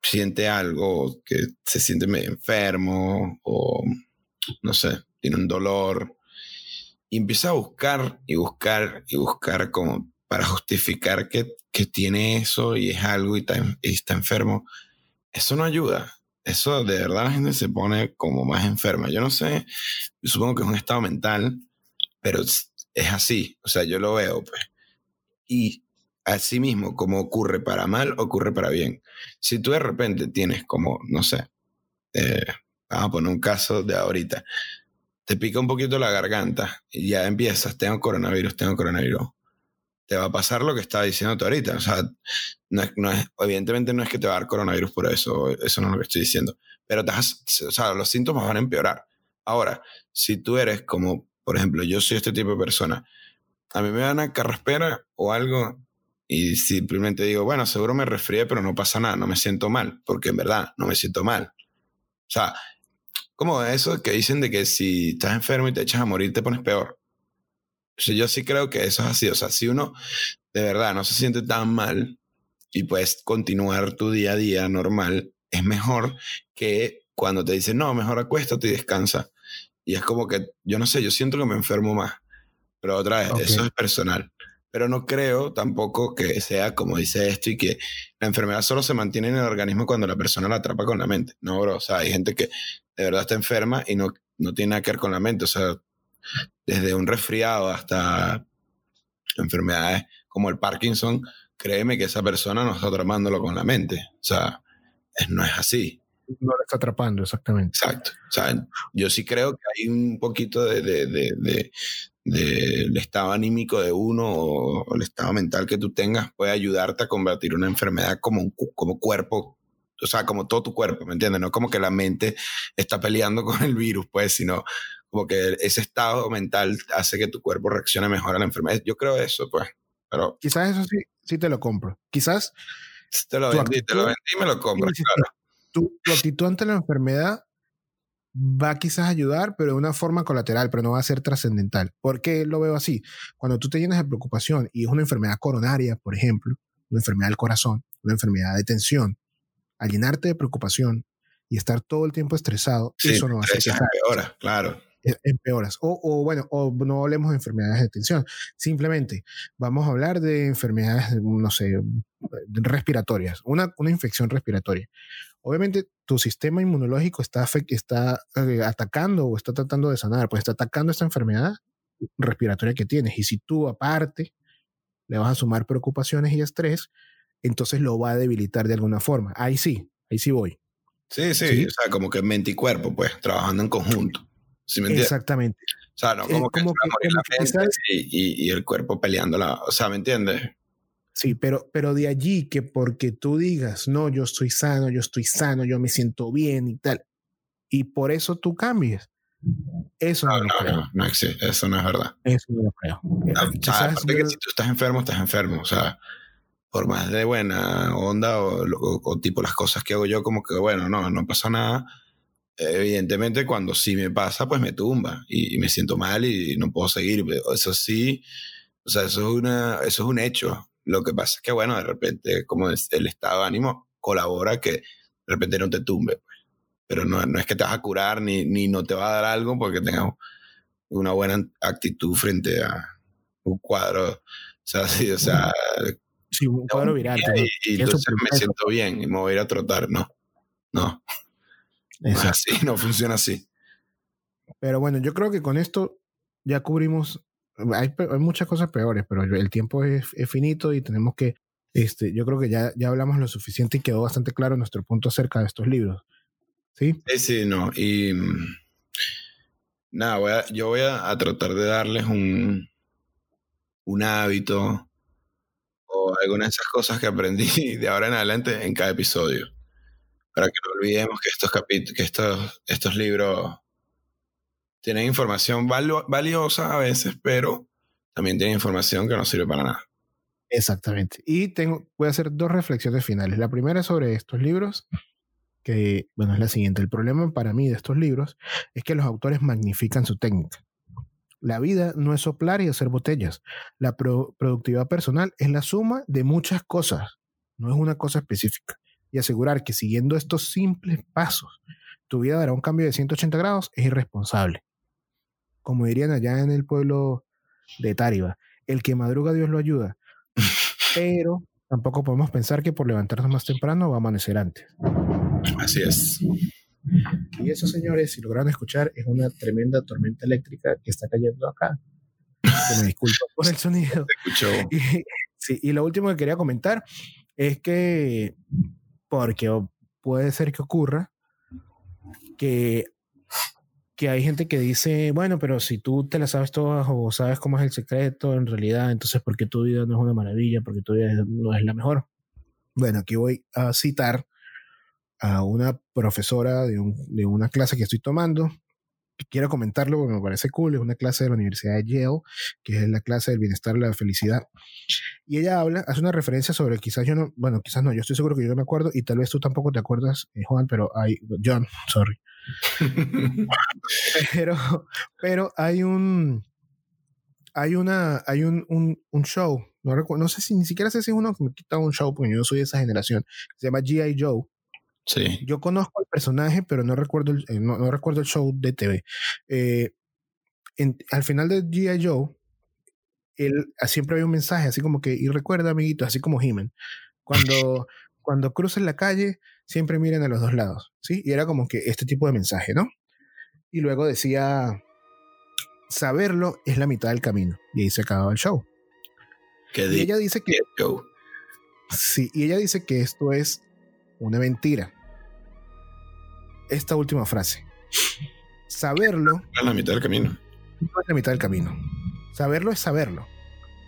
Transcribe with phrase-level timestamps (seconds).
[0.03, 3.85] siente algo, que se siente medio enfermo o
[4.63, 6.17] no sé, tiene un dolor,
[7.11, 12.77] y empieza a buscar y buscar y buscar como para justificar que, que tiene eso
[12.77, 13.45] y es algo y
[13.83, 14.65] está, enfermo,
[15.33, 19.11] eso no ayuda eso de verdad la gente se pone como más enferma.
[19.11, 19.67] Yo no sé,
[20.23, 21.59] supongo que es un estado mental,
[22.21, 22.41] pero
[22.97, 24.63] es, así, o sea, yo lo veo, pues.
[25.47, 25.85] Y
[26.25, 29.03] así mismo, como ocurre para mal, ocurre para bien.
[29.41, 31.47] Si tú de repente tienes como, no sé,
[32.13, 32.45] eh,
[32.91, 34.45] vamos a poner un caso de ahorita,
[35.25, 39.29] te pica un poquito la garganta y ya empiezas, tengo coronavirus, tengo coronavirus
[40.07, 41.77] te va a pasar lo que estaba diciendo tú ahorita.
[41.77, 42.03] O sea,
[42.71, 45.51] no es, no es, evidentemente no es que te va a dar coronavirus por eso,
[45.51, 48.61] eso no es lo que estoy diciendo, pero te o sea, los síntomas van a
[48.61, 49.05] empeorar.
[49.45, 49.83] Ahora,
[50.13, 53.07] si tú eres como, por ejemplo, yo soy este tipo de persona,
[53.73, 55.81] a mí me dan a carraspera o algo
[56.27, 60.03] y simplemente digo, bueno, seguro me resfrié, pero no pasa nada, no me siento mal,
[60.05, 61.53] porque en verdad no me siento mal.
[61.55, 62.53] O sea,
[63.37, 66.43] como eso que dicen de que si estás enfermo y te echas a morir, te
[66.43, 66.99] pones peor
[67.97, 69.29] yo sí creo que eso es así.
[69.29, 69.95] O sea, si uno
[70.53, 72.19] de verdad no se siente tan mal
[72.73, 76.17] y puedes continuar tu día a día normal, es mejor
[76.55, 79.31] que cuando te dicen, no, mejor acuéstate y descansa.
[79.87, 82.13] Y es como que, yo no sé, yo siento que me enfermo más.
[82.81, 84.33] Pero otra vez, eso es personal.
[84.73, 87.79] Pero no creo tampoco que sea como dice esto y que
[88.19, 91.07] la enfermedad solo se mantiene en el organismo cuando la persona la atrapa con la
[91.07, 91.35] mente.
[91.41, 91.77] No, bro.
[91.77, 92.51] O sea, hay gente que
[92.97, 95.45] de verdad está enferma y no, no tiene nada que ver con la mente.
[95.45, 95.77] O sea,
[96.67, 98.45] desde un resfriado hasta
[99.37, 101.23] enfermedades como el Parkinson,
[101.57, 104.05] créeme que esa persona no está atrapándolo con la mente.
[104.15, 104.63] O sea,
[105.29, 106.03] no es así.
[106.41, 107.79] No lo está atrapando, exactamente.
[107.79, 108.11] Exacto.
[108.29, 111.71] O sea, yo sí creo que hay un poquito de, de,
[112.25, 117.09] del estado anímico de uno o, el estado mental que tú tengas puede ayudarte a
[117.09, 119.59] combatir una enfermedad como, un, como cuerpo,
[120.03, 121.41] o sea, como todo tu cuerpo, ¿me entiendes?
[121.41, 122.35] No como que la mente
[122.77, 124.65] está peleando con el virus, pues, sino
[125.11, 128.83] como que ese estado mental hace que tu cuerpo reaccione mejor a la enfermedad.
[128.85, 129.69] Yo creo eso, pues.
[130.11, 131.99] Pero quizás eso sí, sí te lo compro.
[132.11, 132.53] Quizás
[133.29, 135.36] te lo vendí, te lo vendí y me lo compro, claro.
[135.77, 137.45] Tu, tu, actitud ante la enfermedad
[138.35, 141.93] va quizás a ayudar, pero de una forma colateral, pero no va a ser trascendental.
[142.01, 143.03] ¿Por qué lo veo así?
[143.37, 146.55] Cuando tú te llenas de preocupación y es una enfermedad coronaria, por ejemplo,
[146.89, 149.19] una enfermedad del corazón, una enfermedad de tensión,
[149.79, 151.05] al llenarte de preocupación
[151.51, 153.75] y estar todo el tiempo estresado, eso no va a ser.
[154.39, 154.81] claro.
[155.03, 155.77] E, empeoras.
[155.83, 158.25] O, o, bueno, o no hablemos de enfermedades de tensión.
[158.57, 159.25] Simplemente
[159.59, 161.81] vamos a hablar de enfermedades, no sé,
[162.49, 164.89] respiratorias, una, una infección respiratoria.
[165.49, 170.51] Obviamente tu sistema inmunológico está, está eh, atacando o está tratando de sanar, pues está
[170.51, 171.55] atacando esta enfermedad
[172.19, 173.17] respiratoria que tienes.
[173.17, 174.35] Y si tú aparte
[175.07, 176.91] le vas a sumar preocupaciones y estrés,
[177.45, 179.33] entonces lo va a debilitar de alguna forma.
[179.37, 180.59] Ahí sí, ahí sí voy.
[181.11, 181.67] Sí, sí, ¿Sí?
[181.67, 184.29] o sea, como que mente y cuerpo, pues, trabajando en conjunto.
[184.67, 185.61] Exactamente.
[185.95, 189.61] O sea, no eh, como, que, como la y, el cuerpo peleándola.
[189.65, 190.43] O sea, ¿me entiendes?
[191.17, 195.25] Sí, pero, pero de allí que porque tú digas, no, yo estoy sano, yo estoy
[195.25, 197.07] sano, yo me siento bien y tal,
[197.71, 199.09] y por eso tú cambies.
[199.99, 200.77] Eso no, no, lo creo.
[200.77, 202.17] No, no, eso no es verdad.
[202.23, 203.01] Eso no lo creo.
[204.07, 205.63] que si tú estás enfermo, estás enfermo.
[205.63, 205.99] O sea,
[206.71, 208.67] por más de buena onda o,
[209.03, 211.87] o, tipo las cosas que hago yo, como que, bueno, no, no pasa nada
[212.59, 216.89] evidentemente cuando sí me pasa, pues me tumba y, me siento mal y no puedo
[216.89, 217.25] seguir.
[217.53, 218.23] Eso sí,
[218.85, 220.69] o sea, eso es, una, eso es un hecho.
[220.87, 224.71] Lo que pasa es que, bueno, de repente, como el estado de ánimo colabora que
[224.71, 224.83] de
[225.27, 226.17] repente no te tumbe.
[226.25, 226.39] Pues.
[226.87, 229.21] Pero no, no, es que te vas a curar ni, ni no te va a
[229.21, 230.13] dar algo porque tengas
[230.89, 233.01] una buena actitud frente a
[233.43, 234.11] un cuadro.
[234.13, 234.23] O
[234.63, 235.53] sea, sí, o sea.
[236.31, 237.21] Sí, un cuadro viral.
[237.65, 239.91] Y, entonces me siento bien y me voy a ir a trotar.
[239.91, 240.07] No,
[240.73, 241.03] no.
[241.99, 243.49] No, así, no funciona así.
[244.61, 245.99] Pero bueno, yo creo que con esto
[246.45, 247.26] ya cubrimos.
[247.75, 251.35] Hay, muchas cosas peores, pero el tiempo es, finito y tenemos que.
[251.73, 255.09] Este, yo creo que ya, ya hablamos lo suficiente y quedó bastante claro nuestro punto
[255.09, 256.03] acerca de estos libros.
[256.73, 257.03] ¿Sí?
[257.07, 257.71] Sí, sí, no.
[257.75, 258.13] Y.
[259.91, 262.69] Nada, voy a, yo voy a, tratar de darles un,
[263.85, 264.91] un hábito
[265.87, 269.57] o algunas de esas cosas que aprendí de ahora en adelante en cada episodio
[270.35, 271.51] para que no olvidemos que estos
[271.95, 273.57] que estos, estos libros
[274.87, 277.69] tienen información valiosa a veces, pero
[278.15, 279.81] también tienen información que no sirve para nada.
[280.49, 281.19] Exactamente.
[281.27, 283.37] Y tengo, voy a hacer dos reflexiones finales.
[283.37, 284.87] La primera sobre estos libros,
[285.65, 286.83] que, bueno, es la siguiente.
[286.83, 288.39] El problema para mí de estos libros
[288.75, 290.65] es que los autores magnifican su técnica.
[291.41, 293.43] La vida no es soplar y hacer botellas.
[293.81, 297.19] La productividad personal es la suma de muchas cosas,
[297.59, 298.77] no es una cosa específica
[299.11, 301.61] y asegurar que siguiendo estos simples pasos
[302.07, 304.63] tu vida dará un cambio de 180 grados es irresponsable.
[305.67, 307.27] Como dirían allá en el pueblo
[307.81, 308.39] de Táriba,
[308.69, 309.97] el que madruga Dios lo ayuda.
[310.95, 314.65] Pero tampoco podemos pensar que por levantarnos más temprano va a amanecer antes.
[315.59, 316.21] Así es.
[317.41, 321.77] Y eso, señores, si lograron escuchar, es una tremenda tormenta eléctrica que está cayendo acá.
[322.43, 324.07] Que me disculpo por el sonido.
[324.71, 324.79] Y,
[325.37, 326.85] sí, y lo último que quería comentar
[327.37, 328.37] es que
[329.09, 329.51] porque
[330.01, 331.11] puede ser que ocurra
[332.39, 332.85] que,
[333.97, 337.41] que hay gente que dice, bueno, pero si tú te la sabes todas o sabes
[337.41, 340.61] cómo es el secreto en realidad, entonces ¿por qué tu vida no es una maravilla?
[340.63, 342.07] Porque tu vida no es la mejor.
[342.75, 344.27] Bueno, aquí voy a citar
[345.19, 348.51] a una profesora de, un, de una clase que estoy tomando,
[349.31, 352.21] quiero comentarlo porque me parece cool, es una clase de la Universidad de Yale,
[352.63, 354.43] que es la clase del bienestar y la felicidad.
[355.27, 358.17] Y ella habla, hace una referencia sobre, quizás yo no, bueno, quizás no, yo estoy
[358.17, 360.67] seguro que yo no me acuerdo y tal vez tú tampoco te acuerdas, eh, Juan,
[360.67, 362.21] pero hay, John, sorry.
[364.33, 364.57] pero,
[365.21, 366.45] pero hay un,
[367.55, 371.03] hay una, hay un, un, un show, no, recuerdo, no sé si ni siquiera sé
[371.03, 373.25] si es uno que me quita un show, porque yo soy de esa generación,
[373.57, 374.17] se llama G.I.
[374.19, 374.43] Joe
[375.07, 375.39] Sí.
[375.47, 379.05] Yo conozco al personaje, pero no recuerdo el, eh, no, recuerdo el show de TV.
[379.49, 379.93] Eh,
[381.13, 382.05] al final de G.I.
[382.05, 382.35] Joe,
[383.37, 386.73] él, ah, siempre había un mensaje así como que, y recuerda, amiguito, así como Jimen,
[387.23, 387.87] cuando,
[388.21, 391.23] cuando crucen la calle, siempre miren a los dos lados, ¿sí?
[391.25, 392.89] Y era como que este tipo de mensaje, ¿no?
[393.71, 394.83] Y luego decía,
[395.89, 397.59] saberlo es la mitad del camino.
[397.75, 398.65] Y ahí se acababa el show.
[399.75, 400.59] y ella dice que...
[401.91, 403.63] Sí, y ella dice que esto es
[404.19, 404.93] una mentira
[406.69, 407.65] esta última frase.
[408.67, 409.43] Saberlo.
[409.55, 410.37] Es la mitad del camino.
[410.81, 411.77] es la mitad del camino.
[412.33, 413.27] Saberlo es saberlo.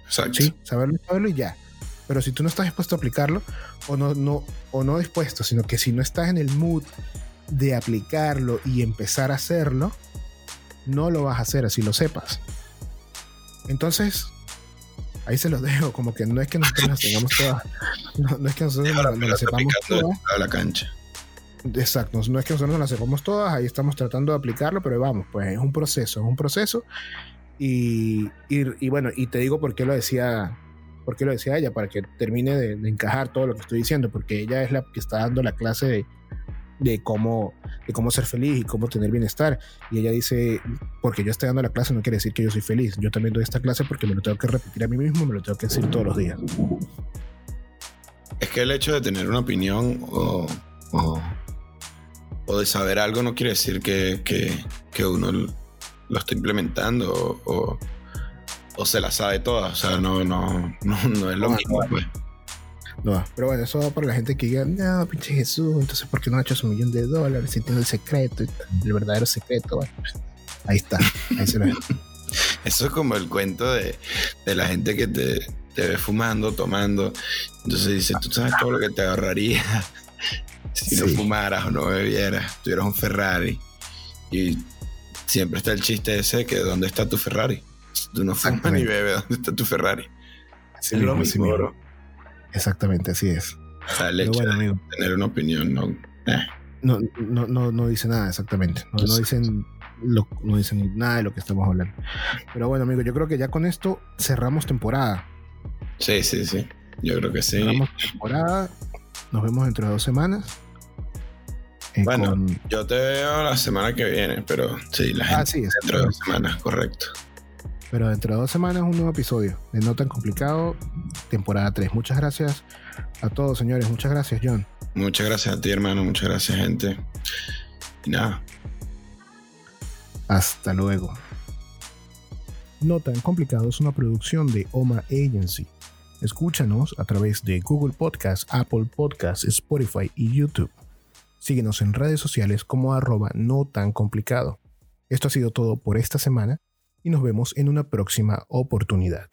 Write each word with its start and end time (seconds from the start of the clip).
Exacto. 0.07 0.35
Sí, 0.35 0.55
saberlo 0.63 0.97
es 0.97 1.03
saberlo 1.07 1.29
y 1.29 1.35
ya. 1.35 1.57
Pero 2.09 2.23
si 2.23 2.33
tú 2.33 2.43
no 2.43 2.49
estás 2.49 2.67
dispuesto 2.67 2.97
a 2.97 2.99
aplicarlo, 2.99 3.43
o 3.87 3.97
no, 3.97 4.15
no, 4.15 4.43
o 4.73 4.83
no 4.83 4.99
dispuesto, 4.99 5.45
sino 5.45 5.63
que 5.63 5.79
si 5.79 5.93
no 5.93 6.03
estás 6.03 6.29
en 6.29 6.39
el 6.39 6.51
mood 6.51 6.83
de 7.51 7.77
aplicarlo 7.77 8.61
y 8.65 8.83
empezar 8.83 9.31
a 9.31 9.37
hacerlo, 9.37 9.93
no 10.87 11.11
lo 11.11 11.25
vas 11.25 11.39
a 11.39 11.43
hacer 11.43 11.65
así 11.65 11.83
lo 11.83 11.93
sepas. 11.93 12.41
Entonces, 13.69 14.27
ahí 15.27 15.39
se 15.39 15.51
los 15.51 15.63
dejo, 15.63 15.93
como 15.93 16.15
que 16.15 16.27
no 16.27 16.41
es 16.41 16.49
que 16.49 16.59
nosotros 16.59 16.89
las 16.89 17.01
tengamos 17.01 17.33
todas, 17.37 17.63
no, 18.19 18.49
es 18.49 18.55
que 18.55 18.65
nosotros 18.65 19.19
no, 19.19 19.37
sepamos 19.37 19.75
todas. 19.87 20.19
A 20.35 20.39
la 20.39 20.49
cancha. 20.49 20.91
Exacto, 21.75 22.21
no 22.29 22.39
es 22.39 22.45
que 22.47 22.55
nosotros 22.55 22.71
nos 22.71 22.81
las 22.81 22.91
sepamos 22.91 23.23
todas, 23.23 23.53
ahí 23.53 23.67
estamos 23.67 23.97
tratando 23.97 24.33
de 24.33 24.39
aplicarlo, 24.39 24.83
pero 24.83 24.99
vamos, 24.99 25.27
pues 25.31 25.49
es 25.49 25.59
un 25.59 25.73
proceso, 25.73 26.21
es 26.21 26.27
un 26.27 26.37
proceso. 26.37 26.85
Y, 27.59 28.31
y, 28.49 28.89
bueno, 28.89 29.11
y 29.15 29.27
te 29.27 29.39
digo 29.39 29.59
por 29.59 29.75
qué 29.75 29.85
lo 29.85 29.93
decía, 29.93 30.57
por 31.09 31.17
qué 31.17 31.25
lo 31.25 31.33
decía 31.33 31.57
ella, 31.57 31.73
para 31.73 31.89
que 31.89 32.03
termine 32.19 32.55
de, 32.55 32.73
encajar 32.87 33.33
todo 33.33 33.47
lo 33.47 33.55
que 33.55 33.63
estoy 33.63 33.79
diciendo, 33.79 34.11
porque 34.11 34.43
ella 34.43 34.63
es 34.63 34.73
la 34.73 34.85
que 34.93 35.01
está 35.01 35.21
dando 35.21 35.43
la 35.43 35.53
clase 35.53 36.05
de, 36.81 37.03
cómo, 37.03 37.55
de 37.87 37.95
cómo 37.95 38.11
ser 38.11 38.27
feliz 38.27 38.59
y 38.59 38.63
cómo 38.65 38.89
tener 38.89 39.11
bienestar. 39.11 39.59
Y 39.91 40.01
ella 40.01 40.11
dice, 40.11 40.61
porque 41.01 41.25
yo 41.25 41.31
estoy 41.31 41.47
dando 41.47 41.63
la 41.63 41.71
clase 41.71 41.95
no 41.95 42.03
quiere 42.03 42.19
decir 42.19 42.35
que 42.35 42.43
yo 42.43 42.51
soy 42.51 42.61
feliz. 42.61 42.95
Yo 43.01 43.11
también 43.11 43.33
doy 43.33 43.43
esta 43.43 43.59
clase 43.59 43.85
porque 43.85 44.07
me 44.07 44.17
lo 44.17 44.21
tengo 44.21 44.37
que 44.37 44.49
repetir 44.49 44.85
a 44.85 44.87
mí 44.89 44.99
mismo, 44.99 45.25
me 45.25 45.33
lo 45.33 45.41
tengo 45.41 45.57
que 45.57 45.69
decir 45.69 45.89
todos 45.89 46.05
los 46.05 46.17
días. 46.19 46.39
Es 48.39 48.51
que 48.51 48.61
el 48.61 48.71
hecho 48.71 48.93
de 48.93 49.01
tener 49.01 49.27
una 49.31 49.39
opinión 49.39 50.01
o, 50.11 50.47
o 52.45 52.59
de 52.59 52.67
saber 52.67 52.99
algo 52.99 53.23
no 53.23 53.35
quiere 53.35 53.53
decir 53.53 53.81
que, 53.81 54.21
que, 54.93 55.07
uno 55.07 55.33
lo 55.33 56.19
está 56.19 56.35
implementando 56.35 57.41
o, 57.47 57.79
se 58.87 59.01
la 59.01 59.11
sabe 59.11 59.41
toda. 59.41 59.69
O 59.69 59.75
sea, 59.75 59.99
no, 59.99 60.25
no, 60.25 60.75
no, 60.83 61.31
es 61.31 61.39
lo 61.39 61.51
mismo, 61.51 61.81
pues. 61.89 62.07
No, 63.05 63.25
pero 63.37 63.49
bueno, 63.49 63.63
eso 63.63 63.79
va 63.79 63.91
por 63.91 64.05
la 64.05 64.15
gente 64.15 64.37
que 64.37 64.47
diga, 64.47 64.65
no, 64.65 65.07
pinche 65.07 65.33
Jesús, 65.33 65.81
entonces 65.81 66.07
¿por 66.09 66.21
qué 66.21 66.31
no 66.31 66.39
ha 66.39 66.41
hecho 66.41 66.57
su 66.57 66.67
millón 66.67 66.91
de 66.91 67.03
dólares 67.03 67.53
si 67.53 67.61
tiene 67.61 67.81
el 67.81 67.87
secreto, 67.87 68.43
el 68.85 68.93
verdadero 68.93 69.25
secreto? 69.25 69.77
Bueno, 69.77 69.93
pues, 69.99 70.15
ahí 70.67 70.79
está, 70.79 70.99
ahí 71.39 71.47
se 71.47 71.61
lo 71.61 71.67
Eso 72.65 72.87
es 72.87 72.91
como 72.91 73.15
el 73.15 73.29
cuento 73.29 73.73
de, 73.73 73.97
de 74.45 74.55
la 74.55 74.67
gente 74.67 74.97
que 74.97 75.07
te, 75.07 75.47
te, 75.77 75.87
ve 75.87 75.97
fumando, 75.97 76.53
tomando, 76.53 77.13
entonces 77.65 77.89
dice, 77.89 78.15
tú 78.21 78.33
sabes 78.33 78.53
todo 78.61 78.73
lo 78.73 78.81
que 78.81 78.91
te 78.91 79.03
agarraría 79.03 79.63
si 80.73 80.97
no 80.97 81.07
fumaras 81.07 81.67
o 81.67 81.71
no 81.71 81.87
bebieras, 81.87 82.63
tuvieras 82.63 82.87
un 82.87 82.95
Ferrari. 82.95 83.59
Y 84.31 84.59
siempre 85.27 85.59
está 85.59 85.73
el 85.73 85.81
chiste 85.81 86.19
ese 86.19 86.45
que 86.45 86.59
¿dónde 86.59 86.87
está 86.87 87.09
tu 87.09 87.17
Ferrari? 87.17 87.63
Tú 88.13 88.25
no 88.25 88.35
fumas 88.35 88.73
ni 88.73 88.85
bebes, 88.85 89.21
¿dónde 89.21 89.35
está 89.35 89.55
tu 89.55 89.65
Ferrari? 89.65 90.09
es 90.81 90.93
lo 90.93 91.17
mismo, 91.17 91.75
Exactamente, 92.53 93.11
así 93.11 93.29
es. 93.29 93.55
O 93.55 93.97
sea, 93.97 94.09
el 94.09 94.21
hecho 94.21 94.41
de 94.41 94.77
tener 94.97 95.15
una 95.15 95.27
opinión, 95.27 95.75
no. 95.75 95.89
Eh. 96.27 96.47
No, 96.83 96.99
no, 97.19 97.47
no, 97.47 97.73
no 97.73 97.89
dice 97.89 98.09
nada 98.09 98.29
exactamente. 98.29 98.85
No, 98.93 99.05
no 99.05 99.17
dicen 99.17 99.67
lo, 100.03 100.29
no 100.43 100.57
dicen 100.57 100.97
nada 100.97 101.17
de 101.17 101.23
lo 101.25 101.35
que 101.35 101.41
estamos 101.41 101.67
hablando. 101.67 101.95
Pero 102.53 102.69
bueno, 102.69 102.85
amigo, 102.85 103.03
yo 103.03 103.13
creo 103.13 103.27
que 103.27 103.39
ya 103.39 103.49
con 103.49 103.67
esto 103.67 104.01
cerramos 104.19 104.67
temporada. 104.67 105.27
Sí, 105.99 106.23
sí, 106.23 106.47
sí. 106.47 106.69
Yo 107.03 107.19
creo 107.19 107.33
que 107.33 107.43
sí. 107.43 107.59
Cerramos 107.59 107.89
temporada. 107.97 108.71
Nos 109.33 109.43
vemos 109.43 109.65
dentro 109.65 109.87
de 109.87 109.93
dos 109.93 110.03
semanas. 110.03 110.59
Eh, 111.95 112.05
bueno, 112.05 112.37
yo 112.69 112.87
te 112.87 112.95
veo 112.95 113.43
la 113.43 113.57
semana 113.57 113.95
que 113.95 114.05
viene, 114.05 114.43
pero 114.47 114.77
sí, 114.93 115.13
la 115.15 115.25
ah, 115.25 115.45
gente 115.47 115.69
dentro 115.81 115.99
de 115.99 116.05
dos 116.07 116.19
semanas, 116.25 116.57
correcto. 116.57 117.07
Pero 117.91 118.09
dentro 118.09 118.35
de 118.35 118.41
dos 118.41 118.51
semanas 118.51 118.83
un 118.83 118.93
nuevo 118.93 119.11
episodio 119.11 119.59
de 119.73 119.81
No 119.81 119.95
tan 119.95 120.09
complicado, 120.09 120.77
temporada 121.31 121.73
3. 121.73 121.95
Muchas 121.95 122.19
gracias 122.19 122.63
a 123.23 123.31
todos, 123.31 123.59
señores. 123.59 123.89
Muchas 123.89 124.11
gracias, 124.11 124.41
John. 124.43 124.67
Muchas 124.95 125.27
gracias 125.27 125.57
a 125.57 125.61
ti, 125.61 125.71
hermano. 125.71 126.05
Muchas 126.05 126.29
gracias, 126.29 126.59
gente. 126.59 126.99
Y 128.05 128.11
nada. 128.11 128.43
Hasta 130.29 130.75
luego. 130.75 131.15
No 132.81 133.01
tan 133.01 133.19
complicado 133.21 133.69
es 133.69 133.81
una 133.81 133.93
producción 133.93 134.53
de 134.53 134.69
Oma 134.73 135.03
Agency. 135.11 135.67
Escúchanos 136.21 136.95
a 136.99 137.05
través 137.05 137.43
de 137.43 137.61
Google 137.61 137.95
Podcasts, 137.97 138.47
Apple 138.51 138.85
Podcasts, 138.95 139.45
Spotify 139.45 140.11
y 140.15 140.33
YouTube. 140.33 140.71
Síguenos 141.39 141.81
en 141.81 141.95
redes 141.95 142.21
sociales 142.21 142.65
como 142.65 142.93
arroba 142.93 143.31
no 143.35 143.65
tan 143.65 143.93
complicado. 143.93 144.59
Esto 145.09 145.29
ha 145.29 145.31
sido 145.31 145.51
todo 145.51 145.77
por 145.77 145.97
esta 145.97 146.19
semana 146.19 146.61
y 147.09 147.11
nos 147.11 147.23
vemos 147.23 147.57
en 147.57 147.71
una 147.71 147.89
próxima 147.89 148.45
oportunidad. 148.49 149.31